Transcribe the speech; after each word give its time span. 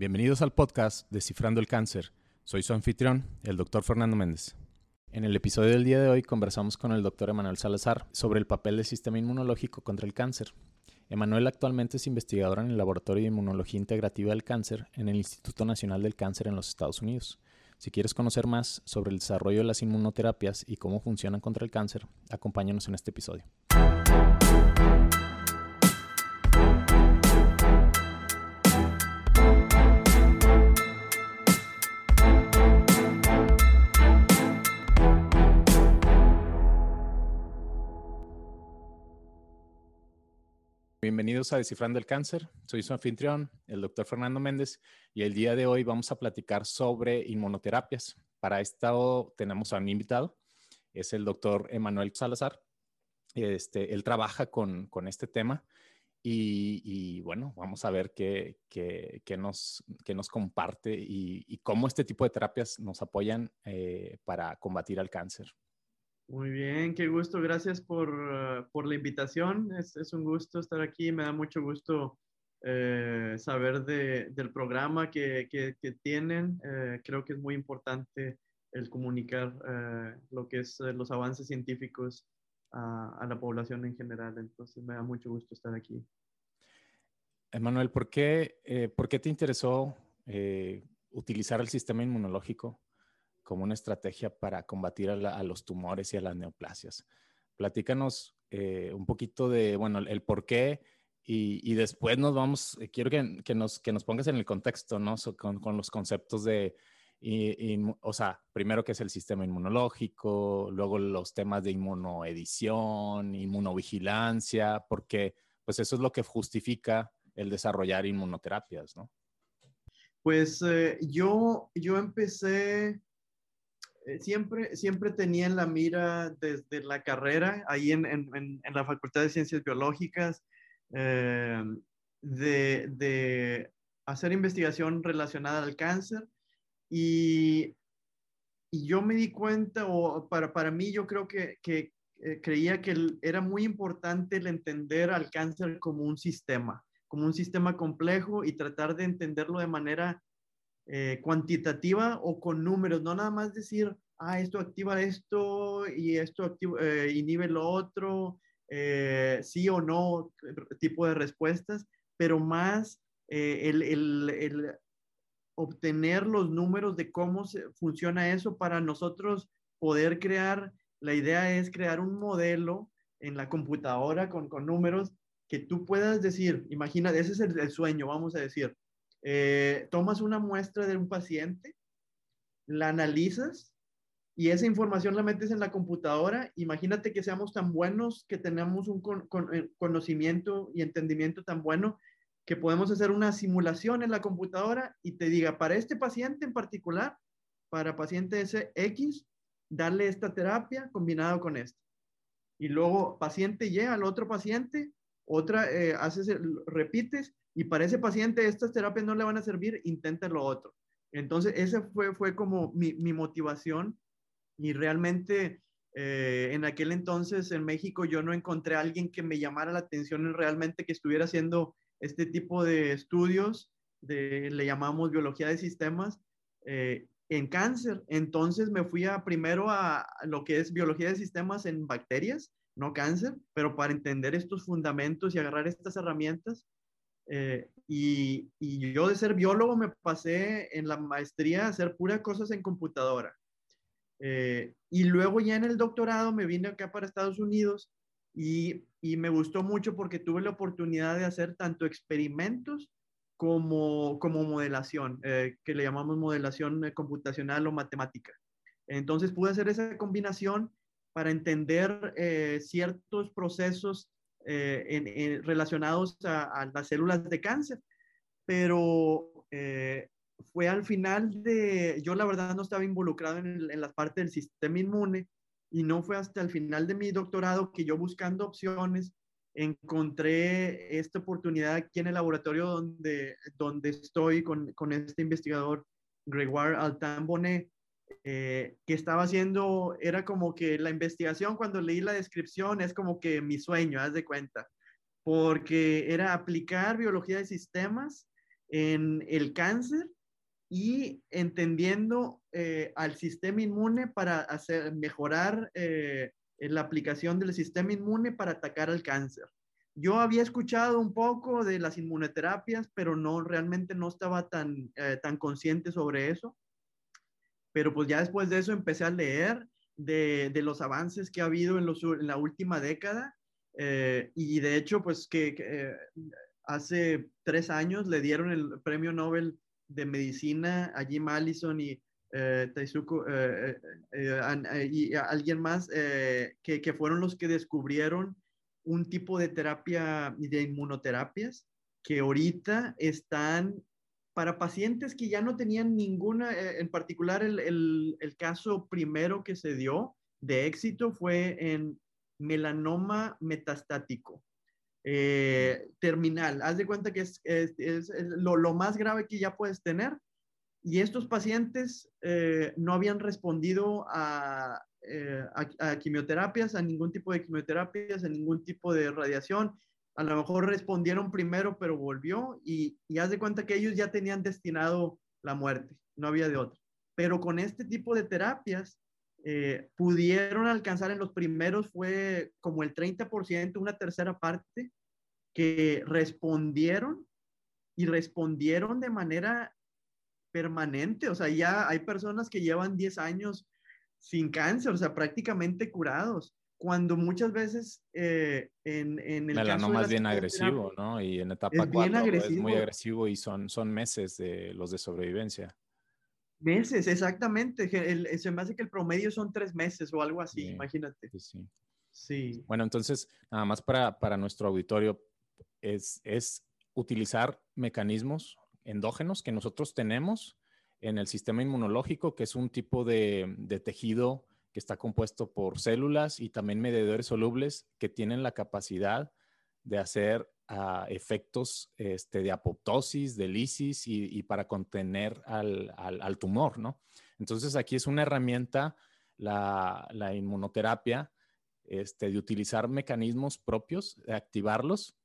Bienvenidos 0.00 0.40
al 0.40 0.54
podcast 0.54 1.06
Descifrando 1.10 1.60
el 1.60 1.66
Cáncer. 1.66 2.10
Soy 2.44 2.62
su 2.62 2.72
anfitrión, 2.72 3.26
el 3.42 3.58
doctor 3.58 3.82
Fernando 3.82 4.16
Méndez. 4.16 4.56
En 5.12 5.26
el 5.26 5.36
episodio 5.36 5.72
del 5.72 5.84
día 5.84 6.00
de 6.00 6.08
hoy 6.08 6.22
conversamos 6.22 6.78
con 6.78 6.92
el 6.92 7.02
doctor 7.02 7.28
Emanuel 7.28 7.58
Salazar 7.58 8.06
sobre 8.10 8.38
el 8.38 8.46
papel 8.46 8.76
del 8.76 8.86
sistema 8.86 9.18
inmunológico 9.18 9.82
contra 9.82 10.06
el 10.06 10.14
cáncer. 10.14 10.54
Emanuel 11.10 11.46
actualmente 11.46 11.98
es 11.98 12.06
investigador 12.06 12.60
en 12.60 12.70
el 12.70 12.78
Laboratorio 12.78 13.24
de 13.24 13.28
Inmunología 13.28 13.78
Integrativa 13.78 14.30
del 14.30 14.42
Cáncer 14.42 14.86
en 14.94 15.10
el 15.10 15.16
Instituto 15.16 15.66
Nacional 15.66 16.02
del 16.02 16.16
Cáncer 16.16 16.48
en 16.48 16.56
los 16.56 16.70
Estados 16.70 17.02
Unidos. 17.02 17.38
Si 17.76 17.90
quieres 17.90 18.14
conocer 18.14 18.46
más 18.46 18.80
sobre 18.86 19.10
el 19.10 19.18
desarrollo 19.18 19.58
de 19.58 19.64
las 19.64 19.82
inmunoterapias 19.82 20.64
y 20.66 20.78
cómo 20.78 21.00
funcionan 21.00 21.42
contra 21.42 21.62
el 21.62 21.70
cáncer, 21.70 22.06
acompáñanos 22.30 22.88
en 22.88 22.94
este 22.94 23.10
episodio. 23.10 23.44
Bienvenidos 41.10 41.52
a 41.52 41.56
Descifrando 41.56 41.98
el 41.98 42.06
Cáncer. 42.06 42.48
Soy 42.66 42.84
su 42.84 42.92
anfitrión, 42.92 43.50
el 43.66 43.80
doctor 43.80 44.06
Fernando 44.06 44.38
Méndez, 44.38 44.80
y 45.12 45.22
el 45.22 45.34
día 45.34 45.56
de 45.56 45.66
hoy 45.66 45.82
vamos 45.82 46.12
a 46.12 46.18
platicar 46.20 46.64
sobre 46.64 47.26
inmunoterapias. 47.26 48.16
Para 48.38 48.60
esto 48.60 49.34
tenemos 49.36 49.72
a 49.72 49.78
un 49.78 49.88
invitado, 49.88 50.38
es 50.92 51.12
el 51.12 51.24
doctor 51.24 51.66
Emanuel 51.72 52.12
Salazar. 52.14 52.62
Este, 53.34 53.92
él 53.92 54.04
trabaja 54.04 54.46
con, 54.52 54.86
con 54.86 55.08
este 55.08 55.26
tema 55.26 55.64
y, 56.22 57.20
bueno, 57.22 57.54
vamos 57.56 57.84
a 57.84 57.90
ver 57.90 58.12
qué, 58.14 58.60
qué, 58.68 59.20
qué 59.24 59.36
nos, 59.36 59.82
qué 60.04 60.14
nos 60.14 60.28
comparte 60.28 60.94
y, 60.94 61.44
y, 61.48 61.58
cómo 61.58 61.88
este 61.88 62.04
tipo 62.04 62.22
de 62.22 62.30
terapias 62.30 62.78
nos 62.78 63.02
apoyan 63.02 63.50
eh, 63.64 64.18
para 64.24 64.54
combatir 64.60 65.00
al 65.00 65.10
cáncer. 65.10 65.56
Muy 66.30 66.48
bien, 66.50 66.94
qué 66.94 67.08
gusto. 67.08 67.40
Gracias 67.40 67.80
por, 67.80 68.08
uh, 68.08 68.70
por 68.70 68.86
la 68.86 68.94
invitación. 68.94 69.72
Es, 69.76 70.12
un 70.12 70.22
gusto 70.22 70.60
estar 70.60 70.80
aquí. 70.80 71.10
Me 71.10 71.24
da 71.24 71.32
mucho 71.32 71.60
gusto 71.60 72.20
eh, 72.62 73.34
saber 73.36 73.84
de, 73.84 74.30
del 74.30 74.52
programa 74.52 75.10
que, 75.10 75.48
que, 75.50 75.92
tienen. 76.04 76.60
Eh, 76.64 77.00
creo 77.02 77.24
que 77.24 77.32
es 77.32 77.38
muy 77.40 77.56
importante 77.56 78.38
el 78.70 78.88
comunicar 78.88 79.52
eh, 79.68 80.20
lo 80.30 80.46
que 80.46 80.60
es 80.60 80.78
los 80.78 81.10
avances 81.10 81.48
científicos 81.48 82.28
a, 82.70 83.18
a, 83.20 83.26
la 83.26 83.40
población 83.40 83.84
en 83.84 83.96
general. 83.96 84.38
Entonces, 84.38 84.84
me 84.84 84.94
da 84.94 85.02
mucho 85.02 85.30
gusto 85.30 85.52
estar 85.52 85.74
aquí. 85.74 86.00
Emanuel, 87.50 87.90
¿por 87.90 88.08
qué, 88.08 88.92
¿por 88.96 89.08
qué 89.08 89.18
te 89.18 89.30
interesó 89.30 89.96
utilizar 91.10 91.60
el 91.60 91.66
sistema 91.66 92.04
inmunológico 92.04 92.80
como 93.50 93.64
una 93.64 93.74
estrategia 93.74 94.30
para 94.30 94.62
combatir 94.62 95.10
a, 95.10 95.16
la, 95.16 95.36
a, 95.36 95.42
los 95.42 95.64
tumores 95.64 96.14
y 96.14 96.16
a 96.16 96.20
las 96.20 96.36
neoplasias. 96.36 97.04
Platícanos 97.56 98.36
eh, 98.48 98.92
un 98.94 99.06
poquito 99.06 99.48
de, 99.48 99.74
bueno, 99.74 99.98
el 99.98 100.22
por 100.22 100.46
qué 100.46 100.80
y, 101.24 101.60
y 101.68 101.74
después 101.74 102.16
nos 102.16 102.32
vamos, 102.32 102.78
eh, 102.80 102.90
quiero 102.90 103.10
que, 103.10 103.42
que, 103.44 103.56
nos, 103.56 103.80
que 103.80 103.92
nos 103.92 104.04
pongas 104.04 104.28
en 104.28 104.36
el 104.36 104.44
contexto, 104.44 105.00
¿no? 105.00 105.16
So, 105.16 105.36
con, 105.36 105.58
con, 105.58 105.76
los 105.76 105.90
conceptos 105.90 106.44
de, 106.44 106.76
y, 107.18 107.74
y, 107.74 107.92
o 108.02 108.12
sea, 108.12 108.40
primero 108.52 108.84
que 108.84 108.92
es 108.92 109.00
el 109.00 109.10
sistema 109.10 109.44
inmunológico, 109.44 110.68
luego 110.70 111.00
los 111.00 111.34
temas 111.34 111.64
de 111.64 111.72
inmunoedición, 111.72 113.34
inmunovigilancia, 113.34 114.84
porque 114.88 115.34
pues 115.64 115.80
eso 115.80 115.96
es 115.96 116.00
lo 116.00 116.12
que 116.12 116.22
justifica 116.22 117.10
el 117.34 117.50
desarrollar 117.50 118.06
inmunoterapias, 118.06 118.94
¿no? 118.94 119.10
Pues 120.22 120.62
eh, 120.62 121.00
yo, 121.02 121.72
yo 121.74 121.96
empecé 121.96 123.00
siempre, 124.20 124.76
siempre 124.76 125.12
tenía 125.12 125.46
en 125.46 125.56
la 125.56 125.66
mira 125.66 126.30
desde 126.40 126.82
la 126.82 127.02
carrera, 127.02 127.64
ahí 127.68 127.92
en, 127.92 128.06
en, 128.06 128.30
en 128.34 128.74
la 128.74 128.84
Facultad 128.84 129.22
de 129.22 129.30
Ciencias 129.30 129.62
Biológicas, 129.62 130.42
eh, 130.92 131.64
de, 132.22 132.88
de, 132.90 133.72
hacer 134.06 134.32
investigación 134.32 135.02
relacionada 135.02 135.62
al 135.62 135.76
cáncer. 135.76 136.26
Y, 136.90 137.76
y, 138.72 138.86
yo 138.86 139.00
me 139.02 139.14
di 139.14 139.30
cuenta, 139.30 139.86
o 139.86 140.28
para, 140.28 140.52
para 140.52 140.70
mí 140.70 140.92
yo 140.92 141.06
creo 141.06 141.28
que, 141.28 141.58
que 141.62 141.92
eh, 142.18 142.40
creía 142.42 142.82
que 142.82 142.94
era 143.22 143.40
muy 143.40 143.64
importante 143.64 144.36
el 144.36 144.48
entender 144.48 145.10
al 145.10 145.30
cáncer 145.30 145.78
como 145.78 146.02
un 146.02 146.18
sistema, 146.18 146.84
como 147.08 147.24
un 147.24 147.34
sistema 147.34 147.76
complejo 147.76 148.44
y 148.44 148.56
tratar 148.56 148.96
de 148.96 149.04
entenderlo 149.04 149.60
de 149.60 149.66
manera 149.68 150.22
eh, 150.92 151.20
cuantitativa 151.22 152.18
o 152.20 152.40
con 152.40 152.64
números, 152.64 153.00
no 153.02 153.14
nada 153.14 153.30
más 153.30 153.54
decir, 153.54 153.96
ah, 154.18 154.40
esto 154.40 154.58
activa 154.58 155.00
esto 155.00 155.86
y 155.88 156.16
esto 156.16 156.44
activa, 156.44 156.78
eh, 156.80 157.12
inhibe 157.12 157.46
lo 157.46 157.68
otro, 157.68 158.40
eh, 158.68 159.38
sí 159.44 159.68
o 159.68 159.80
no, 159.80 160.32
tipo 160.80 161.06
de 161.06 161.14
respuestas, 161.14 161.86
pero 162.16 162.40
más 162.40 163.00
eh, 163.28 163.68
el, 163.68 163.82
el, 163.82 164.30
el, 164.30 164.74
obtener 165.56 166.26
los 166.26 166.50
números 166.50 166.96
de 166.96 167.12
cómo 167.12 167.44
funciona 167.74 168.32
eso 168.32 168.56
para 168.56 168.80
nosotros 168.80 169.48
poder 169.78 170.18
crear, 170.18 170.72
la 171.00 171.14
idea 171.14 171.56
es 171.56 171.70
crear 171.70 172.00
un 172.00 172.18
modelo 172.18 172.90
en 173.20 173.36
la 173.36 173.48
computadora 173.48 174.28
con, 174.28 174.48
con 174.48 174.66
números 174.66 175.12
que 175.48 175.60
tú 175.60 175.84
puedas 175.84 176.20
decir, 176.20 176.66
imagina, 176.68 177.10
ese 177.10 177.32
es 177.32 177.40
el, 177.40 177.58
el 177.60 177.70
sueño, 177.70 178.08
vamos 178.08 178.34
a 178.34 178.40
decir, 178.40 178.76
eh, 179.22 179.88
tomas 179.90 180.20
una 180.20 180.38
muestra 180.38 180.86
de 180.86 180.96
un 180.96 181.08
paciente, 181.08 181.76
la 182.66 182.88
analizas 182.88 183.74
y 184.36 184.48
esa 184.50 184.66
información 184.66 185.16
la 185.16 185.22
metes 185.22 185.50
en 185.50 185.60
la 185.60 185.70
computadora. 185.70 186.52
Imagínate 186.56 187.12
que 187.12 187.22
seamos 187.22 187.52
tan 187.52 187.72
buenos, 187.72 188.24
que 188.28 188.38
tenemos 188.38 188.88
un 188.88 189.02
eh, 189.52 189.70
conocimiento 189.78 190.70
y 190.74 190.82
entendimiento 190.82 191.44
tan 191.44 191.62
bueno 191.62 191.98
que 192.46 192.56
podemos 192.56 192.90
hacer 192.90 193.10
una 193.10 193.32
simulación 193.32 194.02
en 194.02 194.10
la 194.10 194.22
computadora 194.22 194.96
y 195.02 195.12
te 195.12 195.28
diga, 195.28 195.58
para 195.58 195.76
este 195.76 195.94
paciente 195.94 196.44
en 196.44 196.52
particular, 196.52 197.16
para 197.68 197.96
paciente 197.96 198.44
SX, 198.44 199.26
darle 199.70 200.08
esta 200.08 200.34
terapia 200.34 200.90
combinado 200.90 201.38
con 201.40 201.56
esta. 201.56 201.78
Y 202.58 202.68
luego 202.68 203.18
paciente 203.18 203.66
Y 203.68 203.78
al 203.80 204.02
otro 204.02 204.26
paciente, 204.26 204.92
otra, 205.30 205.70
eh, 205.70 205.94
haces, 205.94 206.28
repites 206.66 207.34
y 207.54 207.64
para 207.64 207.84
ese 207.84 207.98
paciente 207.98 208.46
estas 208.46 208.72
terapias 208.72 209.06
no 209.06 209.14
le 209.14 209.24
van 209.24 209.36
a 209.36 209.42
servir, 209.42 209.80
intenta 209.84 210.28
lo 210.28 210.42
otro. 210.42 210.74
Entonces, 211.12 211.54
esa 211.56 211.82
fue, 211.82 212.14
fue 212.14 212.34
como 212.34 212.72
mi, 212.72 212.94
mi 212.94 213.12
motivación 213.12 213.98
y 214.58 214.72
realmente 214.72 215.62
eh, 215.94 216.50
en 216.52 216.64
aquel 216.64 216.92
entonces 216.92 217.50
en 217.50 217.64
México 217.64 218.04
yo 218.04 218.22
no 218.22 218.32
encontré 218.32 218.76
a 218.76 218.80
alguien 218.80 219.10
que 219.10 219.22
me 219.22 219.38
llamara 219.38 219.72
la 219.72 219.80
atención 219.80 220.32
realmente 220.34 220.84
que 220.84 220.92
estuviera 220.92 221.24
haciendo 221.24 221.76
este 222.00 222.26
tipo 222.26 222.64
de 222.64 222.92
estudios, 222.92 223.72
de, 224.00 224.50
le 224.50 224.66
llamamos 224.66 225.10
biología 225.10 225.48
de 225.48 225.58
sistemas, 225.58 226.20
eh, 226.66 227.06
en 227.28 227.46
cáncer. 227.46 228.02
Entonces 228.08 228.70
me 228.70 228.84
fui 228.84 229.04
a, 229.04 229.24
primero 229.24 229.70
a 229.70 230.06
lo 230.24 230.44
que 230.44 230.58
es 230.58 230.72
biología 230.72 231.10
de 231.10 231.16
sistemas 231.16 231.66
en 231.66 231.86
bacterias, 231.86 232.52
no 232.76 232.92
cáncer, 232.92 233.34
pero 233.52 233.76
para 233.76 233.92
entender 233.92 234.34
estos 234.34 234.64
fundamentos 234.64 235.34
y 235.34 235.38
agarrar 235.38 235.66
estas 235.66 235.96
herramientas 235.96 236.66
eh, 237.26 237.70
y, 237.86 238.50
y, 238.58 238.92
yo 238.92 239.08
de 239.08 239.14
ser 239.14 239.34
biólogo 239.34 239.76
me 239.76 239.90
pasé 240.02 240.76
en 240.76 240.88
la 240.88 240.96
maestría 240.96 241.66
a 241.66 241.68
hacer 241.68 241.96
puras 241.96 242.20
cosas 242.20 242.50
en 242.50 242.60
computadora. 242.62 243.36
Eh, 244.18 244.74
y 244.90 245.04
luego 245.04 245.40
ya 245.40 245.56
en 245.56 245.64
el 245.64 245.76
doctorado 245.76 246.32
me 246.32 246.44
vine 246.44 246.68
acá 246.68 246.90
para 246.90 247.06
Estados 247.06 247.38
Unidos 247.38 247.90
y, 248.34 248.84
y, 249.00 249.16
me 249.16 249.28
gustó 249.28 249.62
mucho 249.62 249.94
porque 249.94 250.18
tuve 250.18 250.42
la 250.42 250.50
oportunidad 250.50 251.16
de 251.18 251.24
hacer 251.24 251.54
tanto 251.54 251.86
experimentos 251.86 252.90
como, 253.36 254.18
como 254.18 254.42
modelación, 254.42 255.20
eh, 255.22 255.56
que 255.64 255.74
le 255.74 255.84
llamamos 255.84 256.18
modelación 256.18 256.82
computacional 256.94 257.66
o 257.66 257.72
matemática. 257.72 258.32
Entonces 258.86 259.32
pude 259.32 259.52
hacer 259.52 259.68
esa 259.68 259.96
combinación 259.96 260.72
para 261.12 261.30
entender 261.30 262.14
eh, 262.16 262.60
ciertos 262.60 263.30
procesos 263.30 264.10
eh, 264.46 265.40
relacionados 265.44 266.16
a, 266.24 266.70
las 266.72 266.88
células 266.88 267.28
de 267.28 267.40
cáncer. 267.40 267.80
Pero 268.46 269.46
eh, 269.50 270.08
fue 270.52 270.68
al 270.68 270.84
final 270.84 271.42
de, 271.42 272.00
yo 272.02 272.14
la 272.14 272.24
verdad 272.24 272.54
no 272.54 272.62
estaba 272.62 272.84
involucrado 272.84 273.38
en, 273.38 273.46
el, 273.46 273.70
en 273.70 273.80
la 273.80 273.92
parte 273.92 274.20
del 274.20 274.30
sistema 274.30 274.78
inmune 274.78 275.28
y 275.70 275.82
no 275.82 276.02
fue 276.02 276.16
hasta 276.16 276.40
el 276.40 276.50
final 276.50 276.86
de 276.86 276.94
mi 276.94 277.12
doctorado 277.12 277.72
que 277.72 277.84
yo 277.84 277.96
buscando 277.96 278.46
opciones 278.46 279.12
encontré 279.54 280.98
esta 280.98 281.18
oportunidad 281.18 281.74
aquí 281.74 282.00
en 282.00 282.06
el 282.06 282.14
laboratorio 282.14 282.66
donde, 282.66 283.36
donde 283.56 283.90
estoy 283.90 284.42
con, 284.42 284.72
con 284.72 284.92
este 284.92 285.22
investigador 285.22 285.86
Gregoire 286.26 286.76
Altan 286.76 287.26
Bonnet, 287.26 287.68
eh, 288.24 288.76
que 288.86 288.94
estaba 288.94 289.22
haciendo, 289.22 289.96
era 290.00 290.24
como 290.24 290.54
que 290.54 290.78
la 290.78 290.90
investigación, 290.90 291.56
cuando 291.56 291.80
leí 291.80 292.00
la 292.00 292.12
descripción, 292.12 292.80
es 292.80 292.92
como 292.92 293.20
que 293.20 293.40
mi 293.40 293.58
sueño, 293.58 294.00
haz 294.00 294.12
de 294.12 294.24
cuenta, 294.24 294.68
porque 295.22 296.12
era 296.12 296.32
aplicar 296.32 296.96
biología 296.96 297.38
de 297.38 297.46
sistemas 297.46 298.26
en 298.68 299.24
el 299.28 299.52
cáncer 299.52 300.06
y 300.68 301.22
entendiendo 301.30 302.42
eh, 302.52 302.92
al 302.94 303.16
sistema 303.16 303.62
inmune 303.62 304.08
para 304.08 304.40
hacer, 304.40 304.94
mejorar 304.94 305.70
eh, 305.74 306.32
la 306.58 306.82
aplicación 306.82 307.38
del 307.38 307.54
sistema 307.54 307.92
inmune 307.92 308.32
para 308.32 308.52
atacar 308.52 308.90
al 308.90 309.02
cáncer. 309.02 309.46
Yo 309.94 310.20
había 310.20 310.42
escuchado 310.42 311.00
un 311.00 311.14
poco 311.14 311.64
de 311.64 311.78
las 311.78 311.98
inmunoterapias, 311.98 312.88
pero 312.94 313.16
no, 313.16 313.40
realmente 313.42 313.94
no 313.94 314.08
estaba 314.08 314.48
tan, 314.48 314.92
tan 315.22 315.36
consciente 315.36 315.90
sobre 315.90 316.30
eso. 316.30 316.56
Pero 317.72 317.94
pues 317.94 318.08
ya 318.08 318.20
después 318.20 318.50
de 318.50 318.58
eso 318.58 318.72
empecé 318.72 319.04
a 319.04 319.10
leer 319.10 319.66
de, 319.96 320.50
de 320.52 320.62
los 320.62 320.80
avances 320.80 321.30
que 321.30 321.40
ha 321.40 321.44
habido 321.46 321.78
en, 321.78 321.86
los, 321.86 322.02
en 322.02 322.26
la 322.26 322.36
última 322.36 322.80
década. 322.80 323.36
Eh, 323.78 324.32
y 324.34 324.60
de 324.60 324.76
hecho, 324.76 325.02
pues 325.02 325.28
que, 325.28 325.54
eh, 325.58 325.96
hace 326.64 327.30
tres 327.44 327.70
años 327.70 328.06
le 328.06 328.20
dieron 328.20 328.50
el 328.50 328.80
premio 328.82 329.12
Nobel 329.12 329.58
de 329.88 330.06
Medicina 330.06 330.92
a 330.94 331.04
Jim 331.04 331.28
Allison 331.28 331.80
y 331.80 332.00
eh, 332.32 332.72
y 334.88 335.14
alguien 335.14 335.60
más 335.60 335.88
que, 335.88 336.80
que, 336.80 336.92
fueron 336.94 337.18
los 337.18 337.34
que 337.34 337.48
descubrieron 337.48 338.36
un 338.84 339.10
tipo 339.10 339.36
de 339.36 339.48
terapia 339.48 340.32
de 340.38 340.62
inmunoterapias 340.62 341.66
que 342.04 342.20
ahorita 342.20 342.94
están 342.98 343.82
para 344.40 344.56
pacientes 344.56 345.14
que 345.14 345.28
ya 345.28 345.42
no 345.42 345.54
tenían 345.54 345.94
ninguna, 345.94 346.50
eh, 346.50 346.80
en 346.80 346.88
particular 346.88 347.42
el, 347.42 347.58
el, 348.18 348.36
caso 348.38 348.88
primero 348.88 349.44
que 349.44 349.54
se 349.54 349.74
dio 349.74 350.16
de 350.40 350.64
éxito 350.64 351.12
fue 351.12 351.58
en 351.60 352.00
melanoma 352.38 353.36
metastático. 353.40 354.42
Eh, 355.04 355.90
terminal. 355.98 356.62
Haz 356.62 356.78
de 356.78 356.86
cuenta 356.86 357.12
que 357.12 357.20
es, 357.20 357.42
es, 357.44 358.10
lo, 358.18 358.56
lo, 358.56 358.72
más 358.72 358.96
grave 358.96 359.26
que 359.26 359.38
ya 359.38 359.58
puedes 359.58 359.82
tener. 359.82 360.16
Y 360.82 361.00
estos 361.00 361.26
pacientes 361.26 362.08
eh, 362.22 362.72
no 362.78 362.94
habían 362.94 363.20
respondido 363.20 364.06
a, 364.08 364.82
eh, 365.02 365.44
a, 365.80 365.98
quimioterapias, 365.98 366.74
a 366.74 366.80
ningún 366.80 367.12
tipo 367.12 367.30
de 367.34 367.44
quimioterapias, 367.44 368.24
a 368.24 368.28
ningún 368.30 368.64
tipo 368.64 368.94
de 368.94 369.10
radiación. 369.10 369.78
A 370.20 370.22
lo 370.22 370.36
mejor 370.36 370.66
respondieron 370.66 371.30
primero, 371.30 371.78
pero 371.78 371.96
volvió 371.96 372.60
y, 372.62 372.98
y 373.08 373.16
haz 373.16 373.30
de 373.30 373.38
cuenta 373.38 373.64
que 373.64 373.76
ellos 373.76 373.94
ya 373.94 374.10
tenían 374.10 374.42
destinado 374.42 375.18
la 375.42 375.54
muerte, 375.54 375.96
no 376.14 376.28
había 376.28 376.46
de 376.50 376.58
otra. 376.58 376.78
Pero 377.14 377.40
con 377.40 377.58
este 377.58 377.86
tipo 377.86 378.14
de 378.14 378.24
terapias 378.24 379.00
eh, 379.44 379.88
pudieron 379.96 380.66
alcanzar 380.66 381.10
en 381.10 381.18
los 381.18 381.32
primeros 381.32 381.88
fue 381.88 382.52
como 382.60 382.82
el 382.82 382.94
30%, 382.94 383.78
una 383.78 383.96
tercera 383.96 384.38
parte, 384.38 384.92
que 385.54 386.02
respondieron 386.04 387.26
y 387.96 388.04
respondieron 388.04 389.00
de 389.00 389.08
manera 389.08 389.74
permanente. 390.52 391.30
O 391.30 391.34
sea, 391.34 391.48
ya 391.48 391.88
hay 391.88 392.00
personas 392.00 392.50
que 392.50 392.60
llevan 392.60 392.98
10 392.98 393.16
años 393.16 393.66
sin 394.18 394.50
cáncer, 394.50 394.92
o 394.92 394.98
sea, 394.98 395.14
prácticamente 395.14 395.90
curados. 395.90 396.54
Cuando 396.80 397.14
muchas 397.14 397.52
veces 397.52 398.02
eh, 398.14 398.70
en, 398.84 399.18
en, 399.18 399.50
el 399.50 399.56
Melanoma 399.56 400.00
es 400.00 400.08
bien 400.08 400.24
agresivo, 400.24 400.92
¿no? 400.96 401.20
Y 401.20 401.40
en 401.40 401.52
etapa 401.52 401.86
4 401.86 402.24
es 402.32 402.50
muy 402.52 402.72
agresivo 402.72 403.28
y 403.28 403.36
son, 403.36 403.68
son 403.68 403.92
meses 403.92 404.38
de 404.38 404.72
los 404.72 404.90
de 404.90 404.96
sobrevivencia. 404.96 405.76
Meses, 406.58 407.06
exactamente. 407.06 407.86
se 408.38 408.50
me 408.50 408.62
hace 408.62 408.74
que 408.74 408.82
el 408.82 408.88
promedio 408.88 409.30
son 409.30 409.52
tres 409.52 409.74
meses 409.74 410.10
o 410.14 410.22
algo 410.22 410.40
así, 410.40 410.68
imagínate. 410.68 411.30
Sí, 411.38 411.68
sí. 412.10 412.64
Bueno, 412.66 412.84
entonces, 412.84 413.28
nada 413.50 413.66
más 413.66 413.82
para, 413.82 414.18
para 414.18 414.38
nuestro 414.38 414.68
auditorio, 414.68 415.22
es, 415.82 416.22
es 416.24 416.64
utilizar 416.94 417.62
mecanismos 417.74 418.56
endógenos 418.84 419.42
que 419.42 419.52
nosotros 419.52 419.94
tenemos 419.94 420.56
en 421.00 421.18
el 421.18 421.26
sistema 421.26 421.62
inmunológico, 421.62 422.34
que 422.34 422.44
es 422.44 422.54
un 422.54 422.68
tipo 422.68 423.04
de, 423.04 423.80
tejido 423.84 424.46
que 424.72 424.78
está 424.78 424.96
compuesto 424.96 425.52
por 425.52 425.80
células 425.80 426.40
y 426.40 426.50
también 426.50 426.80
mediadores 426.80 427.26
solubles 427.26 427.88
que 427.98 428.08
tienen 428.08 428.42
la 428.42 428.52
capacidad 428.52 429.32
de 429.82 429.98
hacer 429.98 430.48
ah, 430.68 431.06
efectos 431.08 431.92
este, 431.96 432.42
de 432.42 432.52
apoptosis, 432.52 433.36
de 433.36 433.48
lisis 433.48 434.06
y, 434.06 434.42
para 434.44 434.68
contener 434.68 435.42
al, 435.46 436.38
tumor, 436.38 436.78
¿no? 436.78 437.00
Entonces 437.38 437.74
aquí 437.76 437.96
es 437.96 438.06
una 438.06 438.22
herramienta, 438.22 438.94
la, 439.36 440.06
inmunoterapia, 440.34 441.32
este, 441.84 442.30
de 442.30 442.38
utilizar 442.38 442.88
mecanismos 442.88 443.58
propios, 443.58 444.16
de 444.26 444.34
activarlos 444.34 445.16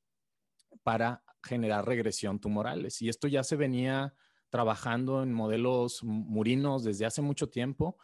para 0.83 1.23
generar 1.43 1.85
regresión 1.85 2.39
tumorales. 2.39 3.01
Y 3.01 3.09
esto 3.09 3.27
ya 3.27 3.43
se 3.43 3.55
venía 3.55 4.15
trabajando 4.49 5.21
en 5.21 5.33
modelos 5.33 6.03
murinos 6.03 6.83
desde 6.83 7.05
hace 7.05 7.21
mucho 7.21 7.49
tiempo, 7.49 7.97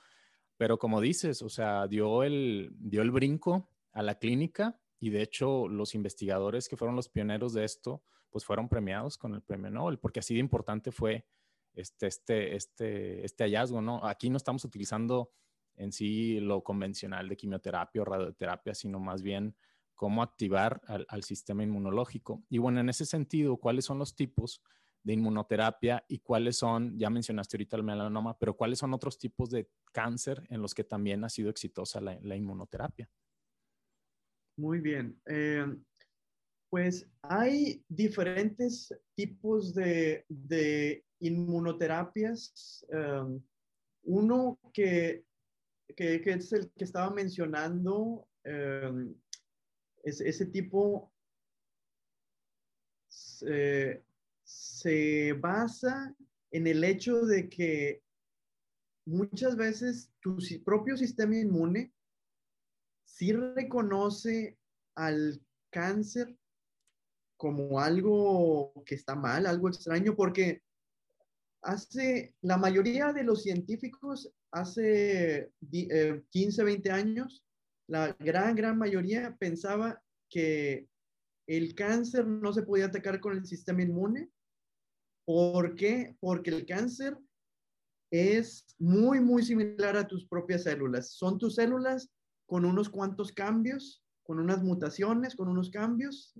pero 0.61 0.77
como 0.77 1.01
dices, 1.01 1.41
o 1.41 1.49
sea, 1.49 1.87
dio 1.87 2.21
el, 2.21 2.69
dio 2.77 3.01
el 3.01 3.09
brinco 3.09 3.67
a 3.93 4.03
la 4.03 4.19
clínica 4.19 4.79
y 4.99 5.09
de 5.09 5.23
hecho 5.23 5.67
los 5.67 5.95
investigadores 5.95 6.69
que 6.69 6.77
fueron 6.77 6.95
los 6.95 7.09
pioneros 7.09 7.53
de 7.53 7.65
esto, 7.65 8.03
pues 8.29 8.45
fueron 8.45 8.69
premiados 8.69 9.17
con 9.17 9.33
el 9.33 9.41
premio 9.41 9.71
Nobel, 9.71 9.97
porque 9.97 10.19
así 10.19 10.35
de 10.35 10.39
importante 10.39 10.91
fue 10.91 11.25
este, 11.73 12.05
este, 12.05 12.55
este, 12.55 13.25
este 13.25 13.43
hallazgo, 13.43 13.81
¿no? 13.81 14.05
Aquí 14.05 14.29
no 14.29 14.37
estamos 14.37 14.63
utilizando 14.63 15.31
en 15.77 15.91
sí 15.91 16.39
lo 16.39 16.61
convencional 16.61 17.27
de 17.27 17.37
quimioterapia 17.37 18.03
o 18.03 18.05
radioterapia, 18.05 18.75
sino 18.75 18.99
más 18.99 19.23
bien 19.23 19.55
cómo 19.95 20.21
activar 20.21 20.79
al, 20.85 21.07
al 21.09 21.23
sistema 21.23 21.63
inmunológico. 21.63 22.43
Y 22.49 22.59
bueno, 22.59 22.81
en 22.81 22.89
ese 22.89 23.07
sentido, 23.07 23.57
¿cuáles 23.57 23.85
son 23.85 23.97
los 23.97 24.15
tipos? 24.15 24.61
De 25.03 25.13
inmunoterapia 25.13 26.03
y 26.07 26.19
cuáles 26.19 26.57
son, 26.57 26.97
ya 26.97 27.09
mencionaste 27.09 27.57
ahorita 27.57 27.77
el 27.77 27.83
melanoma, 27.83 28.37
pero 28.37 28.55
cuáles 28.55 28.79
son 28.79 28.93
otros 28.93 29.17
tipos 29.17 29.49
de 29.49 29.69
cáncer 29.91 30.43
en 30.49 30.61
los 30.61 30.73
que 30.73 30.83
también 30.83 31.23
ha 31.23 31.29
sido 31.29 31.49
exitosa 31.49 31.99
la, 32.01 32.35
inmunoterapia. 32.35 33.09
Muy 34.57 34.79
bien. 34.79 35.19
Eh, 35.25 35.65
pues 36.69 37.05
hay 37.21 37.83
diferentes 37.89 38.97
tipos 39.15 39.73
de, 39.73 40.25
inmunoterapias. 41.19 42.85
Um, 42.89 43.41
uno 44.03 44.57
que, 44.73 45.25
es 45.97 46.53
el 46.53 46.71
que 46.71 46.83
estaba 46.83 47.11
mencionando, 47.11 48.27
um, 48.45 49.13
es, 50.03 50.21
ese 50.21 50.45
tipo 50.45 51.11
eh, 53.45 54.03
se 54.51 55.33
basa 55.33 56.15
en 56.51 56.67
el 56.67 56.83
hecho 56.83 57.25
de 57.25 57.49
que 57.49 58.03
muchas 59.05 59.55
veces 59.55 60.11
tu 60.19 60.37
propio 60.65 60.97
sistema 60.97 61.37
inmune 61.37 61.93
sí 63.05 63.31
reconoce 63.31 64.57
al 64.95 65.41
cáncer 65.69 66.35
como 67.37 67.79
algo 67.79 68.73
que 68.85 68.95
está 68.95 69.15
mal, 69.15 69.45
algo 69.45 69.69
extraño, 69.69 70.15
porque 70.15 70.61
hace, 71.61 72.35
la 72.41 72.57
mayoría 72.57 73.13
de 73.13 73.23
los 73.23 73.43
científicos 73.43 74.31
hace 74.51 75.51
15, 76.29 76.63
20 76.63 76.89
eh, 76.89 76.91
años, 76.91 77.43
la 77.87 78.15
gran, 78.19 78.55
gran 78.55 78.77
mayoría 78.77 79.35
pensaba 79.37 80.03
que 80.29 80.87
el 81.47 81.73
cáncer 81.73 82.27
no 82.27 82.53
se 82.53 82.63
podía 82.63 82.85
atacar 82.85 83.19
con 83.19 83.37
el 83.37 83.45
sistema 83.45 83.81
inmune 83.81 84.29
¿Por 85.25 85.75
qué? 85.75 86.15
Porque 86.19 86.49
el 86.49 86.65
cáncer 86.65 87.17
es 88.11 88.65
muy, 88.77 89.19
muy 89.19 89.43
similar 89.43 89.95
a 89.95 90.07
tus 90.07 90.25
propias 90.25 90.63
células. 90.63 91.11
Son 91.11 91.37
tus 91.37 91.55
células 91.55 92.11
con 92.45 92.65
unos 92.65 92.89
cuantos 92.89 93.31
cambios, 93.31 94.03
con 94.23 94.39
unas 94.39 94.61
mutaciones, 94.61 95.35
con 95.35 95.47
unos 95.47 95.69
cambios. 95.69 96.33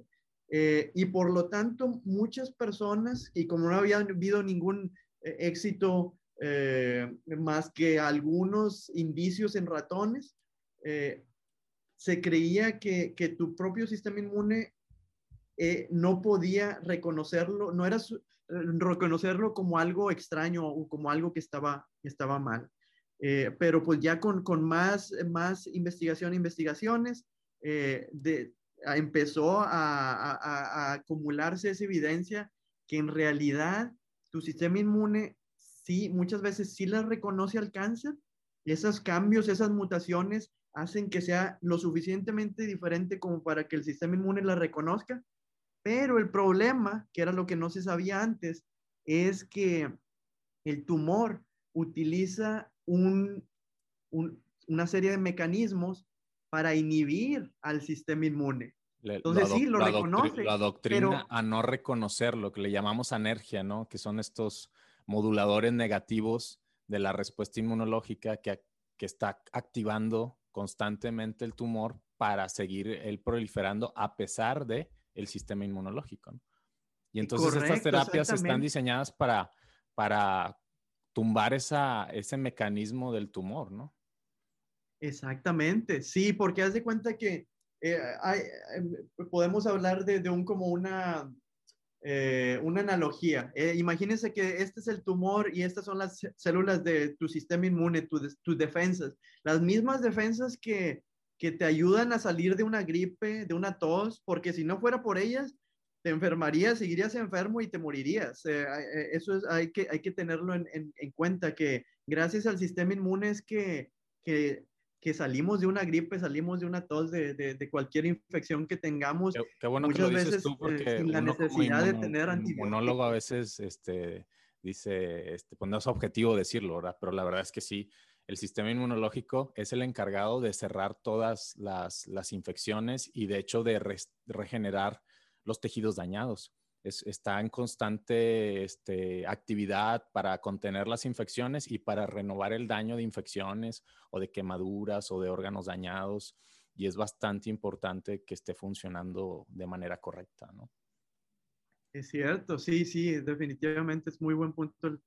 Eh, 0.50 0.92
y 0.94 1.06
por 1.06 1.32
lo 1.32 1.48
tanto, 1.48 2.02
muchas 2.04 2.52
personas, 2.52 3.32
y 3.34 3.48
como 3.48 3.70
no 3.70 3.76
había 3.76 3.98
habido 3.98 4.44
ningún 4.44 4.94
eh, 5.22 5.38
éxito 5.40 6.18
eh, 6.42 7.10
más 7.26 7.72
que 7.72 8.00
algunos 8.00 8.92
indicios 8.94 9.56
en 9.56 9.66
ratones, 9.66 10.36
se 11.96 12.22
creía 12.22 12.80
que, 12.80 13.14
que, 13.14 13.30
tu 13.30 13.56
propio 13.56 13.86
sistema 13.86 14.18
inmune 14.18 14.74
no 15.92 16.24
podía 16.24 16.80
reconocerlo, 16.80 17.72
no 17.72 17.86
era, 17.86 18.00
reconocerlo 18.52 19.54
como 19.54 19.78
algo 19.78 20.12
extraño 20.12 20.68
o 20.68 20.88
como 20.88 21.10
algo 21.10 21.34
que 21.34 21.40
estaba, 21.40 21.88
estaba 22.04 22.40
mal. 22.40 22.70
Eh, 23.20 23.56
pero 23.60 23.84
pues 23.84 24.00
ya 24.00 24.20
con, 24.20 24.44
con 24.44 24.64
más, 24.64 25.14
más 25.30 25.68
investigación, 25.68 26.34
investigaciones, 26.34 27.26
eh, 27.62 28.10
de, 28.12 28.54
empezó 28.84 29.62
a, 29.62 30.94
acumularse 30.94 31.70
esa 31.70 31.84
evidencia 31.84 32.52
que 32.88 32.98
en 32.98 33.08
realidad 33.08 33.92
tu 34.32 34.42
sistema 34.42 34.80
inmune 34.80 35.38
sí, 35.58 36.10
muchas 36.10 36.42
veces 36.42 36.74
sí 36.74 36.86
la 36.86 37.04
reconoce 37.04 37.58
al 37.58 37.72
cáncer. 37.72 38.16
Y 38.66 38.72
esos 38.72 39.02
cambios, 39.02 39.48
esas 39.48 39.70
mutaciones 39.70 40.52
hacen 40.74 41.10
que 41.10 41.22
sea 41.22 41.58
lo 41.62 41.78
suficientemente 41.78 42.66
diferente 42.66 43.20
como 43.20 43.44
para 43.44 43.68
que 43.68 43.76
el 43.76 43.84
sistema 43.84 44.16
inmune 44.16 44.42
la 44.42 44.56
reconozca 44.56 45.24
pero 45.84 46.18
el 46.18 46.30
problema, 46.30 47.08
que 47.14 47.22
era 47.22 47.32
lo 47.32 47.46
que 47.46 47.56
no 47.56 47.70
se 47.70 47.82
sabía 47.82 48.22
antes, 48.22 48.66
es 49.06 49.44
que 49.44 49.92
el 50.66 50.86
tumor 50.86 51.44
utiliza 51.74 52.72
un, 52.86 53.48
una 54.68 54.88
serie 54.88 55.12
de 55.12 55.18
mecanismos 55.18 56.06
para 56.50 56.76
inhibir 56.76 57.52
al 57.62 57.82
sistema 57.82 58.26
inmune. 58.26 58.76
Entonces 59.04 59.50
sí, 59.50 59.66
lo 59.66 59.80
reconoce. 59.80 60.44
la 60.44 60.58
doctrina 60.58 61.26
a 61.30 61.42
no 61.42 61.62
reconocer 61.62 62.38
lo 62.38 62.52
que 62.52 62.62
le 62.62 62.72
llamamos 62.72 63.14
anergia, 63.14 63.64
¿no? 63.64 63.88
Que 63.88 63.98
son 63.98 64.20
estos 64.20 64.70
moduladores 65.08 65.74
negativos 65.74 66.62
de 66.88 67.00
la 67.00 67.12
respuesta 67.14 67.60
inmunológica 67.60 68.38
que, 68.38 68.62
que 68.98 69.06
está 69.06 69.42
activando 69.54 70.38
constantemente 70.52 71.46
el 71.46 71.56
tumor 71.56 72.00
para 72.18 72.48
seguir 72.50 72.88
el 72.90 73.20
proliferando 73.20 73.94
a 73.96 74.16
pesar 74.16 74.68
de 74.68 74.92
el 75.14 75.28
sistema 75.28 75.66
inmunológico. 75.66 76.40
Y 77.14 77.20
entonces 77.20 77.62
estas 77.62 77.84
terapias 77.84 78.30
están 78.32 78.62
diseñadas 78.62 79.12
para, 79.12 79.52
para 79.96 80.58
tumbar 81.14 81.54
esa, 81.54 82.06
ese 82.12 82.38
mecanismo 82.38 83.12
del 83.12 83.30
tumor, 83.30 83.72
¿no? 83.72 83.94
Exactamente, 85.02 86.04
sí, 86.04 86.32
porque 86.32 86.62
haz 86.62 86.74
de 86.74 86.84
cuenta 86.84 87.18
que 87.18 87.48
eh, 87.82 88.00
em, 88.76 88.94
podemos 89.32 89.66
hablar 89.66 90.06
de, 90.06 90.30
un 90.30 90.46
como 90.46 90.68
una, 90.68 91.34
eh, 92.04 92.60
una 92.64 92.82
analogía. 92.82 93.52
Eh, 93.56 93.74
imagínense 93.78 94.32
que 94.32 94.62
este 94.62 94.80
es 94.80 94.88
el 94.88 95.04
tumor 95.04 95.50
y 95.52 95.64
estas 95.64 95.86
son 95.86 95.98
las 95.98 96.22
células 96.38 96.84
de 96.84 97.16
tu 97.18 97.28
sistema 97.28 97.66
inmune, 97.66 98.04
tus 98.04 98.58
defensas. 98.58 99.16
Las 99.44 99.60
mismas 99.60 100.02
defensas 100.02 100.56
que, 100.56 101.04
que 101.42 101.52
te 101.52 101.66
ayudan 101.66 102.14
a 102.14 102.20
salir 102.20 102.56
de 102.56 102.62
una 102.62 102.84
gripe, 102.84 103.48
de 103.48 103.56
una 103.56 103.80
tos, 103.80 104.22
porque 104.26 104.54
si 104.54 104.64
no 104.64 104.80
fuera 104.80 105.02
por 105.02 105.18
ellas, 105.18 105.56
te 106.04 106.12
enfermarías, 106.12 106.78
seguirías 106.78 107.16
enfermo 107.16 107.62
y 107.62 107.68
te 107.68 107.80
morirías. 107.80 108.46
eso 108.46 109.36
es, 109.36 109.44
hay, 109.50 109.72
que, 109.72 109.88
hay 109.90 110.02
que 110.02 110.12
tenerlo 110.12 110.54
en, 110.54 110.68
en, 110.72 111.12
cuenta, 111.14 111.56
que 111.56 111.84
gracias 112.06 112.46
al 112.46 112.60
sistema 112.60 112.94
inmune 112.94 113.32
es 113.32 113.42
que, 113.42 113.92
que, 114.24 114.68
que, 115.02 115.16
salimos 115.16 115.62
de 115.62 115.66
una 115.66 115.84
gripe, 115.84 116.20
salimos 116.20 116.60
de 116.60 116.68
una 116.68 116.86
tos, 116.86 117.10
de, 117.10 117.34
de, 117.34 117.70
cualquier 117.72 118.06
infección 118.06 118.68
que 118.68 118.78
tengamos. 118.78 119.34
Qué, 119.60 119.66
bueno 119.66 119.90
que 119.90 120.00
lo 120.00 120.10
dices 120.10 120.26
veces, 120.26 120.44
tú, 120.44 120.56
porque 120.60 120.84
eh, 120.84 120.98
sin 121.00 121.12
la 121.12 121.22
necesidad 121.22 121.84
de 121.84 121.94
tener 121.96 122.30
antibióticos. 122.30 122.70
monólogo 122.70 123.04
a 123.04 123.10
veces 123.10 123.60
este, 123.60 124.28
dice, 124.62 125.34
este, 125.34 125.56
pues 125.56 125.72
no 125.72 125.80
es 125.80 125.88
objetivo 125.88 126.36
decirlo, 126.36 126.76
¿verdad? 126.76 126.98
Pero 127.00 127.12
la 127.12 127.24
verdad 127.24 127.42
es 127.42 127.52
que 127.52 127.62
sí, 127.62 127.90
el 128.32 128.38
sistema 128.38 128.72
inmunológico 128.72 129.52
es 129.58 129.74
el 129.74 129.82
encargado 129.82 130.40
de 130.40 130.54
cerrar 130.54 130.96
todas 130.96 131.54
las, 131.58 132.32
infecciones 132.32 133.12
y 133.14 133.26
de 133.26 133.40
hecho 133.40 133.62
de 133.62 133.78
regenerar 134.26 135.02
los 135.44 135.60
tejidos 135.60 135.98
dañados. 135.98 136.54
está 136.82 137.42
en 137.42 137.50
constante 137.50 138.64
este, 138.64 139.28
actividad 139.28 140.08
para 140.14 140.38
contener 140.40 140.88
las 140.88 141.06
infecciones 141.06 141.70
y 141.70 141.80
para 141.80 142.08
renovar 142.08 142.54
el 142.54 142.70
daño 142.70 142.96
de 142.96 143.04
infecciones 143.04 143.84
o 144.12 144.20
de 144.22 144.32
quemaduras 144.32 145.12
o 145.12 145.20
de 145.20 145.30
órganos 145.30 145.66
dañados. 145.66 146.38
Y 146.74 146.88
es 146.88 146.96
bastante 146.96 147.50
importante 147.50 148.24
que 148.24 148.34
esté 148.34 148.54
funcionando 148.54 149.46
de 149.50 149.68
manera 149.68 149.98
correcta, 149.98 150.50
¿no? 150.54 150.72
Es 151.94 152.08
cierto, 152.08 152.58
sí, 152.58 152.86
sí, 152.86 153.16
definitivamente 153.16 154.10
es 154.10 154.22
muy 154.22 154.34
buen 154.34 154.54
punto 154.54 154.98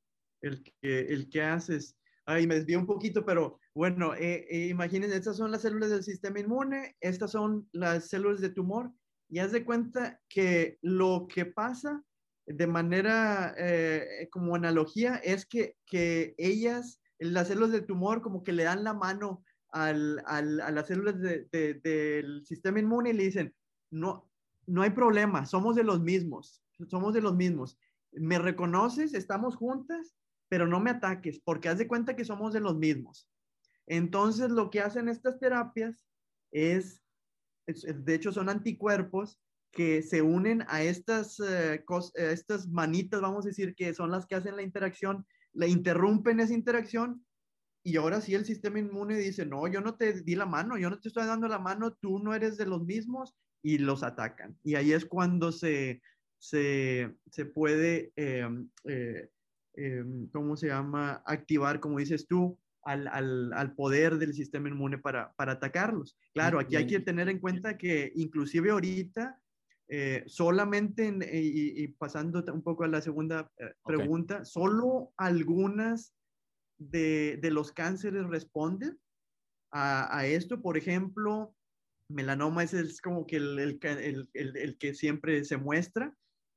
el, 0.43 0.62
que, 0.62 1.00
el 1.00 1.31
que 1.31 1.40
haces. 1.40 1.97
Ahí 2.26 2.47
me 2.47 2.54
desvío 2.54 2.78
un 2.78 2.87
poquito, 2.87 3.25
pero 3.25 3.59
bueno, 3.75 4.14
eh, 4.14 4.47
eh, 4.49 4.69
imagínense, 4.69 5.16
estas 5.16 5.37
son 5.37 5.50
las 5.50 5.62
células 5.62 5.90
del 5.90 6.02
sistema 6.02 6.40
inmune, 6.40 6.97
estas 7.00 7.33
son 7.33 7.69
las 7.73 8.09
células 8.09 8.40
de 8.40 8.50
tumor, 8.50 8.90
y 9.28 9.40
haz 9.40 9.52
de 9.52 9.64
cuenta 9.64 10.21
que 10.28 10.78
lo 10.81 11.26
que 11.28 11.45
pasa 11.45 12.02
de 12.47 12.66
manera 12.66 13.54
eh, 13.59 14.28
como 14.31 14.54
analogía 14.54 15.16
es 15.16 15.45
que, 15.45 15.76
que 15.87 16.35
ellas, 16.38 17.00
las 17.19 17.49
células 17.49 17.73
de 17.73 17.83
tumor, 17.83 18.23
como 18.23 18.43
que 18.43 18.52
le 18.52 18.64
dan 18.64 18.85
la 18.85 18.95
mano 18.95 19.45
al, 19.71 20.23
al, 20.26 20.61
a 20.61 20.71
las 20.71 20.87
células 20.87 21.19
del 21.21 22.45
sistema 22.47 22.78
inmune 22.78 23.11
y 23.11 23.14
le 23.14 23.25
dicen, 23.25 23.54
no, 23.90 24.31
no 24.66 24.83
hay 24.83 24.90
problema, 24.90 25.47
somos 25.47 25.76
de 25.76 25.85
los 25.85 26.00
mismos, 26.00 26.62
somos 26.88 27.12
de 27.12 27.21
los 27.21 27.35
mismos. 27.35 27.78
¿Me 28.12 28.38
reconoces? 28.38 29.14
¿Estamos 29.14 29.57
juntas? 29.57 30.14
Pero 30.48 30.66
no 30.66 30.80
me 30.80 30.90
ataques, 30.90 31.40
porque 31.44 31.68
haz 31.68 31.78
de 31.78 31.88
cuenta 31.88 32.16
que 32.16 32.24
somos 32.24 32.52
de 32.52 32.60
los 32.60 32.76
mismos. 32.76 33.28
Entonces, 33.86 34.50
lo 34.50 34.70
que 34.70 34.80
hacen 34.80 35.08
estas 35.08 35.38
terapias 35.38 36.06
es, 36.52 37.02
de 37.66 38.14
hecho, 38.14 38.32
son 38.32 38.48
anticuerpos 38.48 39.40
que 39.72 40.02
se 40.02 40.22
unen 40.22 40.64
a 40.68 40.82
estas, 40.82 41.40
eh, 41.40 41.84
estas 42.14 42.68
manitas, 42.68 43.20
vamos 43.20 43.44
a 43.44 43.48
decir, 43.48 43.74
que 43.74 43.92
son 43.92 44.10
las 44.10 44.26
que 44.26 44.36
hacen 44.36 44.56
la 44.56 44.62
interacción, 44.62 45.26
le 45.52 45.68
interrumpen 45.68 46.40
esa 46.40 46.54
interacción 46.54 47.24
y 47.86 47.96
ahora 47.96 48.22
sí 48.22 48.34
el 48.34 48.46
sistema 48.46 48.78
inmune 48.78 49.18
dice, 49.18 49.44
no, 49.44 49.68
yo 49.68 49.82
no 49.82 49.96
te 49.96 50.22
di 50.22 50.34
la 50.36 50.46
mano, 50.46 50.78
yo 50.78 50.88
no 50.88 50.98
te 50.98 51.08
estoy 51.08 51.26
dando 51.26 51.48
la 51.48 51.58
mano, 51.58 51.92
tú 51.92 52.18
no 52.18 52.34
eres 52.34 52.56
de 52.56 52.64
los 52.64 52.82
mismos 52.82 53.36
y 53.62 53.76
los 53.76 54.02
atacan. 54.02 54.58
Y 54.64 54.76
ahí 54.76 54.92
es 54.92 55.04
cuando 55.04 55.52
se, 55.52 56.00
se, 56.38 57.14
puede 57.52 58.10
eh, 58.16 58.48
eh, 58.84 59.28
Em, 59.76 60.28
¿cómo 60.31 60.57
se 60.57 60.69
llama? 60.69 61.23
Activar, 61.26 61.81
como 61.81 61.99
dices 61.99 62.26
tú, 62.26 62.59
al, 62.85 63.09
al, 63.09 63.52
al 63.52 63.75
poder 63.75 64.19
del 64.19 64.35
sistema 64.35 64.69
inmune 64.69 64.99
para, 64.99 65.33
para 65.35 65.52
atacarlos. 65.52 66.16
Claro, 66.33 66.59
aquí 66.59 66.76
hay 66.76 66.87
que 66.87 67.00
tener 67.00 67.28
en 67.28 67.40
cuenta 67.40 67.76
que 67.76 68.12
inclusive 68.14 68.71
ahorita, 68.71 69.40
eh, 69.88 70.23
solamente, 70.26 71.12
y, 71.33 71.88
pasando 71.88 72.45
un 72.52 72.62
poco 72.62 72.85
a 72.85 72.88
la 72.88 73.00
segunda 73.00 73.50
eh, 73.59 73.75
pregunta, 73.85 74.45
solo 74.45 75.12
algunas 75.16 76.14
de, 76.78 77.38
de, 77.40 77.50
los 77.50 77.73
cánceres 77.73 78.26
responden 78.26 78.99
a, 79.73 80.16
a, 80.16 80.26
esto. 80.26 80.61
Por 80.61 80.76
ejemplo, 80.76 81.54
melanoma 82.09 82.62
es, 82.62 82.75
es 82.75 83.00
como 83.00 83.26
que 83.26 83.37
el, 83.37 83.59
el, 83.59 83.78
el, 84.35 84.57
el, 84.57 84.78
que 84.78 84.95
siempre 84.95 85.45
se 85.45 85.57
muestra. 85.57 86.14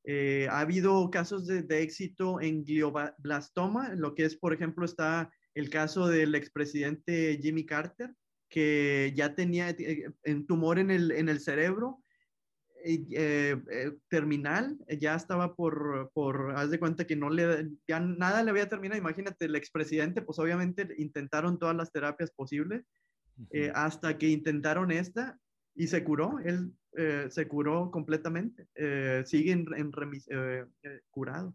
Eh, 0.09 0.47
ha 0.49 0.61
habido 0.61 1.11
casos 1.11 1.45
de, 1.45 1.81
éxito 1.81 2.39
en 2.39 2.63
glioblastoma, 2.63 3.93
lo 3.93 4.15
que 4.15 4.23
es, 4.23 4.37
por 4.37 4.53
ejemplo, 4.53 4.85
está 4.85 5.29
el 5.53 5.69
caso 5.69 6.07
del 6.07 6.33
expresidente 6.33 7.37
Jimmy 7.41 7.65
Carter, 7.65 8.15
que 8.47 9.11
ya 9.17 9.35
tenía 9.35 9.71
eh, 9.71 10.09
un 10.25 10.47
tumor 10.47 10.79
en 10.79 10.91
el, 10.91 11.11
en 11.11 11.27
el 11.27 11.41
cerebro 11.41 12.01
eh, 12.85 13.57
terminal, 14.07 14.77
ya 14.97 15.13
estaba 15.13 15.53
por, 15.55 16.09
por, 16.13 16.53
haz 16.55 16.71
de 16.71 16.79
cuenta 16.79 17.05
que 17.05 17.17
no 17.17 17.29
le, 17.29 17.67
ya 17.85 17.99
nada 17.99 18.43
le 18.43 18.51
había 18.51 18.69
terminado, 18.69 19.01
imagínate, 19.01 19.43
el 19.43 19.57
expresidente, 19.57 20.21
pues 20.21 20.39
obviamente 20.39 20.87
intentaron 20.99 21.59
todas 21.59 21.75
las 21.75 21.91
terapias 21.91 22.31
posibles, 22.31 22.85
hasta 23.73 24.17
que 24.17 24.29
intentaron 24.29 24.89
esta 24.89 25.37
y 25.77 25.87
se 25.87 26.03
curó, 26.03 26.39
él 26.39 26.73
eh, 26.97 27.27
se 27.29 27.47
curó 27.47 27.91
completamente, 27.91 28.67
eh, 28.75 29.21
sigue 29.25 29.51
en, 29.51 29.67
eh, 30.29 30.65
curado. 31.11 31.53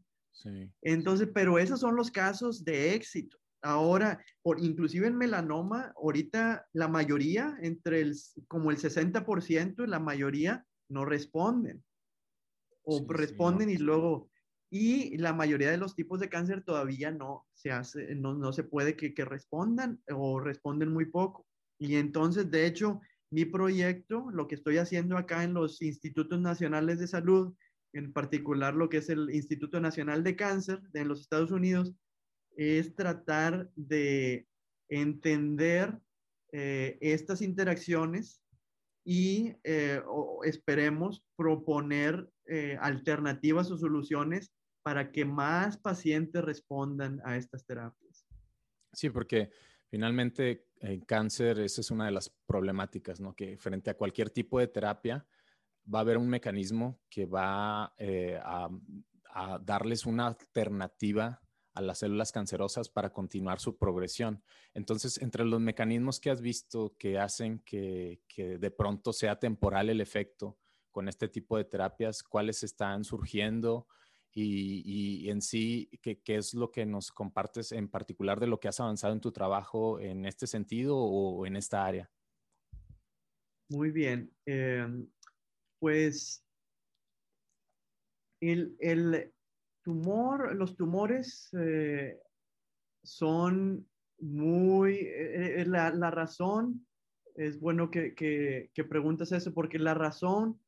Entonces, 0.80 1.28
pero 1.34 1.58
esos 1.58 1.80
son 1.80 1.96
los 1.96 2.10
casos 2.10 2.64
de 2.64 2.94
éxito. 2.94 3.36
Ahora, 3.60 4.24
por, 4.42 4.60
inclusive 4.60 5.08
en 5.08 5.16
melanoma, 5.16 5.92
ahorita 5.96 6.66
la 6.72 6.88
mayoría, 6.88 7.58
entre 7.60 8.00
el, 8.00 8.16
como 8.48 8.70
el 8.70 8.78
60%, 8.78 9.86
la 9.86 9.98
mayoría 9.98 10.64
no 10.88 11.04
responden. 11.04 11.82
O 12.84 13.04
responden 13.08 13.70
y 13.70 13.76
luego, 13.76 14.30
y 14.70 15.16
la 15.18 15.32
mayoría 15.32 15.70
de 15.70 15.76
los 15.76 15.94
tipos 15.94 16.18
de 16.18 16.28
cáncer 16.28 16.64
todavía 16.64 17.10
no 17.10 17.46
se 17.54 17.70
hace, 17.70 18.14
no, 18.14 18.34
no 18.34 18.52
se 18.52 18.64
puede 18.64 18.96
que, 18.96 19.14
que 19.14 19.24
respondan 19.24 20.00
o 20.08 20.40
responden 20.40 20.92
muy 20.92 21.06
poco. 21.06 21.46
Y 21.78 21.96
entonces, 21.96 22.50
de 22.50 22.66
hecho, 22.66 23.00
mi 23.32 23.46
proyecto, 23.46 24.30
lo 24.30 24.46
que 24.46 24.54
estoy 24.54 24.76
haciendo 24.76 25.16
acá 25.16 25.42
en 25.42 25.54
los 25.54 25.80
institutos 25.80 26.38
nacionales 26.38 26.98
de 26.98 27.08
salud, 27.08 27.54
en 27.94 28.12
particular 28.12 28.74
lo 28.74 28.90
que 28.90 28.98
es 28.98 29.08
el 29.08 29.30
Instituto 29.30 29.80
Nacional 29.80 30.22
de 30.22 30.36
Cáncer 30.36 30.82
de 30.92 31.06
los 31.06 31.22
Estados 31.22 31.50
Unidos, 31.50 31.94
es 32.56 32.94
tratar 32.94 33.70
de 33.74 34.46
entender 34.90 35.98
eh, 36.52 36.98
estas 37.00 37.40
interacciones 37.40 38.42
y 39.02 39.54
eh, 39.64 40.02
esperemos 40.44 41.24
proponer 41.34 42.28
eh, 42.46 42.76
alternativas 42.80 43.70
o 43.70 43.78
soluciones 43.78 44.52
para 44.82 45.10
que 45.10 45.24
más 45.24 45.78
pacientes 45.78 46.44
respondan 46.44 47.22
a 47.24 47.38
estas 47.38 47.64
terapias. 47.64 48.26
Sí, 48.92 49.08
porque 49.08 49.50
finalmente 49.92 50.68
en 50.80 51.02
cáncer, 51.02 51.58
esa 51.58 51.82
es 51.82 51.90
una 51.90 52.06
de 52.06 52.12
las 52.12 52.30
problemáticas, 52.46 53.20
¿no? 53.20 53.36
Que 53.36 53.58
frente 53.58 53.90
a 53.90 53.94
cualquier 53.94 54.30
tipo 54.30 54.58
de 54.58 54.66
terapia 54.66 55.26
va 55.86 55.98
a 55.98 56.00
haber 56.00 56.16
un 56.16 56.30
mecanismo 56.30 56.98
que 57.10 57.26
va 57.26 57.92
eh, 57.98 58.40
a, 58.42 58.70
darles 59.60 60.06
una 60.06 60.28
alternativa 60.28 61.42
a 61.74 61.82
las 61.82 61.98
células 61.98 62.32
cancerosas 62.32 62.88
para 62.88 63.12
continuar 63.12 63.60
su 63.60 63.76
progresión. 63.76 64.42
Entonces, 64.72 65.20
entre 65.20 65.44
los 65.44 65.60
mecanismos 65.60 66.20
que 66.20 66.30
has 66.30 66.40
visto 66.40 66.96
que 66.98 67.18
hacen 67.18 67.58
que 67.58 68.18
de 68.36 68.70
pronto 68.70 69.12
sea 69.12 69.38
temporal 69.38 69.90
el 69.90 70.00
efecto 70.00 70.58
con 70.90 71.06
este 71.06 71.28
tipo 71.28 71.58
de 71.58 71.64
terapias, 71.64 72.22
cuáles 72.22 72.62
están 72.62 73.04
surgiendo 73.04 73.86
y, 74.34 75.28
en 75.28 75.42
sí, 75.42 75.90
¿qué, 76.00 76.20
es 76.26 76.54
lo 76.54 76.70
que 76.70 76.86
nos 76.86 77.12
compartes 77.12 77.72
en 77.72 77.88
particular 77.88 78.40
de 78.40 78.46
lo 78.46 78.60
que 78.60 78.68
has 78.68 78.80
avanzado 78.80 79.12
en 79.12 79.20
tu 79.20 79.32
trabajo 79.32 80.00
en 80.00 80.24
este 80.24 80.46
sentido 80.46 80.96
o 80.96 81.46
en 81.46 81.56
esta 81.56 81.84
área? 81.84 82.10
Muy 83.72 83.90
bien. 83.90 84.30
Em, 84.44 85.08
pues 85.78 86.44
el, 88.40 89.32
tumor, 89.82 90.54
los 90.54 90.76
tumores 90.76 91.48
eh, 91.58 92.20
son 93.02 93.88
muy, 94.18 94.94
eh, 94.94 95.62
eh, 95.62 95.64
la, 95.66 96.10
razón, 96.10 96.86
es 97.34 97.58
bueno 97.58 97.90
que, 97.90 98.14
que, 98.14 98.84
preguntas 98.84 99.32
eso, 99.32 99.54
porque 99.54 99.78
la 99.78 99.94
razón 99.94 100.60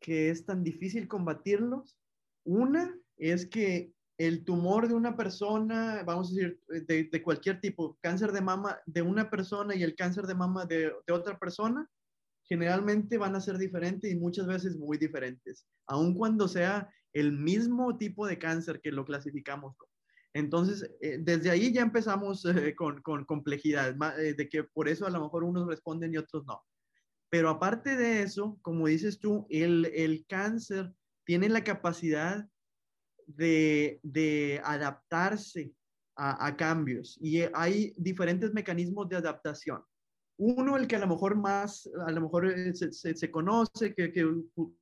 que 0.00 0.30
es 0.30 0.46
tan 0.46 0.62
difícil 0.62 1.08
combatirlos, 1.08 1.98
una 2.44 2.96
es 3.16 3.46
que 3.46 3.92
el 4.18 4.44
tumor 4.44 4.88
de 4.88 4.94
una 4.94 5.16
persona, 5.16 6.02
vamos 6.04 6.30
a 6.30 6.34
decir, 6.34 6.60
de, 6.86 7.22
cualquier 7.22 7.60
tipo, 7.60 7.98
cáncer 8.00 8.32
de 8.32 8.40
mama 8.40 8.78
de 8.86 9.02
una 9.02 9.30
persona 9.30 9.74
y 9.74 9.82
el 9.82 9.96
cáncer 9.96 10.26
de 10.26 10.34
mama 10.34 10.64
de, 10.66 10.92
de 11.06 11.12
otra 11.12 11.38
persona, 11.38 11.88
generalmente 12.44 13.18
van 13.18 13.34
a 13.34 13.40
ser 13.40 13.58
diferentes 13.58 14.10
y 14.10 14.16
muchas 14.16 14.46
veces 14.46 14.76
muy 14.76 14.98
diferentes, 14.98 15.66
aun 15.86 16.14
cuando 16.14 16.48
sea 16.48 16.90
el 17.12 17.32
mismo 17.32 17.96
tipo 17.96 18.26
de 18.26 18.38
cáncer 18.38 18.80
que 18.80 18.92
lo 18.92 19.04
clasificamos. 19.04 19.74
Entonces, 20.34 20.90
eh, 21.00 21.18
desde 21.20 21.50
ahí 21.50 21.72
ya 21.72 21.82
empezamos 21.82 22.44
eh, 22.44 22.74
con, 22.74 23.02
con, 23.02 23.24
complejidad, 23.24 23.94
eh, 24.18 24.34
de 24.34 24.48
que 24.48 24.64
por 24.64 24.88
eso 24.88 25.06
a 25.06 25.10
lo 25.10 25.20
mejor 25.20 25.44
unos 25.44 25.66
responden 25.66 26.14
y 26.14 26.16
otros 26.16 26.44
no. 26.46 26.62
Pero 27.30 27.50
aparte 27.50 27.96
de 27.96 28.22
eso, 28.22 28.58
como 28.62 28.86
dices 28.86 29.18
tú, 29.18 29.46
el, 29.50 29.86
el 29.94 30.26
cáncer 30.26 30.92
tiene 31.24 31.48
la 31.48 31.64
capacidad 31.64 32.46
de, 33.36 34.60
adaptarse 34.64 35.72
a, 36.16 36.56
cambios 36.56 37.18
y 37.20 37.40
hay 37.54 37.94
diferentes 37.96 38.52
mecanismos 38.52 39.08
de 39.08 39.16
adaptación. 39.16 39.82
Uno, 40.38 40.76
el 40.76 40.86
que 40.86 40.96
a 40.96 40.98
lo 40.98 41.06
mejor 41.06 41.36
más, 41.36 41.88
a 42.06 42.10
lo 42.10 42.22
mejor 42.22 42.50
eh, 42.50 42.72
se, 42.74 43.30
conoce, 43.30 43.94
que, 43.94 44.12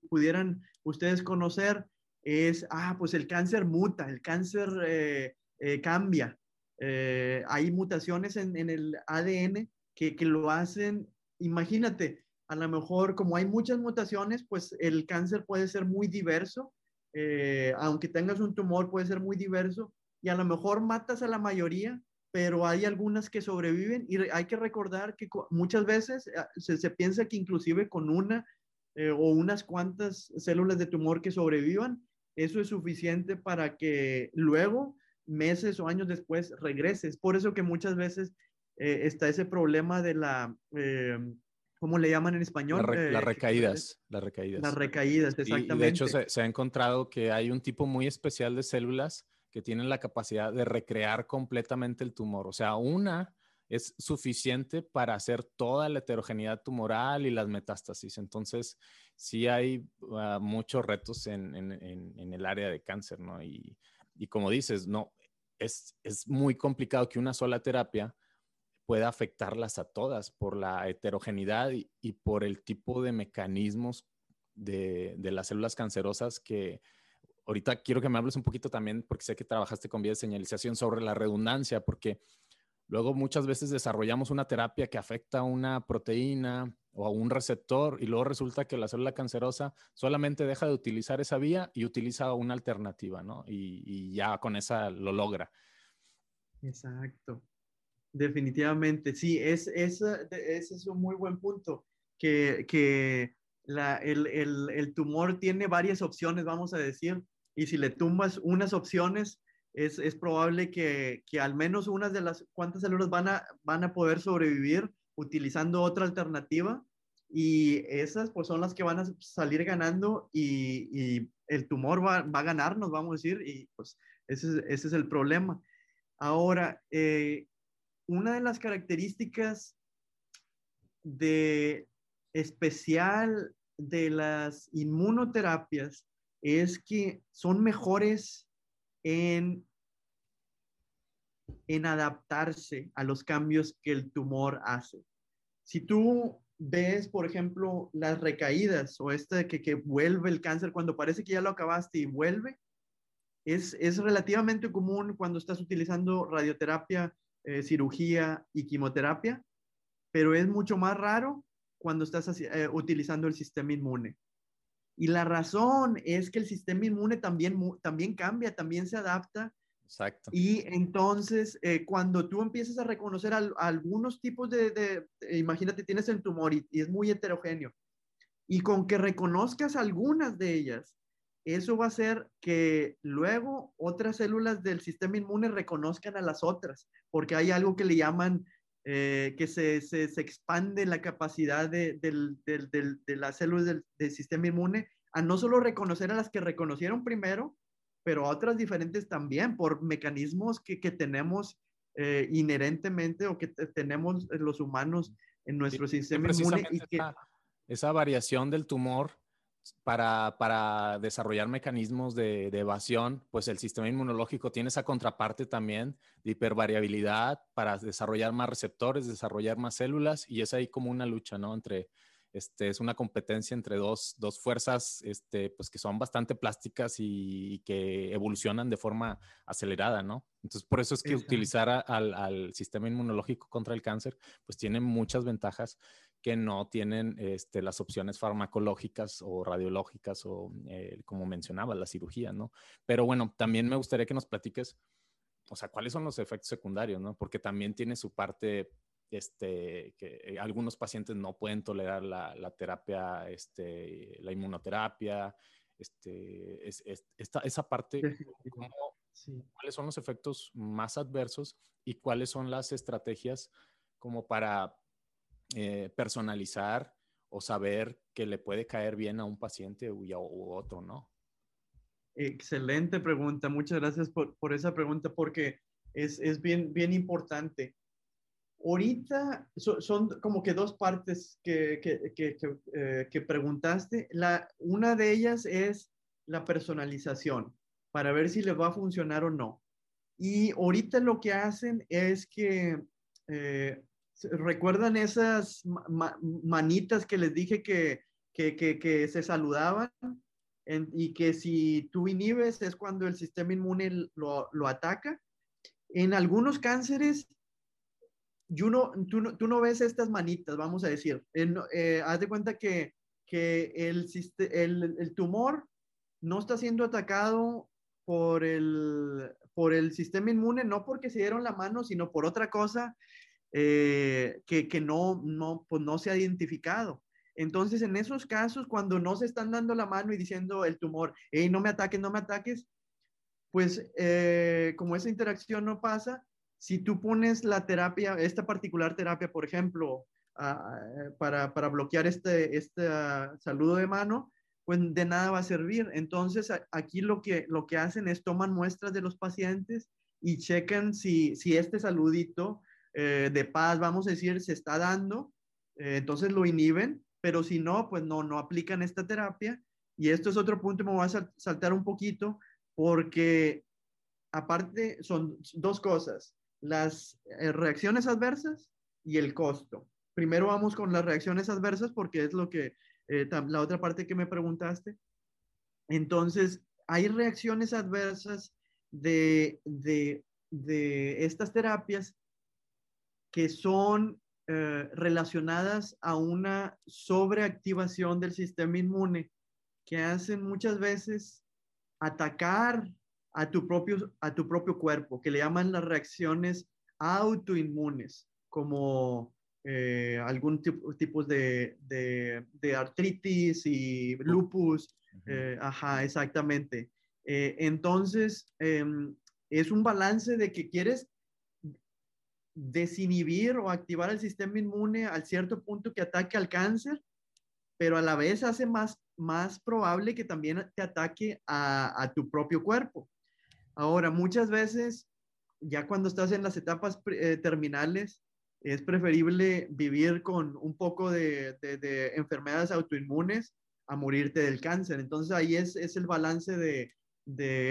pudieran 0.08 0.62
ustedes 0.84 1.22
conocer, 1.22 1.84
es, 2.22 2.66
ah, 2.70 2.96
pues 2.98 3.14
el 3.14 3.26
cáncer 3.26 3.64
muta, 3.64 4.08
el 4.08 4.20
cáncer 4.22 4.68
eh, 4.86 5.34
eh, 5.58 5.80
cambia. 5.80 6.36
hay 6.78 7.70
mutaciones 7.70 8.36
en, 8.36 8.56
el 8.56 8.96
ADN 9.06 9.68
que, 9.94 10.16
lo 10.20 10.50
hacen, 10.50 11.06
imagínate, 11.38 12.24
a 12.48 12.56
lo 12.56 12.68
mejor 12.68 13.14
como 13.14 13.36
hay 13.36 13.44
muchas 13.44 13.78
mutaciones, 13.78 14.44
pues 14.48 14.74
el 14.80 15.06
cáncer 15.06 15.44
puede 15.44 15.68
ser 15.68 15.84
muy 15.84 16.06
diverso, 16.06 16.72
aunque 17.78 18.08
tengas 18.08 18.40
un 18.40 18.54
tumor 18.54 18.90
puede 18.90 19.06
ser 19.06 19.20
muy 19.20 19.36
diverso 19.36 19.92
y 20.22 20.28
a 20.28 20.34
lo 20.34 20.44
mejor 20.44 20.80
matas 20.80 21.22
a 21.22 21.28
la 21.28 21.38
mayoría, 21.38 22.00
pero 22.32 22.66
hay 22.66 22.84
algunas 22.84 23.28
que 23.28 23.40
sobreviven 23.40 24.06
y 24.08 24.18
hay 24.30 24.44
que 24.44 24.56
recordar 24.56 25.16
que 25.16 25.28
muchas 25.50 25.84
veces 25.84 26.28
eh, 26.28 26.76
se, 26.76 26.90
piensa 26.90 27.24
que 27.24 27.36
inclusive 27.36 27.88
con 27.88 28.08
una 28.08 28.46
eh, 28.94 29.10
o 29.10 29.30
unas 29.30 29.64
cuantas 29.64 30.32
células 30.36 30.78
de 30.78 30.86
tumor 30.86 31.22
que 31.22 31.30
sobrevivan, 31.30 32.02
eso 32.36 32.60
es 32.60 32.68
suficiente 32.68 33.36
para 33.36 33.76
que 33.76 34.30
luego, 34.34 34.96
meses 35.26 35.80
o 35.80 35.88
años 35.88 36.08
después, 36.08 36.52
regreses. 36.60 37.16
Por 37.16 37.36
eso 37.36 37.54
que 37.54 37.62
muchas 37.62 37.96
veces 37.96 38.32
eh, 38.76 39.00
está 39.04 39.28
ese 39.28 39.44
problema 39.44 40.02
de 40.02 40.14
la, 40.14 40.56
¿cómo 41.80 41.98
le 41.98 42.10
llaman 42.10 42.36
en 42.36 42.42
español? 42.42 42.86
las 43.12 43.24
recaídas, 43.24 44.00
las 44.08 44.22
recaídas. 44.22 44.62
Las 44.62 44.74
recaídas, 44.74 45.36
exactamente. 45.36 45.74
Y, 45.74 45.78
de 45.78 45.88
hecho 45.88 46.06
se, 46.06 46.28
se 46.28 46.42
ha 46.42 46.44
encontrado 46.44 47.10
que 47.10 47.32
hay 47.32 47.50
un 47.50 47.60
tipo 47.60 47.86
muy 47.86 48.06
especial 48.06 48.54
de 48.54 48.62
células 48.62 49.26
que 49.50 49.62
tienen 49.62 49.88
la 49.88 49.98
capacidad 49.98 50.52
de 50.52 50.64
recrear 50.64 51.26
completamente 51.26 52.04
el 52.04 52.14
tumor. 52.14 52.46
O 52.46 52.52
sea, 52.52 52.76
una 52.76 53.34
es 53.70 53.94
suficiente 53.98 54.82
para 54.82 55.14
hacer 55.14 55.44
toda 55.44 55.88
la 55.88 56.00
heterogeneidad 56.00 56.60
tumoral 56.62 57.24
y 57.24 57.30
las 57.30 57.46
metástasis. 57.46 58.18
Entonces, 58.18 58.76
sí 59.14 59.46
hay 59.46 59.86
ah, 60.12 60.38
muchos 60.42 60.84
retos 60.84 61.28
en, 61.28 61.54
el 61.54 62.46
área 62.46 62.68
de 62.68 62.82
cáncer, 62.82 63.20
¿no? 63.20 63.40
Y, 63.42 63.76
como 64.28 64.50
dices, 64.50 64.88
no, 64.88 65.12
es, 65.58 65.94
muy 66.26 66.56
complicado 66.56 67.08
que 67.08 67.20
una 67.20 67.32
sola 67.32 67.62
terapia 67.62 68.14
pueda 68.90 69.06
afectarlas 69.06 69.78
a 69.78 69.84
todas 69.84 70.32
por 70.32 70.56
la 70.56 70.88
heterogeneidad 70.88 71.70
y, 71.70 72.12
por 72.24 72.42
el 72.42 72.64
tipo 72.64 73.02
de 73.04 73.12
mecanismos 73.12 74.04
de, 74.56 75.14
de 75.16 75.30
las 75.30 75.46
células 75.46 75.76
cancerosas 75.76 76.40
que, 76.40 76.80
ahorita 77.46 77.76
quiero 77.76 78.00
que 78.00 78.08
me 78.08 78.18
hables 78.18 78.34
un 78.34 78.42
poquito 78.42 78.68
también, 78.68 79.04
porque 79.06 79.22
sé 79.22 79.36
que 79.36 79.44
trabajaste 79.44 79.88
con 79.88 80.02
vía 80.02 80.10
de 80.10 80.16
señalización 80.16 80.74
sobre 80.74 81.02
la 81.02 81.14
redundancia, 81.14 81.84
porque 81.84 82.20
luego 82.88 83.14
muchas 83.14 83.46
veces 83.46 83.70
desarrollamos 83.70 84.32
una 84.32 84.48
terapia 84.48 84.88
que 84.88 84.98
afecta 84.98 85.38
a 85.38 85.44
una 85.44 85.86
proteína 85.86 86.76
o 86.90 87.06
a 87.06 87.10
un 87.10 87.30
receptor 87.30 87.96
y 88.02 88.06
luego 88.06 88.24
resulta 88.24 88.64
que 88.64 88.76
la 88.76 88.88
célula 88.88 89.12
cancerosa 89.12 89.72
solamente 89.94 90.46
deja 90.46 90.66
de 90.66 90.74
utilizar 90.74 91.20
esa 91.20 91.38
vía 91.38 91.70
y 91.74 91.84
utiliza 91.84 92.32
una 92.32 92.54
alternativa, 92.54 93.22
¿no? 93.22 93.44
Y, 93.46 94.12
ya 94.14 94.38
con 94.38 94.56
esa 94.56 94.90
lo 94.90 95.12
logra. 95.12 95.52
Exacto. 96.60 97.40
Definitivamente, 98.12 99.14
sí, 99.14 99.38
es, 99.38 99.68
ese 99.68 100.26
es 100.30 100.86
un 100.86 101.00
muy 101.00 101.14
buen 101.14 101.38
punto, 101.38 101.86
que, 102.18 102.66
que 102.68 103.34
la, 103.64 103.96
el, 103.98 104.26
el, 104.26 104.68
el, 104.70 104.94
tumor 104.94 105.38
tiene 105.38 105.68
varias 105.68 106.02
opciones, 106.02 106.44
vamos 106.44 106.74
a 106.74 106.78
decir, 106.78 107.22
y 107.54 107.66
si 107.66 107.76
le 107.76 107.90
tumbas 107.90 108.38
unas 108.38 108.72
opciones, 108.72 109.40
es, 109.74 109.98
es 109.98 110.16
probable 110.16 110.70
que, 110.70 111.22
que, 111.26 111.40
al 111.40 111.54
menos 111.54 111.86
unas 111.86 112.12
de 112.12 112.20
las 112.20 112.44
cuantas 112.52 112.82
células 112.82 113.08
van 113.08 113.28
a, 113.28 113.46
van 113.62 113.84
a 113.84 113.92
poder 113.92 114.20
sobrevivir 114.20 114.90
utilizando 115.14 115.82
otra 115.82 116.04
alternativa 116.04 116.84
y 117.28 117.84
esas 117.88 118.30
pues 118.30 118.48
son 118.48 118.60
las 118.60 118.74
que 118.74 118.82
van 118.82 118.98
a 118.98 119.04
salir 119.20 119.62
ganando 119.64 120.30
y, 120.32 120.88
y 120.92 121.32
el 121.46 121.68
tumor 121.68 122.04
va, 122.04 122.22
va, 122.22 122.40
a 122.40 122.44
ganarnos, 122.44 122.90
vamos 122.90 123.12
a 123.12 123.16
decir, 123.16 123.40
y 123.46 123.68
pues 123.76 123.96
ese, 124.26 124.64
ese 124.68 124.88
es 124.88 124.92
el 124.92 125.08
problema. 125.08 125.62
Ahora, 126.18 126.82
eh, 126.90 127.46
una 128.10 128.34
de 128.34 128.40
las 128.40 128.58
características 128.58 129.76
de 131.04 131.88
especial 132.32 133.54
de 133.78 134.10
las 134.10 134.68
inmunoterapias 134.72 136.06
es 136.42 136.82
que 136.82 137.22
son 137.30 137.62
mejores 137.62 138.48
en, 139.04 139.64
en 141.68 141.86
adaptarse 141.86 142.90
a 142.94 143.04
los 143.04 143.22
cambios 143.22 143.78
que 143.80 143.92
el 143.92 144.10
tumor 144.10 144.60
hace. 144.64 145.04
Si 145.64 145.80
tú 145.80 146.42
ves, 146.58 147.08
por 147.08 147.26
ejemplo, 147.26 147.90
las 147.92 148.20
recaídas 148.20 149.00
o 149.00 149.12
este 149.12 149.46
que, 149.46 149.62
que 149.62 149.74
vuelve 149.74 150.30
el 150.30 150.40
cáncer 150.40 150.72
cuando 150.72 150.96
parece 150.96 151.22
que 151.22 151.34
ya 151.34 151.40
lo 151.40 151.50
acabaste 151.50 152.00
y 152.00 152.06
vuelve, 152.06 152.58
es, 153.46 153.74
es 153.80 153.98
relativamente 153.98 154.70
común 154.72 155.14
cuando 155.16 155.38
estás 155.38 155.60
utilizando 155.60 156.24
radioterapia, 156.24 157.14
eh, 157.44 157.62
cirugía 157.62 158.46
y 158.52 158.66
quimioterapia, 158.66 159.42
pero 160.12 160.34
es 160.34 160.46
mucho 160.46 160.76
más 160.76 160.96
raro 160.96 161.44
cuando 161.78 162.04
estás 162.04 162.40
eh, 162.40 162.68
utilizando 162.70 163.26
el 163.26 163.34
sistema 163.34 163.72
inmune. 163.72 164.16
Y 164.96 165.06
la 165.06 165.24
razón 165.24 166.00
es 166.04 166.30
que 166.30 166.40
el 166.40 166.46
sistema 166.46 166.84
inmune 166.84 167.16
también, 167.16 167.58
también 167.82 168.14
cambia, 168.14 168.54
también 168.54 168.86
se 168.86 168.98
adapta. 168.98 169.54
Exacto. 169.84 170.30
Y 170.32 170.62
entonces, 170.66 171.58
eh, 171.62 171.86
cuando 171.86 172.28
tú 172.28 172.42
empiezas 172.42 172.76
a 172.78 172.84
reconocer 172.84 173.32
algunos 173.56 174.20
tipos 174.20 174.50
de, 174.50 175.06
imagínate, 175.30 175.84
tienes 175.84 176.08
el 176.10 176.22
tumor 176.22 176.52
y, 176.52 176.68
es 176.70 176.90
muy 176.90 177.10
heterogéneo, 177.10 177.72
y 178.46 178.60
con 178.60 178.86
que 178.86 178.98
reconozcas 178.98 179.76
algunas 179.76 180.36
de 180.36 180.54
ellas, 180.54 180.99
eso 181.44 181.76
va 181.76 181.86
a 181.86 181.88
hacer 181.88 182.28
que 182.40 182.96
luego 183.02 183.74
otras 183.76 184.16
células 184.16 184.62
del 184.62 184.80
sistema 184.80 185.16
inmune 185.16 185.48
reconozcan 185.48 186.16
a 186.16 186.20
las 186.20 186.42
otras, 186.42 186.88
porque 187.10 187.34
hay 187.34 187.50
algo 187.50 187.76
que 187.76 187.84
le 187.84 187.96
llaman 187.96 188.44
eh, 188.84 189.34
que 189.36 189.46
se, 189.46 189.80
se, 189.82 190.08
se, 190.08 190.20
expande 190.20 190.86
la 190.86 191.02
capacidad 191.02 191.68
de, 191.68 191.98
de 192.00 193.16
las 193.16 193.36
células 193.36 193.66
del, 193.66 194.10
sistema 194.10 194.46
inmune 194.46 194.88
a 195.12 195.20
no 195.20 195.36
solo 195.36 195.60
reconocer 195.60 196.10
a 196.10 196.14
las 196.14 196.30
que 196.30 196.40
reconocieron 196.40 197.04
primero, 197.04 197.56
pero 198.04 198.24
a 198.24 198.30
otras 198.30 198.56
diferentes 198.56 199.08
también 199.08 199.56
por 199.56 199.82
mecanismos 199.82 200.60
que, 200.60 200.80
que 200.80 200.90
tenemos 200.90 201.60
eh, 201.96 202.28
inherentemente 202.32 203.26
o 203.26 203.36
que 203.36 203.48
tenemos 203.48 204.26
los 204.30 204.60
humanos 204.60 205.12
en 205.44 205.58
nuestro 205.58 205.86
sistema 205.86 206.30
inmune. 206.32 206.66
Y 206.70 206.80
que, 206.80 207.00
esa 207.68 207.92
variación 207.92 208.50
del 208.50 208.66
tumor 208.66 209.12
para, 209.82 210.36
para 210.38 210.98
desarrollar 210.98 211.48
mecanismos 211.48 212.14
de, 212.14 212.46
evasión, 212.48 213.24
pues 213.30 213.48
el 213.48 213.58
sistema 213.58 213.88
inmunológico 213.88 214.50
tiene 214.50 214.68
esa 214.68 214.82
contraparte 214.82 215.46
también 215.46 215.98
de 216.22 216.32
hipervariabilidad 216.32 217.40
para 217.54 217.78
desarrollar 217.78 218.32
más 218.32 218.48
receptores, 218.48 219.06
desarrollar 219.06 219.56
más 219.56 219.76
células 219.76 220.26
y 220.28 220.42
es 220.42 220.54
ahí 220.54 220.68
como 220.68 220.90
una 220.90 221.06
lucha, 221.06 221.38
¿no? 221.38 221.54
Entre, 221.54 221.88
Este, 222.32 222.68
es 222.68 222.78
una 222.78 222.94
competencia 222.94 223.54
entre 223.54 223.76
dos, 223.76 224.14
dos 224.18 224.38
fuerzas 224.38 225.02
este, 225.02 225.50
pues 225.50 225.68
que 225.68 225.78
son 225.78 225.98
bastante 225.98 226.36
plásticas 226.36 226.96
y, 226.98 227.60
que 227.64 228.12
evolucionan 228.12 228.70
de 228.70 228.76
forma 228.76 229.18
acelerada, 229.46 230.02
¿no? 230.02 230.24
Entonces, 230.42 230.62
por 230.62 230.80
eso 230.80 230.94
es 230.94 231.02
que 231.02 231.16
utilizar 231.16 231.68
al, 231.68 232.14
al, 232.14 232.54
sistema 232.54 232.86
inmunológico 232.88 233.48
contra 233.48 233.74
el 233.74 233.82
cáncer, 233.82 234.16
pues 234.46 234.56
tiene 234.56 234.78
muchas 234.80 235.24
ventajas 235.24 235.78
que 236.22 236.36
no 236.36 236.68
tienen 236.68 237.16
este, 237.18 237.62
las 237.62 237.80
opciones 237.80 238.18
farmacológicas 238.18 239.22
o 239.22 239.42
radiológicas 239.44 240.24
o, 240.26 240.52
eh, 240.68 241.00
como 241.04 241.26
mencionaba, 241.26 241.74
la 241.74 241.86
cirugía, 241.86 242.32
¿no? 242.32 242.52
Pero 242.86 243.06
bueno, 243.06 243.34
también 243.36 243.68
me 243.68 243.76
gustaría 243.76 244.06
que 244.06 244.14
nos 244.14 244.26
platiques, 244.26 244.76
o 245.48 245.56
sea, 245.56 245.68
cuáles 245.68 245.92
son 245.92 246.04
los 246.04 246.18
efectos 246.18 246.48
secundarios, 246.48 247.00
¿no? 247.00 247.16
Porque 247.16 247.38
también 247.38 247.74
tiene 247.74 247.96
su 247.96 248.12
parte 248.12 248.70
este, 249.10 249.94
que 249.96 250.20
eh, 250.24 250.38
algunos 250.38 250.76
pacientes 250.76 251.16
no 251.16 251.36
pueden 251.36 251.64
tolerar 251.64 252.02
la, 252.02 252.34
la 252.36 252.50
terapia, 252.50 253.28
este, 253.28 254.16
la 254.20 254.32
inmunoterapia, 254.32 255.34
este, 255.78 256.68
es, 256.68 256.82
esta, 257.16 257.40
esa 257.40 257.68
parte, 257.68 258.02
¿cuáles 259.52 259.74
son 259.74 259.86
los 259.86 259.96
efectos 259.96 260.50
más 260.54 260.98
adversos 260.98 261.56
y 261.84 261.94
cuáles 261.94 262.30
son 262.30 262.50
las 262.50 262.72
estrategias 262.72 263.50
como 263.98 264.26
para 264.26 264.76
eh, 265.54 265.90
personalizar 265.96 266.94
o 267.28 267.40
saber 267.40 268.00
que 268.14 268.26
le 268.26 268.38
puede 268.38 268.66
caer 268.66 268.96
bien 268.96 269.20
a 269.20 269.24
un 269.24 269.38
paciente 269.38 269.90
u, 269.90 270.04
u 270.04 270.52
otro, 270.52 270.80
¿no? 270.80 271.10
Excelente 272.14 273.00
pregunta. 273.00 273.48
Muchas 273.48 273.80
gracias 273.80 274.10
por, 274.10 274.52
esa 274.52 274.74
pregunta 274.74 275.12
porque 275.14 275.60
es, 275.94 276.40
bien, 276.42 276.92
importante. 276.92 277.74
Ahorita 278.62 279.48
son 279.56 280.20
como 280.20 280.42
que 280.42 280.52
dos 280.52 280.74
partes 280.74 281.40
eh, 281.44 281.80
que, 283.10 283.20
preguntaste. 283.22 284.08
La, 284.10 284.46
una 284.58 284.96
de 284.96 285.12
ellas 285.12 285.46
es 285.46 285.90
la 286.26 286.44
personalización 286.44 287.56
para 287.90 288.12
ver 288.12 288.28
si 288.28 288.42
le 288.42 288.52
va 288.52 288.68
a 288.68 288.72
funcionar 288.72 289.24
o 289.24 289.30
no. 289.30 289.62
Y 290.18 290.50
ahorita 290.50 291.00
lo 291.00 291.20
que 291.20 291.32
hacen 291.32 291.86
es 291.88 292.26
que, 292.26 292.82
eh, 293.28 293.82
¿recuerdan 294.30 294.96
esas 294.96 295.62
manitas 296.42 297.06
que 297.06 297.18
les 297.18 297.34
dije 297.34 297.62
que, 297.62 298.02
que, 298.32 298.56
que 298.56 299.08
se 299.08 299.22
saludaban? 299.22 299.90
y 300.92 301.12
que 301.14 301.32
si 301.32 301.88
tú 301.90 302.06
inhibes 302.06 302.62
es 302.62 302.76
cuando 302.76 303.08
el 303.08 303.16
sistema 303.16 303.52
inmune 303.52 304.08
lo, 304.14 304.48
lo 304.52 304.68
ataca. 304.68 305.20
En 305.88 306.14
algunos 306.14 306.60
cánceres 306.60 307.26
no, 308.50 308.92
tú, 309.08 309.20
no, 309.20 309.36
tú, 309.36 309.46
no, 309.46 309.60
ves 309.60 309.80
estas 309.80 310.10
manitas, 310.10 310.56
vamos 310.56 310.84
a 310.84 310.88
decir. 310.88 311.24
Eh, 311.34 312.02
haz 312.04 312.20
de 312.20 312.28
cuenta 312.28 312.58
que, 312.58 312.94
que 313.26 313.72
el, 313.76 314.06
el, 314.38 314.96
el, 314.98 315.14
tumor 315.14 315.68
no 316.20 316.38
está 316.38 316.56
siendo 316.56 316.84
atacado 316.84 317.68
por 318.04 318.44
el, 318.44 319.32
por 319.54 319.72
el 319.72 319.92
sistema 319.92 320.30
inmune, 320.30 320.64
no 320.64 320.84
porque 320.84 321.10
se 321.10 321.20
dieron 321.20 321.44
la 321.44 321.52
mano, 321.52 321.84
sino 321.84 322.10
por 322.10 322.26
otra 322.26 322.50
cosa 322.50 322.96
eh, 323.52 324.42
que, 324.46 324.68
que, 324.68 324.80
no, 324.80 325.20
no, 325.24 325.66
pues 325.68 325.82
no 325.82 325.98
se 325.98 326.10
ha 326.10 326.16
identificado. 326.16 327.02
Entonces, 327.34 327.82
en 327.82 327.96
esos 327.96 328.26
casos, 328.26 328.66
cuando 328.66 328.98
no 328.98 329.16
se 329.16 329.26
están 329.26 329.50
dando 329.50 329.74
la 329.74 329.86
mano 329.86 330.12
y 330.12 330.16
diciendo 330.16 330.64
el 330.64 330.78
tumor, 330.78 331.14
hey, 331.30 331.48
no 331.48 331.60
me 331.60 331.70
ataques, 331.70 332.00
no 332.00 332.10
me 332.10 332.18
ataques, 332.18 332.66
pues 333.50 333.90
eh, 333.96 334.74
como 334.76 334.94
esa 334.94 335.08
interacción 335.08 335.64
no 335.64 335.80
pasa, 335.80 336.24
si 336.58 336.78
tú 336.78 337.00
pones 337.00 337.44
la 337.44 337.66
terapia, 337.66 338.14
esta 338.14 338.46
particular 338.46 338.94
terapia, 338.94 339.32
por 339.32 339.44
ejemplo, 339.44 340.06
para, 341.18 341.52
para, 341.52 341.68
bloquear 341.68 342.06
este, 342.06 342.56
este 342.56 342.88
saludo 343.40 343.76
de 343.76 343.86
mano, 343.86 344.32
pues 344.64 344.78
de 344.94 345.04
nada 345.04 345.30
va 345.30 345.38
a 345.38 345.42
servir. 345.42 345.90
Entonces, 345.92 346.52
aquí 346.70 347.00
lo 347.00 347.22
que, 347.22 347.46
lo 347.48 347.66
que 347.66 347.76
hacen 347.76 348.08
es 348.08 348.22
toman 348.22 348.52
muestras 348.52 348.92
de 348.92 349.00
los 349.00 349.16
pacientes 349.16 349.90
y 350.20 350.38
checan 350.38 350.94
si, 350.94 351.36
si 351.36 351.56
este 351.56 351.78
saludito 351.78 352.60
eh, 352.94 353.30
de 353.32 353.44
paz, 353.44 353.78
vamos 353.78 354.06
a 354.06 354.10
decir, 354.10 354.40
se 354.40 354.52
está 354.52 354.78
dando, 354.78 355.32
eh, 355.76 355.98
entonces 355.98 356.32
lo 356.32 356.44
inhiben, 356.44 357.04
pero 357.20 357.42
si 357.42 357.60
no, 357.60 357.88
pues 357.88 358.02
no, 358.02 358.22
no 358.22 358.38
aplican 358.38 358.82
esta 358.82 359.06
terapia. 359.06 359.62
Y 359.96 360.08
esto 360.08 360.30
es 360.30 360.36
otro 360.36 360.60
punto, 360.60 360.82
me 360.82 360.92
voy 360.92 361.06
a 361.06 361.32
saltar 361.36 361.72
un 361.72 361.84
poquito, 361.84 362.40
porque 362.74 363.64
aparte 364.32 365.02
son 365.02 365.38
dos 365.54 365.80
cosas 365.80 366.34
las 366.62 367.18
eh, 367.38 367.52
reacciones 367.52 368.06
adversas 368.06 368.70
y 369.04 369.18
el 369.18 369.34
costo. 369.34 369.88
Primero 370.14 370.48
vamos 370.48 370.74
con 370.74 370.92
las 370.92 371.04
reacciones 371.04 371.48
adversas 371.48 371.92
porque 371.92 372.24
es 372.24 372.32
lo 372.32 372.50
que, 372.50 372.76
la 373.08 373.60
otra 373.60 373.80
parte 373.80 374.06
que 374.06 374.14
me 374.14 374.26
preguntaste. 374.26 374.96
Entonces, 375.88 376.62
hay 376.86 377.08
reacciones 377.08 377.72
adversas 377.72 378.54
de, 378.92 379.60
de, 379.64 380.24
de 380.50 381.24
estas 381.24 381.52
terapias 381.52 382.14
que 383.30 383.48
son 383.48 384.20
eh, 384.46 384.88
relacionadas 384.94 385.96
a 386.00 386.16
una 386.16 386.78
sobreactivación 386.86 388.20
del 388.20 388.32
sistema 388.32 388.78
inmune 388.78 389.30
que 389.86 389.98
hacen 389.98 390.42
muchas 390.42 390.78
veces 390.78 391.44
atacar 392.00 392.90
a 393.32 393.50
tu 393.50 393.66
propio, 393.66 394.12
a 394.20 394.34
tu 394.34 394.48
propio 394.48 394.78
cuerpo, 394.78 395.20
que 395.20 395.30
le 395.30 395.38
llaman 395.38 395.72
las 395.72 395.84
reacciones 395.84 396.68
autoinmunes, 396.98 398.28
como 398.48 399.34
eh, 399.64 400.18
algún 400.24 400.62
tipo 400.62 400.94
tipos 400.96 401.28
de, 401.28 401.76
de, 401.88 402.76
artritis 402.76 403.66
y 403.66 404.16
lupus. 404.16 404.96
Eh, 405.26 405.58
ajá, 405.60 406.02
exactamente. 406.02 406.90
Eh, 407.24 407.56
entonces, 407.58 408.52
em, 408.58 409.14
es 409.50 409.70
un 409.70 409.82
balance 409.82 410.36
de 410.36 410.52
que 410.52 410.68
quieres 410.70 411.08
desinhibir 412.54 413.56
o 413.56 413.70
activar 413.70 414.10
el 414.10 414.20
sistema 414.20 414.58
inmune 414.58 415.06
al 415.06 415.24
cierto 415.24 415.62
punto 415.62 415.92
que 415.92 416.02
ataque 416.02 416.36
al 416.36 416.48
cáncer, 416.48 417.00
pero 417.78 417.96
a 417.96 418.02
la 418.02 418.16
vez 418.16 418.42
hace 418.42 418.66
más, 418.66 418.98
más 419.16 419.60
probable 419.60 420.14
que 420.14 420.24
también 420.24 420.70
te 420.74 420.82
ataque 420.82 421.40
a, 421.46 422.12
tu 422.14 422.28
propio 422.28 422.62
cuerpo. 422.62 423.08
Ahora, 423.74 424.10
muchas 424.10 424.50
veces, 424.50 425.08
ya 425.60 425.86
cuando 425.86 426.08
estás 426.08 426.32
en 426.32 426.42
las 426.42 426.56
etapas 426.56 427.00
eh, 427.06 427.38
terminales, 427.38 428.20
es 428.60 428.82
preferible 428.82 429.68
vivir 429.70 430.22
con 430.22 430.56
un 430.56 430.76
poco 430.76 431.10
de, 431.10 431.56
enfermedades 432.14 432.70
autoinmunes 432.70 433.54
a 433.86 433.96
morirte 433.96 434.40
del 434.40 434.60
cáncer. 434.60 435.00
Entonces 435.00 435.32
ahí 435.32 435.56
es, 435.56 435.76
el 435.96 436.06
balance 436.06 436.56
de, 436.56 436.92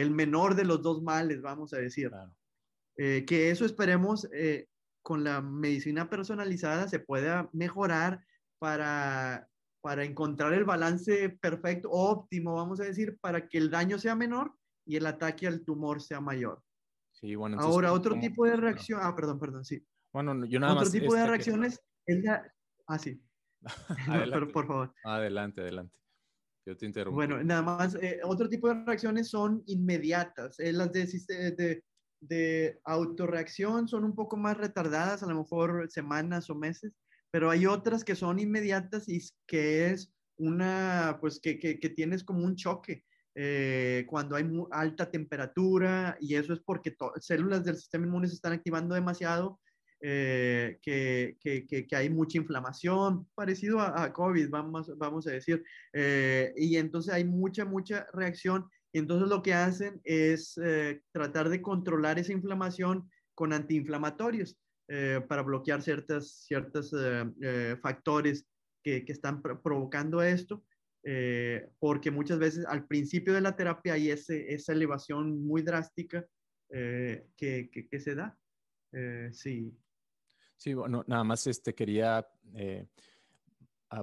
el 0.02 0.12
menor 0.12 0.56
de 0.56 0.65
los 0.65 0.82
dos 0.82 1.04
males, 1.04 1.42
vamos 1.42 1.74
a 1.74 1.78
decir. 1.78 2.12
Eh, 3.02 3.24
que 3.26 3.50
eso 3.50 3.64
esperemos 3.64 4.28
eh, 4.34 4.68
con 5.02 5.24
la 5.24 5.42
medicina 5.42 6.10
personalizada 6.10 6.90
se 6.90 7.00
pueda 7.00 7.50
mejorar 7.54 8.26
para, 8.60 9.48
para 9.80 10.04
encontrar 10.04 10.52
el 10.52 10.66
balance 10.66 11.30
perfecto, 11.30 11.90
óptimo, 11.90 12.56
vamos 12.56 12.82
a 12.82 12.84
decir, 12.84 13.18
para 13.22 13.48
que 13.48 13.58
el 13.58 13.70
daño 13.70 13.98
sea 14.00 14.16
menor 14.16 14.54
y 14.86 14.98
el 14.98 15.06
ataque 15.06 15.48
al 15.48 15.64
tumor 15.64 16.02
sea 16.02 16.20
mayor. 16.20 16.62
Sí, 17.14 17.36
bueno, 17.36 17.58
Ahora, 17.62 17.94
otro 17.94 18.20
tipo 18.20 18.46
de 18.46 18.58
reacción, 18.58 19.00
ah, 19.02 19.16
perdón, 19.16 19.40
perdón, 19.40 19.64
sí. 19.64 19.82
Bueno, 20.12 20.46
yo 20.46 20.60
nada 20.60 20.74
otro 20.74 20.82
más. 20.82 20.90
Otro 20.90 21.00
tipo 21.00 21.14
de 21.14 21.20
este, 21.20 21.30
reacciones 21.30 21.82
es 22.06 22.22
la, 22.22 22.54
ah, 22.88 23.00
sí. 23.00 23.22
adelante, 24.10 24.52
por, 24.52 24.68
favor. 24.68 24.94
Adelante, 25.06 25.62
adelante. 25.62 25.96
Yo 26.66 26.76
te 26.76 26.86
interrumpo. 26.86 27.16
Bueno, 27.16 27.42
nada 27.46 27.62
más, 27.62 27.96
eh, 27.96 28.20
otro 28.26 28.50
tipo 28.50 28.68
de 28.68 28.84
reacciones 28.84 29.30
son 29.30 29.64
inmediatas. 29.68 30.60
Eh, 30.60 30.74
las 30.74 30.92
de, 30.92 31.06
de, 31.52 31.84
de 32.22 32.80
autorreacción 32.84 33.88
son 33.88 34.04
un 34.04 34.16
poco 34.16 34.38
más 34.38 34.58
retardadas, 34.58 35.24
a 35.24 35.28
lo 35.28 35.36
mejor 35.36 35.90
semanas 35.90 36.50
o 36.50 36.56
meses, 36.56 36.94
pero 37.32 37.50
hay 37.50 37.66
otras 37.66 38.04
que 38.04 38.16
son 38.16 38.40
inmediatas 38.40 39.08
y 39.08 39.22
que 39.48 39.92
es 39.92 40.12
una, 40.38 41.18
pues 41.22 41.40
que, 41.40 41.60
que, 41.60 41.80
que 41.80 41.90
tienes 41.90 42.24
como 42.24 42.44
un 42.44 42.56
choque. 42.56 43.04
Eh, 43.36 44.06
cuando 44.10 44.36
hay 44.36 44.46
alta 44.72 45.10
temperatura 45.10 46.18
y 46.20 46.36
eso 46.36 46.52
es 46.52 46.60
porque 46.60 46.96
células 47.22 47.64
del 47.64 47.78
sistema 47.78 48.06
inmune 48.06 48.28
se 48.28 48.34
están 48.34 48.54
activando 48.54 48.96
demasiado, 48.96 49.60
eh, 50.02 50.80
que, 50.82 51.38
que, 51.40 51.96
hay 51.96 52.10
mucha 52.10 52.38
inflamación, 52.38 53.28
parecido 53.36 53.80
a, 53.82 54.12
COVID, 54.14 54.50
vamos, 54.50 54.98
vamos 54.98 55.28
a 55.28 55.32
decir, 55.32 55.64
eh, 55.94 56.54
y 56.56 56.78
entonces 56.78 57.14
hay 57.14 57.24
mucha, 57.24 57.66
mucha 57.66 58.08
reacción. 58.14 58.66
Y 58.91 58.99
entonces 58.99 59.30
lo 59.30 59.41
que 59.43 59.54
hacen 59.54 60.02
es 60.04 60.60
tratar 61.12 61.49
de 61.49 61.62
controlar 61.62 62.17
esa 62.17 62.34
inflamación 62.34 63.10
con 63.36 63.54
antiinflamatorios 63.54 64.58
para 65.28 65.43
bloquear 65.43 65.82
ciertos 65.84 66.45
ciertas 66.45 66.91
factores 67.82 68.47
que, 68.84 69.06
que 69.06 69.12
están 69.12 69.41
provocando 69.41 70.23
esto. 70.23 70.63
Eh, 71.04 71.69
porque 71.80 72.12
muchas 72.12 72.39
veces 72.39 72.65
al 72.65 72.86
principio 72.86 73.34
de 73.34 73.41
la 73.41 73.56
terapia 73.56 73.93
hay 73.93 74.12
ese, 74.12 74.54
esa 74.54 74.73
elevación 74.73 75.45
muy 75.45 75.62
drástica 75.62 76.25
eh, 76.69 77.25
que, 77.38 77.69
que, 77.71 77.99
se 77.99 78.15
da. 78.15 78.38
Eh, 78.91 79.30
sí. 79.32 79.73
Sí, 80.58 80.73
bueno, 80.73 81.06
nada 81.08 81.23
más 81.23 81.47
este, 81.47 81.73
quería 81.73 82.28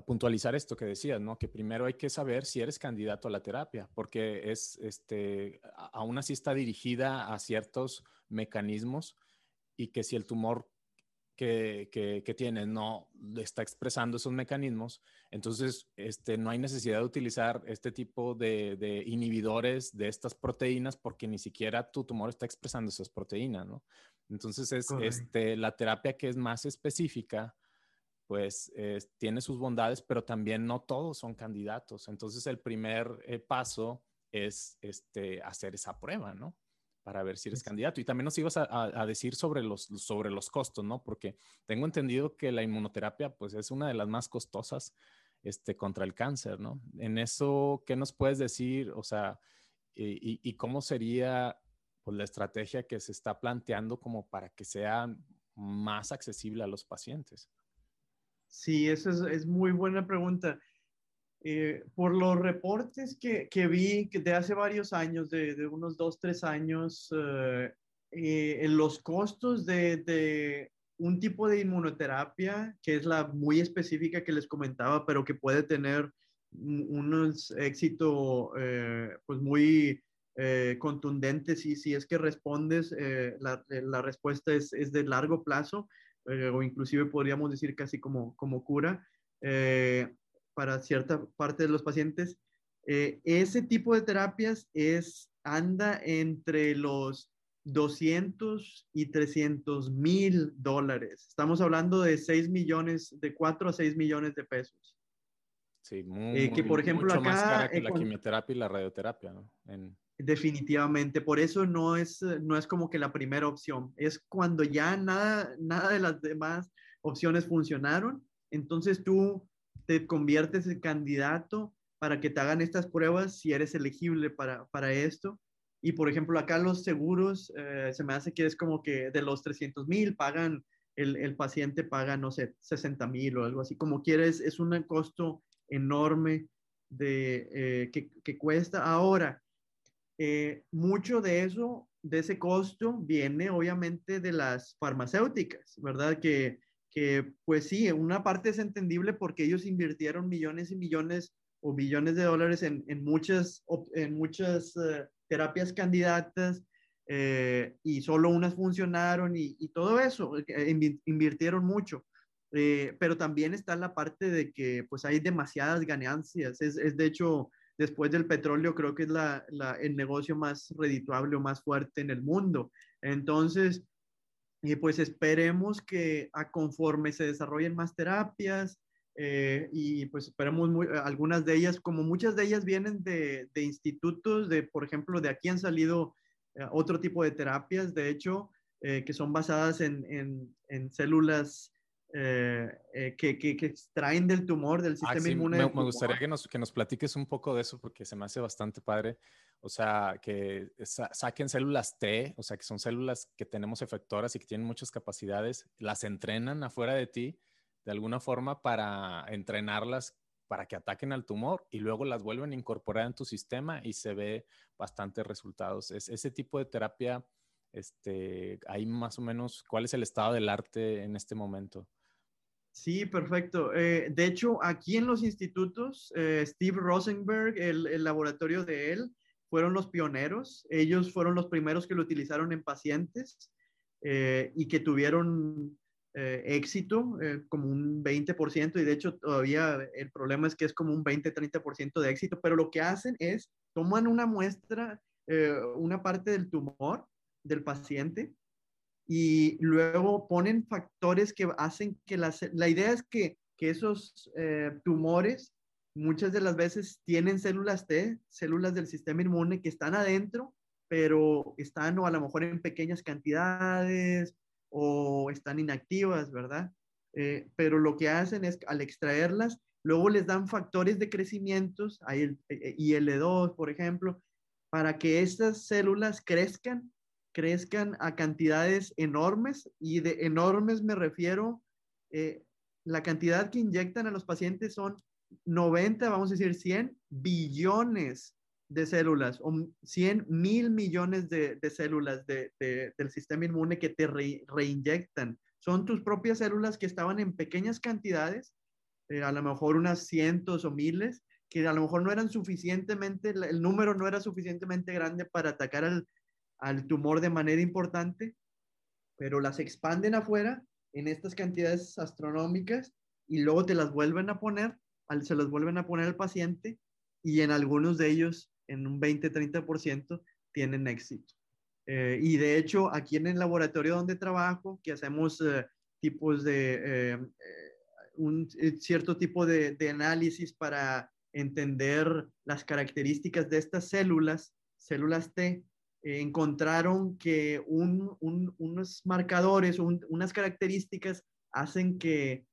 puntualizar 0.05 0.55
esto 0.55 0.77
que 0.77 0.85
decías, 0.85 1.21
¿no? 1.21 1.39
Que 1.39 1.49
primero 1.49 1.87
hay 1.87 1.95
que 1.95 2.11
saber 2.11 2.45
si 2.45 2.61
eres 2.61 2.79
candidato 2.79 3.29
a 3.29 3.31
la 3.31 3.43
terapia, 3.43 3.89
porque 3.95 4.51
es, 4.51 4.79
este, 4.83 5.61
aún 5.93 6.19
así 6.19 6.33
está 6.33 6.55
dirigida 6.55 7.33
a 7.33 7.39
ciertos 7.39 8.03
mecanismos 8.29 9.17
y 9.77 9.89
que 9.89 10.03
si 10.03 10.17
el 10.17 10.27
tumor 10.27 10.69
que, 11.37 11.89
que, 12.25 12.35
tienes 12.35 12.67
no 12.67 13.09
está 13.37 13.63
expresando 13.63 14.17
esos 14.17 14.33
mecanismos, 14.33 15.03
entonces 15.31 15.87
este, 15.95 16.39
no 16.39 16.49
hay 16.51 16.59
necesidad 16.59 16.99
de 16.99 17.05
utilizar 17.05 17.63
este 17.67 17.93
tipo 17.93 18.35
de, 18.35 18.77
de, 18.77 19.03
inhibidores 19.07 19.95
de 19.97 20.09
estas 20.09 20.35
proteínas 20.35 20.97
porque 20.97 21.29
ni 21.29 21.39
siquiera 21.39 21.91
tu 21.93 22.05
tumor 22.05 22.31
está 22.31 22.47
expresando 22.47 22.89
esas 22.89 23.11
proteínas, 23.11 23.67
¿no? 23.67 23.85
Entonces 24.31 24.73
es 24.73 24.91
este, 25.03 25.57
la 25.57 25.77
terapia 25.77 26.17
que 26.17 26.29
es 26.29 26.37
más 26.37 26.65
específica, 26.65 27.55
pues 28.27 28.73
tiene 29.19 29.41
sus 29.41 29.59
bondades, 29.59 30.03
pero 30.03 30.25
también 30.25 30.67
no 30.67 30.81
todos 30.81 31.19
son 31.19 31.35
candidatos. 31.35 32.09
Entonces 32.09 32.47
el 32.47 32.59
primer 32.59 33.23
eh, 33.27 33.39
paso 33.39 34.03
es 34.33 34.77
este, 34.81 35.41
hacer 35.43 35.75
esa 35.75 35.99
prueba, 35.99 36.35
¿no? 36.35 36.57
Para 37.05 37.23
ver 37.23 37.39
si 37.39 37.49
eres 37.49 37.63
candidato. 37.63 38.01
Y 38.01 38.05
también 38.05 38.25
nos 38.25 38.37
ibas 38.39 38.57
a, 38.57 39.07
decir 39.07 39.37
sobre 39.37 39.63
los, 39.63 39.85
sobre 39.85 40.31
los 40.31 40.51
costos, 40.51 40.85
¿no? 40.85 41.05
Porque 41.05 41.37
tengo 41.67 41.87
entendido 41.87 42.37
que 42.37 42.51
la 42.51 42.65
inmunoterapia, 42.65 43.35
pues 43.35 43.55
es 43.55 43.71
una 43.71 43.87
de 43.87 43.95
las 43.95 44.09
más 44.09 44.29
costosas 44.29 44.93
este, 45.45 45.77
contra 45.77 46.05
el 46.05 46.15
cáncer, 46.15 46.59
¿no? 46.59 46.81
En 46.99 47.19
eso, 47.19 47.85
¿qué 47.87 47.95
nos 47.95 48.13
puedes 48.13 48.39
decir? 48.39 48.91
O 48.91 49.05
sea, 49.05 49.39
y, 49.95 50.41
y 50.43 50.55
cómo 50.55 50.83
sería 50.83 51.57
pues, 52.03 52.17
la 52.17 52.25
estrategia 52.25 52.83
que 52.83 52.99
se 52.99 53.13
está 53.13 53.39
planteando 53.39 54.01
como 54.01 54.29
para 54.29 54.49
que 54.49 54.65
sea 54.65 55.15
más 55.55 56.11
accesible 56.11 56.65
a 56.65 56.67
los 56.67 56.85
pacientes. 56.85 57.49
Sí, 58.49 58.89
esa 58.89 59.11
es, 59.31 59.47
muy 59.47 59.73
buena 59.73 60.07
pregunta. 60.07 60.59
Eh, 61.43 61.85
por 61.95 62.15
los 62.15 62.37
reportes 62.37 63.17
que, 63.21 63.49
que, 63.49 63.69
vi 63.69 64.07
de 64.07 64.35
hace 64.35 64.55
varios 64.55 64.93
años, 64.93 65.31
de, 65.31 65.67
unos 65.67 65.97
dos, 65.97 66.19
tres 66.19 66.43
años, 66.43 67.09
eh, 67.17 67.73
eh, 68.11 68.67
los 68.69 68.99
costos 69.01 69.67
de, 69.67 69.99
de, 69.99 70.73
un 70.99 71.21
tipo 71.21 71.49
de 71.49 71.61
inmunoterapia, 71.61 72.77
que 72.83 72.97
es 72.97 73.05
la 73.05 73.29
muy 73.29 73.61
específica 73.61 74.25
que 74.25 74.33
les 74.33 74.47
comentaba, 74.47 75.05
pero 75.07 75.25
que 75.25 75.35
puede 75.35 75.63
tener 75.63 76.11
un 76.53 77.35
éxito 77.59 78.53
pues 79.27 79.41
muy 79.41 80.03
contundentes 80.79 81.67
y 81.67 81.77
si 81.77 81.95
es 81.95 82.07
que 82.07 82.17
respondes, 82.17 82.93
la, 83.41 83.63
la, 83.69 84.01
respuesta 84.01 84.55
es, 84.55 84.73
es, 84.73 84.91
de 84.91 85.05
largo 85.05 85.45
plazo. 85.45 85.87
Eh, 86.29 86.49
o 86.49 86.63
inclusive 86.63 87.07
podríamos 87.07 87.51
decir 87.51 87.75
casi 87.75 88.01
como, 88.01 88.35
como 88.37 88.65
cura 88.65 89.07
eh, 89.41 90.15
para 90.55 90.81
cierta 90.83 91.25
parte 91.37 91.65
de 91.65 91.69
los 91.69 91.83
pacientes. 91.83 92.39
Eh, 92.87 93.21
ese 93.25 93.63
tipo 93.63 93.95
de 93.95 94.03
terapias 94.03 94.69
es, 94.73 95.31
anda 95.45 96.01
entre 96.05 96.75
los 96.75 97.33
200 97.65 98.89
y 98.93 99.07
300 99.07 99.91
mil 99.91 100.53
dólares. 100.57 101.27
Estamos 101.29 101.61
hablando 101.61 102.01
de 102.01 102.17
6 102.17 102.49
millones, 102.49 103.15
de 103.21 103.35
4 103.35 103.69
a 103.69 103.73
6 103.73 103.97
millones 103.97 104.35
de 104.35 104.45
pesos. 104.45 104.97
Sí, 105.83 106.03
muy, 106.03 106.51
que 106.53 106.65
por 106.65 106.81
ejemplo 106.81 107.07
mucho 107.07 107.21
acá, 107.21 107.31
más 107.31 107.43
cara 107.43 107.71
que 107.71 107.81
la 107.81 107.93
quimioterapia 107.93 108.55
y 108.55 108.59
la 108.59 108.69
radioterapia, 108.69 109.33
¿no? 109.33 109.49
En... 109.67 109.97
Definitivamente, 110.19 111.21
por 111.21 111.39
eso 111.39 111.67
no 111.67 111.97
es, 111.97 112.23
no 112.23 112.57
es 112.57 112.67
como 112.67 112.89
que 112.89 112.99
la 112.99 113.13
primera 113.13 113.49
opción, 113.49 113.93
es 113.97 114.25
cuando 114.29 114.65
ya 114.65 114.97
nada, 114.97 115.55
nada 115.61 115.91
de 115.91 116.01
las 116.01 116.23
demás 116.23 116.73
opciones 117.03 117.47
funcionaron, 117.47 118.27
entonces 118.51 119.05
tú 119.05 119.47
te 119.87 120.07
conviertes 120.07 120.67
en 120.67 120.81
candidato 120.81 121.75
para 121.99 122.21
que 122.21 122.31
te 122.31 122.41
hagan 122.41 122.63
estas 122.63 122.87
pruebas 122.87 123.41
si 123.41 123.53
eres 123.53 123.75
elegible 123.75 124.31
para, 124.31 124.67
para 124.67 124.93
esto. 124.93 125.39
Y 125.83 125.93
por 125.93 126.09
ejemplo, 126.09 126.39
acá 126.39 126.59
los 126.59 126.83
seguros, 126.83 127.53
eh, 127.57 127.91
se 127.93 128.03
me 128.03 128.15
hace 128.15 128.33
que 128.33 128.47
es 128.47 128.57
como 128.57 128.83
que 128.83 129.11
de 129.11 129.23
los 129.23 129.43
300 129.43 129.87
mil 129.87 130.17
pagan, 130.17 130.65
el, 130.97 131.17
el, 131.17 131.37
paciente 131.37 131.85
paga, 131.85 132.17
no 132.17 132.33
sé, 132.33 132.55
60 132.61 133.07
mil 133.07 133.37
o 133.37 133.45
algo 133.45 133.61
así, 133.61 133.77
como 133.77 134.03
quieres, 134.03 134.41
es 134.41 134.59
un 134.59 134.83
costo 134.85 135.43
enorme 135.69 136.49
de, 136.89 137.49
eh, 137.53 137.91
que, 137.93 138.11
que 138.25 138.39
cuesta. 138.39 138.83
Ahora, 138.83 139.43
eh, 140.19 140.63
mucho 140.73 141.21
de 141.21 141.43
eso, 141.43 141.89
de 142.03 142.21
ese 142.21 142.39
costo, 142.39 142.97
viene 142.99 143.51
obviamente 143.51 144.21
de 144.21 144.33
las 144.33 144.77
farmacéuticas, 144.79 145.75
¿verdad? 145.79 146.19
Que, 146.21 146.61
que 146.91 147.35
pues 147.45 147.69
sí, 147.69 147.91
una 147.93 148.23
parte 148.23 148.51
es 148.51 148.59
entendible 148.59 149.13
porque 149.13 149.45
ellos 149.45 149.67
invirtieron 149.67 150.29
millones 150.29 150.71
y 150.71 150.77
millones 150.77 151.35
o 151.61 151.75
billones 151.75 152.17
de 152.17 152.25
dólares 152.25 152.63
en, 152.63 152.85
en 152.89 153.05
muchas, 153.05 153.65
en 153.95 154.17
muchas 154.17 154.75
eh, 154.77 155.07
terapias 155.29 155.73
candidatas 155.73 156.63
eh, 157.09 157.77
y 157.83 158.01
solo 158.03 158.31
unas 158.31 158.55
funcionaron 158.55 159.37
y, 159.37 159.57
y 159.59 159.69
todo 159.69 160.01
eso, 160.01 160.33
invirtieron 161.05 161.65
mucho. 161.65 162.05
pero 162.51 163.17
también 163.17 163.53
está 163.53 163.77
la 163.77 163.95
parte 163.95 164.31
de 164.31 164.53
que 164.53 164.87
pues 164.89 165.05
hay 165.05 165.21
demasiadas 165.21 165.81
ganancias. 165.81 166.63
Es, 166.63 166.79
es 166.79 166.97
de 166.97 167.05
hecho 167.05 167.51
después 167.79 168.11
del 168.11 168.27
petróleo, 168.27 168.75
creo 168.75 168.95
que 168.95 169.05
es 169.05 169.09
la, 169.09 169.45
el 169.81 169.97
negocio 169.97 170.37
más 170.37 170.73
redituable 170.79 171.37
o 171.37 171.41
más 171.41 171.63
fuerte 171.63 172.01
en 172.01 172.11
el 172.11 172.23
mundo. 172.23 172.73
Entonces, 173.03 173.85
eh, 174.63 174.77
pues 174.77 174.99
esperemos 174.99 175.81
que 175.83 176.31
a 176.33 176.51
conforme 176.51 177.13
se 177.13 177.27
desarrollen 177.27 177.75
más 177.75 177.95
terapias, 177.95 178.81
eh, 179.19 179.69
y 179.73 180.07
pues 180.07 180.29
esperemos 180.29 180.71
algunas 181.05 181.45
de 181.45 181.55
ellas, 181.55 181.81
como 181.81 182.03
muchas 182.03 182.37
de 182.37 182.45
ellas 182.45 182.65
vienen 182.65 183.03
de, 183.03 183.49
institutos, 183.55 184.49
de, 184.49 184.63
por 184.63 184.85
ejemplo, 184.85 185.21
de 185.21 185.31
aquí 185.31 185.49
han 185.49 185.59
salido 185.59 186.15
eh, 186.55 186.67
otro 186.71 187.01
tipo 187.01 187.25
de 187.25 187.31
terapias, 187.31 187.95
de 187.95 188.09
hecho, 188.09 188.51
que 188.79 189.13
son 189.15 189.33
basadas 189.33 189.81
en, 189.81 190.05
en, 190.09 190.55
en 190.69 190.93
células 190.93 191.73
eh, 192.19 192.81
eh, 192.95 193.15
que, 193.15 193.37
que, 193.37 193.67
extraen 193.67 194.27
del 194.27 194.47
tumor, 194.47 194.81
del 194.81 194.95
ah, 194.95 194.97
sistema 194.97 195.29
inmune. 195.29 195.59
Me, 195.59 195.65
gustaría 195.67 196.19
que 196.19 196.27
nos, 196.27 196.49
que 196.49 196.59
nos 196.59 196.73
platiques 196.73 197.15
un 197.15 197.27
poco 197.27 197.55
de 197.55 197.61
eso 197.61 197.79
porque 197.79 198.07
se 198.07 198.17
me 198.17 198.25
hace 198.25 198.41
bastante 198.41 198.81
padre. 198.81 199.19
O 199.61 199.69
sea, 199.69 200.19
que 200.23 200.73
saquen 201.13 201.51
células 201.51 201.99
T, 201.99 202.33
o 202.39 202.43
sea, 202.43 202.57
que 202.57 202.63
son 202.63 202.79
células 202.79 203.31
que 203.37 203.45
tenemos 203.45 203.83
efectoras 203.83 204.35
y 204.35 204.39
que 204.39 204.47
tienen 204.47 204.67
muchas 204.67 204.91
capacidades, 204.91 205.69
las 205.77 206.05
entrenan 206.05 206.65
afuera 206.65 206.95
de 206.95 207.07
ti 207.07 207.39
de 207.85 207.93
alguna 207.93 208.19
forma 208.19 208.63
para 208.63 209.27
entrenarlas 209.29 210.17
para 210.49 210.65
que 210.65 210.77
ataquen 210.77 211.13
al 211.13 211.27
tumor 211.27 211.67
y 211.71 211.81
luego 211.81 212.07
las 212.07 212.23
vuelven 212.23 212.53
a 212.53 212.55
incorporar 212.55 213.07
en 213.07 213.15
tu 213.15 213.27
sistema 213.27 213.81
y 213.85 213.93
se 213.93 214.15
ve 214.15 214.47
bastantes 214.79 215.27
resultados. 215.27 215.91
Es, 215.91 216.09
ese 216.09 216.31
tipo 216.31 216.59
de 216.59 216.65
terapia, 216.65 217.27
este, 217.73 218.59
hay 218.69 218.87
más 218.87 219.19
o 219.19 219.23
menos, 219.23 219.63
¿cuál 219.65 219.85
es 219.85 219.93
el 219.93 220.03
estado 220.03 220.33
del 220.33 220.49
arte 220.49 221.03
en 221.03 221.15
este 221.15 221.35
momento? 221.35 221.87
Sí, 222.77 223.07
perfecto. 223.07 223.75
Eh, 223.75 224.11
de 224.11 224.27
hecho, 224.27 224.63
aquí 224.63 224.99
en 224.99 225.07
los 225.07 225.25
institutos, 225.25 226.13
eh, 226.15 226.45
Steve 226.47 226.79
Rosenberg, 226.79 227.57
el, 227.57 228.05
laboratorio 228.05 228.67
de 228.67 228.93
él, 228.93 229.11
fueron 229.49 229.73
los 229.73 229.89
pioneros. 229.89 230.67
Ellos 230.69 231.11
fueron 231.11 231.35
los 231.35 231.47
primeros 231.47 231.87
que 231.87 231.95
lo 231.95 232.03
utilizaron 232.03 232.53
en 232.53 232.63
pacientes 232.63 233.51
eh, 234.03 234.53
y 234.55 234.69
que 234.69 234.81
tuvieron 234.81 235.77
éxito, 236.19 237.19
como 237.51 237.69
un 237.69 238.03
20%, 238.03 238.81
y 238.81 238.85
de 238.85 238.93
hecho 238.93 239.17
todavía 239.19 239.79
el 239.95 240.11
problema 240.11 240.47
es 240.47 240.57
que 240.57 240.65
es 240.65 240.73
como 240.73 240.95
un 240.95 241.05
20-30% 241.05 242.01
de 242.01 242.09
éxito, 242.09 242.41
pero 242.41 242.57
lo 242.57 242.71
que 242.71 242.81
hacen 242.81 243.17
es, 243.19 243.51
toman 243.75 244.07
una 244.07 244.25
muestra, 244.25 244.99
una 245.77 246.03
parte 246.03 246.31
del 246.31 246.49
tumor 246.49 247.05
del 247.45 247.63
paciente, 247.63 248.33
y 249.07 249.57
luego 249.61 250.27
ponen 250.29 250.67
factores 250.67 251.33
que 251.33 251.49
hacen 251.59 251.99
que 252.07 252.17
la, 252.17 252.35
la 252.53 252.69
idea 252.69 252.93
es 252.93 253.03
que, 253.03 253.39
que 253.57 253.71
esos 253.71 254.31
eh, 254.37 254.73
tumores 254.85 255.53
muchas 255.97 256.31
de 256.33 256.41
las 256.41 256.57
veces 256.57 257.01
tienen 257.05 257.39
células 257.39 257.87
T, 257.87 258.19
células 258.29 258.75
del 258.75 258.87
sistema 258.87 259.23
inmune 259.23 259.63
que 259.63 259.71
están 259.71 259.95
adentro, 259.95 260.55
pero 260.89 261.55
están 261.57 261.99
o 261.99 262.07
a 262.07 262.11
lo 262.11 262.21
mejor 262.21 262.45
en 262.45 262.61
pequeñas 262.61 263.03
cantidades 263.03 264.35
o 264.69 265.31
están 265.31 265.59
inactivas, 265.59 266.31
¿verdad? 266.31 266.71
Eh, 267.15 267.49
pero 267.57 267.79
lo 267.79 267.97
que 267.97 268.11
hacen 268.11 268.45
es 268.45 268.59
al 268.67 268.83
extraerlas, 268.83 269.59
luego 269.83 270.11
les 270.11 270.27
dan 270.27 270.49
factores 270.49 270.99
de 270.99 271.09
crecimiento, 271.09 271.89
hay 272.03 272.23
el 272.23 272.39
IL2, 272.49 273.57
por 273.57 273.71
ejemplo, 273.71 274.21
para 274.71 274.99
que 274.99 275.23
estas 275.23 275.67
células 275.67 276.21
crezcan 276.21 276.93
crezcan 277.37 277.99
a 278.01 278.17
cantidades 278.17 278.95
enormes 278.97 279.71
y 279.79 280.01
de 280.01 280.25
enormes 280.25 280.83
me 280.83 280.95
refiero, 280.95 281.63
eh, 282.11 282.43
la 282.87 283.03
cantidad 283.03 283.51
que 283.51 283.59
inyectan 283.59 284.07
a 284.07 284.11
los 284.11 284.25
pacientes 284.25 284.73
son 284.73 284.97
90, 285.45 286.09
vamos 286.09 286.31
a 286.31 286.35
decir 286.35 286.55
100 286.55 286.99
billones 287.11 288.35
de 288.71 288.87
células 288.87 289.39
o 289.43 289.53
100 289.83 290.25
mil 290.31 290.71
millones 290.71 291.29
de, 291.29 291.59
células 291.69 292.25
del 292.27 293.11
sistema 293.11 293.45
inmune 293.45 293.79
que 293.79 293.91
te 293.91 294.07
reinyectan. 294.07 295.39
Son 295.59 295.85
tus 295.85 296.01
propias 296.01 296.39
células 296.39 296.79
que 296.79 296.87
estaban 296.87 297.21
en 297.21 297.37
pequeñas 297.37 297.81
cantidades 297.81 298.55
eh, 299.11 299.23
a 299.23 299.31
lo 299.31 299.43
mejor 299.43 299.77
unas 299.77 300.07
cientos 300.07 300.65
o 300.65 300.71
miles, 300.71 301.23
que 301.51 301.69
a 301.69 301.75
lo 301.75 301.83
mejor 301.83 302.03
no 302.03 302.11
eran 302.11 302.31
suficientemente, 302.31 303.29
el 303.29 303.61
número 303.61 303.93
no 303.93 304.09
era 304.09 304.23
suficientemente 304.23 304.95
grande 304.95 305.27
para 305.27 305.51
atacar 305.51 305.85
al, 305.85 306.09
al 306.59 306.87
tumor 306.87 307.21
de 307.21 307.31
manera 307.31 307.61
importante, 307.61 308.37
pero 309.17 309.41
las 309.41 309.59
expanden 309.59 310.15
afuera 310.15 310.65
en 310.93 311.09
estas 311.09 311.35
cantidades 311.35 311.99
astronómicas 311.99 312.95
y 313.29 313.43
luego 313.43 313.67
te 313.67 313.75
las 313.75 313.93
vuelven 313.93 314.31
a 314.31 314.41
poner, 314.41 314.79
se 315.23 315.35
las 315.35 315.49
vuelven 315.49 315.79
a 315.79 315.87
poner 315.87 316.07
al 316.07 316.17
paciente 316.17 316.79
y 317.23 317.41
en 317.41 317.51
algunos 317.51 317.99
de 317.99 318.09
ellos, 318.09 318.53
en 318.69 318.87
un 318.87 319.01
20-30%, 319.01 320.23
tienen 320.53 320.87
éxito. 320.87 321.35
Eh, 321.87 322.19
y 322.23 322.37
de 322.37 322.57
hecho, 322.57 322.93
aquí 322.93 323.17
en 323.17 323.27
el 323.27 323.39
laboratorio 323.39 323.97
donde 323.97 324.17
trabajo, 324.17 324.81
que 324.83 324.93
hacemos 324.93 325.41
eh, 325.41 325.67
tipos 326.01 326.45
de, 326.45 326.81
eh, 326.85 327.19
un 328.15 328.49
cierto 328.81 329.17
tipo 329.17 329.47
de, 329.47 329.73
de, 329.73 329.91
análisis 329.91 330.53
para 330.53 331.13
entender 331.33 332.27
las 332.45 332.65
características 332.65 333.49
de 333.51 333.59
estas 333.59 333.89
células, 333.89 334.55
células 334.79 335.33
T, 335.35 335.63
encontraron 336.07 337.19
que 337.19 337.63
un, 337.67 338.17
un, 338.21 338.55
unos 338.59 339.03
marcadores, 339.05 339.79
unas 339.79 340.33
características 340.33 341.25
hacen 341.53 341.99
que, 341.99 342.45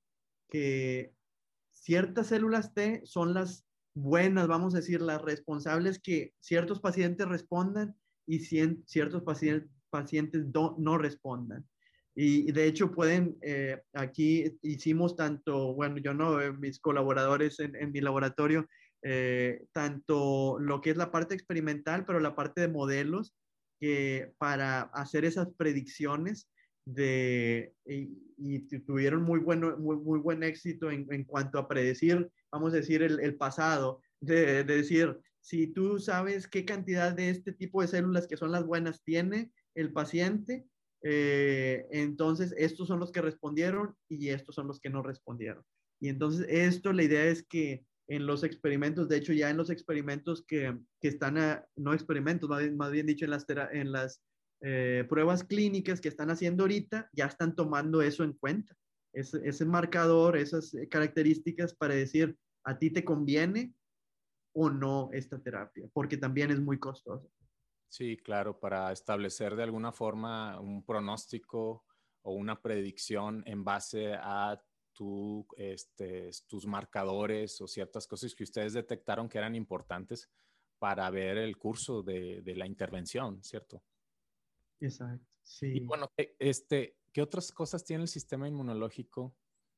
ciertas 1.71 2.27
células 2.27 2.73
T 2.73 3.01
son 3.05 3.33
las 3.33 3.65
buenas, 3.95 4.47
vamos 4.47 4.73
a 4.73 4.77
decir, 4.77 5.01
las 5.01 5.21
responsables 5.21 5.99
que 5.99 6.33
ciertos 6.39 6.79
pacientes 6.79 7.27
respondan 7.27 7.95
y 8.27 8.39
ciertos 8.39 9.23
pacientes, 9.23 9.69
pacientes 9.89 10.45
no 10.77 10.97
respondan. 10.97 11.67
Y, 12.15 12.51
de 12.51 12.65
hecho 12.65 12.91
pueden, 12.91 13.37
eh, 13.41 13.81
aquí 13.93 14.57
hicimos 14.61 15.15
tanto, 15.15 15.73
bueno, 15.73 15.97
yo 15.97 16.13
no, 16.13 16.39
eh, 16.39 16.53
mis 16.53 16.79
colaboradores 16.79 17.59
en, 17.59 17.75
en 17.75 17.91
mi 17.91 18.01
laboratorio, 18.01 18.67
eh, 19.05 19.65
tanto 19.73 20.57
lo 20.59 20.79
que 20.79 20.91
es 20.91 20.97
la 20.97 21.11
parte 21.11 21.35
experimental, 21.35 22.05
pero 22.05 22.21
la 22.21 22.35
parte 22.35 22.61
de 22.61 22.69
modelos, 22.69 23.33
para 24.37 24.81
hacer 24.81 25.25
esas 25.25 25.49
predicciones 25.57 26.49
de, 26.85 27.73
y, 27.85 28.59
tuvieron 28.81 29.23
muy, 29.23 29.39
bueno, 29.39 29.77
muy, 29.77 29.97
muy 29.97 30.19
buen 30.19 30.43
éxito 30.43 30.91
en, 30.91 31.07
en, 31.11 31.23
cuanto 31.23 31.57
a 31.57 31.67
predecir, 31.67 32.29
vamos 32.51 32.73
a 32.73 32.77
decir, 32.77 33.01
el, 33.01 33.35
pasado, 33.35 34.01
de, 34.19 34.63
de, 34.63 34.77
decir, 34.77 35.17
si 35.39 35.67
tú 35.67 35.99
sabes 35.99 36.47
qué 36.47 36.65
cantidad 36.65 37.13
de 37.13 37.29
este 37.29 37.53
tipo 37.53 37.81
de 37.81 37.87
células 37.87 38.27
que 38.27 38.37
son 38.37 38.51
las 38.51 38.65
buenas 38.65 39.03
tiene 39.03 39.51
el 39.75 39.91
paciente, 39.91 40.65
eh, 41.03 41.85
entonces 41.91 42.53
estos 42.57 42.87
son 42.87 42.99
los 42.99 43.11
que 43.11 43.21
respondieron 43.21 43.95
y 44.07 44.29
estos 44.29 44.55
son 44.55 44.67
los 44.67 44.79
que 44.79 44.89
no 44.89 45.03
respondieron. 45.03 45.63
Y 45.99 46.09
entonces 46.09 46.45
esto, 46.49 46.93
la 46.93 47.03
idea 47.03 47.25
es 47.25 47.43
que 47.43 47.85
en 48.07 48.25
los 48.25 48.43
experimentos, 48.43 49.07
de 49.07 49.17
hecho 49.17 49.33
ya 49.33 49.49
en 49.49 49.57
los 49.57 49.69
experimentos 49.69 50.43
que, 50.45 50.77
que 50.99 51.07
están, 51.07 51.35
no 51.75 51.93
experimentos, 51.93 52.49
más 52.49 52.59
bien, 52.59 52.77
más 52.77 52.91
bien, 52.91 53.05
dicho 53.05 53.25
en 53.25 53.31
las, 53.31 53.45
en 53.49 53.91
las 53.91 54.21
eh, 54.61 55.05
pruebas 55.07 55.43
clínicas 55.43 56.01
que 56.01 56.09
están 56.09 56.29
haciendo 56.29 56.63
ahorita, 56.63 57.09
ya 57.13 57.25
están 57.25 57.55
tomando 57.55 58.01
eso 58.01 58.23
en 58.23 58.33
cuenta. 58.33 58.75
Ese, 59.13 59.39
ese 59.47 59.65
marcador, 59.65 60.37
esas 60.37 60.75
características 60.89 61.73
para 61.73 61.93
decir, 61.93 62.35
a 62.65 62.77
ti 62.77 62.89
te 62.89 63.03
conviene 63.03 63.73
o 64.55 64.69
no 64.69 65.09
esta 65.13 65.41
terapia, 65.41 65.87
porque 65.93 66.17
también 66.17 66.51
es 66.51 66.59
muy 66.59 66.79
costosa. 66.79 67.27
Sí, 67.89 68.17
claro, 68.17 68.59
para 68.59 68.91
establecer 68.91 69.55
de 69.55 69.63
alguna 69.63 69.91
forma 69.91 70.59
un 70.59 70.83
pronóstico 70.83 71.85
o 72.23 72.33
una 72.33 72.59
predicción 72.59 73.43
en 73.45 73.63
base 73.63 74.13
a 74.15 74.59
tu, 74.93 75.45
este, 75.57 76.29
tus 76.47 76.65
marcadores 76.65 77.59
o 77.61 77.67
ciertas 77.67 78.07
cosas 78.07 78.33
que 78.35 78.43
ustedes 78.43 78.73
detectaron 78.73 79.27
que 79.27 79.37
eran 79.37 79.55
importantes 79.55 80.29
para 80.79 81.09
ver 81.09 81.37
el 81.37 81.57
curso 81.57 82.03
de, 82.03 82.41
de 82.41 82.55
la 82.55 82.65
intervención, 82.65 83.43
¿cierto? 83.43 83.83
Exacto, 84.79 85.37
sí. 85.43 85.77
Y 85.77 85.79
bueno, 85.81 86.11
e, 86.17 86.35
este, 86.39 86.97
¿qué 87.11 87.21
otras 87.21 87.51
cosas 87.51 87.83
tiene 87.83 88.03
el 88.03 88.09
sistema 88.09 88.47
inmunológico 88.47 89.35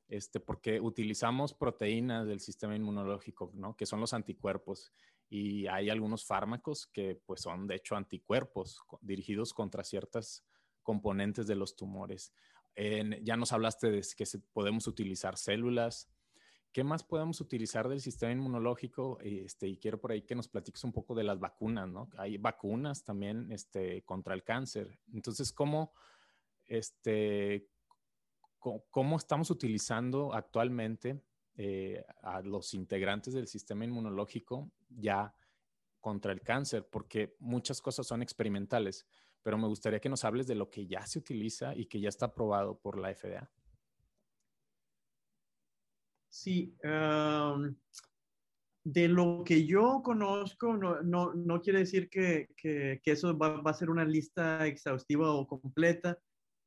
este, 0.07 0.39
porque 0.39 0.79
utilizamos 0.79 1.53
proteínas 1.53 2.27
del 2.27 2.39
sistema 2.39 2.75
inmunológico, 2.75 3.51
¿no? 3.55 3.75
Que 3.75 3.85
son 3.85 3.99
los 3.99 4.13
anticuerpos. 4.13 4.93
Y 5.29 5.65
hay 5.67 5.89
algunos 5.89 6.25
fármacos 6.25 6.85
que, 6.87 7.19
pues, 7.25 7.41
son 7.41 7.65
de 7.67 7.75
hecho 7.75 7.95
anticuerpos 7.95 8.79
dirigidos 9.01 9.53
contra 9.53 9.83
ciertas 9.83 10.45
componentes 10.83 11.47
de 11.47 11.55
los 11.55 11.75
tumores. 11.75 12.33
Ya 12.75 13.37
nos 13.37 13.53
hablaste 13.53 13.89
de 13.91 14.05
que 14.15 14.25
podemos 14.53 14.87
utilizar 14.87 15.37
células. 15.37 16.09
¿Qué 16.71 16.83
más 16.83 17.03
podemos 17.03 17.39
utilizar 17.39 17.87
del 17.87 18.01
sistema 18.01 18.33
inmunológico? 18.33 19.17
Este, 19.21 19.67
y 19.67 19.77
quiero 19.77 20.01
por 20.01 20.11
ahí 20.11 20.23
que 20.23 20.35
nos 20.35 20.49
platiques 20.49 20.83
un 20.83 20.91
poco 20.91 21.15
de 21.15 21.23
las 21.23 21.39
vacunas, 21.39 21.87
¿no? 21.87 22.09
Hay 22.17 22.37
vacunas 22.37 23.03
también 23.05 23.49
este, 23.51 24.03
contra 24.03 24.33
el 24.33 24.43
cáncer. 24.43 24.99
Entonces, 25.13 25.53
¿cómo, 25.53 25.93
este, 26.65 27.69
cómo 28.59 29.15
estamos 29.15 29.49
utilizando 29.51 30.33
actualmente 30.33 31.21
eh, 31.57 32.03
a 32.21 32.41
los 32.41 32.73
integrantes 32.73 33.33
del 33.33 33.47
sistema 33.47 33.85
inmunológico 33.85 34.69
ya 34.89 35.33
contra 36.01 36.33
el 36.33 36.41
cáncer, 36.41 36.85
porque 36.91 37.37
muchas 37.39 37.81
cosas 37.81 38.05
son 38.05 38.21
experimentales, 38.21 39.07
pero 39.45 39.59
me 39.59 39.67
gustaría 39.67 39.99
que 39.99 40.09
nos 40.09 40.25
hables 40.25 40.47
de 40.47 40.55
lo 40.55 40.71
que 40.71 40.87
ya 40.87 41.05
se 41.05 41.19
utiliza 41.19 41.75
y 41.75 41.85
que 41.85 41.99
ya 41.99 42.09
está 42.09 42.25
aprobado 42.25 42.79
por 42.79 42.97
la 42.97 43.13
FDA. 43.13 43.47
Sí, 46.27 46.75
de 48.83 49.07
lo 49.07 49.43
que 49.45 49.67
yo 49.67 50.01
conozco, 50.03 50.75
no, 50.75 50.99
no, 51.03 51.35
no 51.35 51.61
quiere 51.61 51.79
decir 51.79 52.09
que, 52.09 52.47
que, 52.57 52.99
que 53.03 53.11
eso 53.11 53.37
va, 53.37 53.61
va, 53.61 53.69
a 53.69 53.75
ser 53.75 53.91
una 53.91 54.03
lista 54.03 54.65
exhaustiva 54.65 55.31
o 55.31 55.47
completa, 55.47 56.17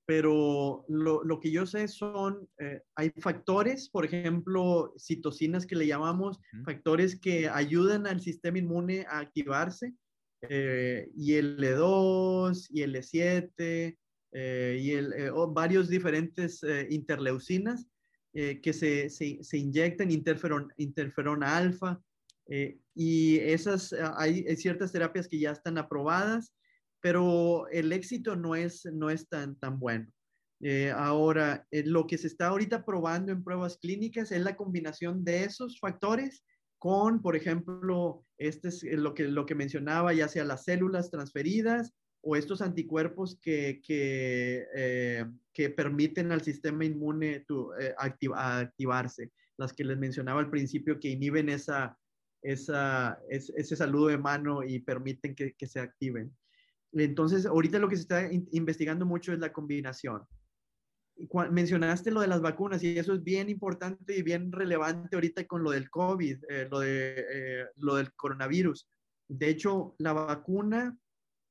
pero 0.07 0.85
lo, 0.89 1.25
lo, 1.25 1.41
que 1.41 1.51
yo 1.51 1.67
sé 1.67 1.89
son, 1.89 2.49
eh, 2.61 2.81
hay 2.95 3.11
factores, 3.19 3.91
por 3.91 4.05
ejemplo, 4.05 4.95
citocinas 4.97 5.67
que 5.67 5.75
le 5.75 5.89
llamamos, 5.89 6.39
factores 6.65 7.19
que 7.19 7.49
ayudan 7.49 8.07
al 8.07 8.21
sistema 8.21 8.59
inmune 8.59 9.05
a 9.11 9.19
activarse, 9.19 9.95
eh, 10.43 11.11
y 11.17 11.35
el 11.35 11.59
E2, 11.59 12.67
y 12.71 12.83
el 12.83 12.95
E7, 12.95 13.97
eh, 14.33 14.79
y 14.81 14.91
el, 14.93 15.13
eh, 15.13 15.31
varios 15.51 15.89
diferentes 15.89 16.61
interleucinas 16.91 17.87
que 18.33 18.73
se, 18.73 19.11
se, 19.11 19.43
se, 19.43 19.59
inyectan, 19.59 20.13
interferón, 20.13 20.73
interferón 20.77 21.43
alfa, 21.43 22.01
y 22.95 23.39
esas, 23.39 23.93
hay, 24.17 24.45
ciertas 24.55 24.93
terapias 24.93 25.27
que 25.27 25.41
ya 25.41 25.51
están 25.51 25.77
aprobadas, 25.77 26.55
pero 27.01 27.67
el 27.69 27.93
éxito 27.93 28.37
no 28.37 28.55
es, 28.55 28.85
no 28.85 29.11
es 29.11 29.29
tan, 29.29 29.59
tan 29.59 29.81
bueno. 29.81 30.07
Eh, 30.61 30.91
ahora, 30.91 31.67
eh, 31.71 31.85
lo 31.85 32.07
que 32.07 32.19
se 32.19 32.27
está 32.27 32.49
ahorita 32.49 32.85
probando 32.85 33.31
en 33.31 33.45
pruebas 33.45 33.79
clínicas 33.79 34.33
es 34.33 34.43
la 34.43 34.57
combinación 34.57 35.25
de 35.25 35.45
esos 35.45 35.79
factores 35.79 36.43
con, 36.79 37.23
por 37.23 37.37
ejemplo, 37.37 38.25
este 38.39 38.69
es 38.69 38.85
lo 38.85 39.15
que, 39.15 39.25
lo 39.25 39.47
que 39.47 39.55
mencionaba, 39.55 40.13
ya 40.13 40.29
sea 40.29 40.45
las 40.45 40.65
células 40.65 41.11
transferidas 41.11 41.95
o 42.21 42.37
estos 42.37 42.63
anticuerpos 42.63 43.39
que, 43.41 43.81
que, 43.85 44.67
eh, 44.75 45.25
que 45.53 45.71
permiten 45.71 46.33
al 46.33 46.43
sistema 46.43 46.85
inmune 46.85 47.41
tu, 47.41 47.71
activarse, 47.97 49.33
las 49.57 49.73
que 49.73 49.85
les 49.85 49.99
mencionaba 49.99 50.41
al 50.41 50.51
principio 50.51 51.01
que 51.01 51.11
inhiben 51.11 51.49
esa, 51.49 51.99
esa, 52.43 53.19
ese 53.29 53.77
saludo 53.77 54.09
de 54.09 54.19
mano 54.19 54.63
y 54.63 54.81
permiten 54.81 55.35
que, 55.35 55.55
que 55.55 55.67
se 55.67 55.81
activen. 55.81 56.33
Entonces, 56.93 57.45
ahorita 57.47 57.79
lo 57.79 57.89
que 57.89 57.97
se 57.97 58.03
está 58.03 58.29
investigando 58.53 59.05
mucho 59.05 59.33
es 59.33 59.39
la 59.39 59.53
combinación. 59.53 60.23
Mencionaste 61.51 62.11
lo 62.11 62.21
de 62.21 62.29
las 62.29 62.41
vacunas 62.41 62.83
y 62.83 62.99
eso 62.99 63.15
es 63.15 63.23
bien 63.23 63.49
importante 63.49 64.17
y 64.17 64.23
bien 64.23 64.53
relevante 64.53 65.17
ahorita 65.17 65.47
con 65.47 65.65
lo 65.65 65.71
del 65.71 65.91
COVID, 65.91 66.45
eh, 66.49 66.69
lo, 66.71 66.81
de, 66.81 67.15
eh, 67.19 67.67
lo 67.77 67.97
del 67.97 68.13
coronavirus. 68.15 68.89
De 69.29 69.49
hecho, 69.49 69.95
la 69.99 70.13
vacuna 70.13 70.97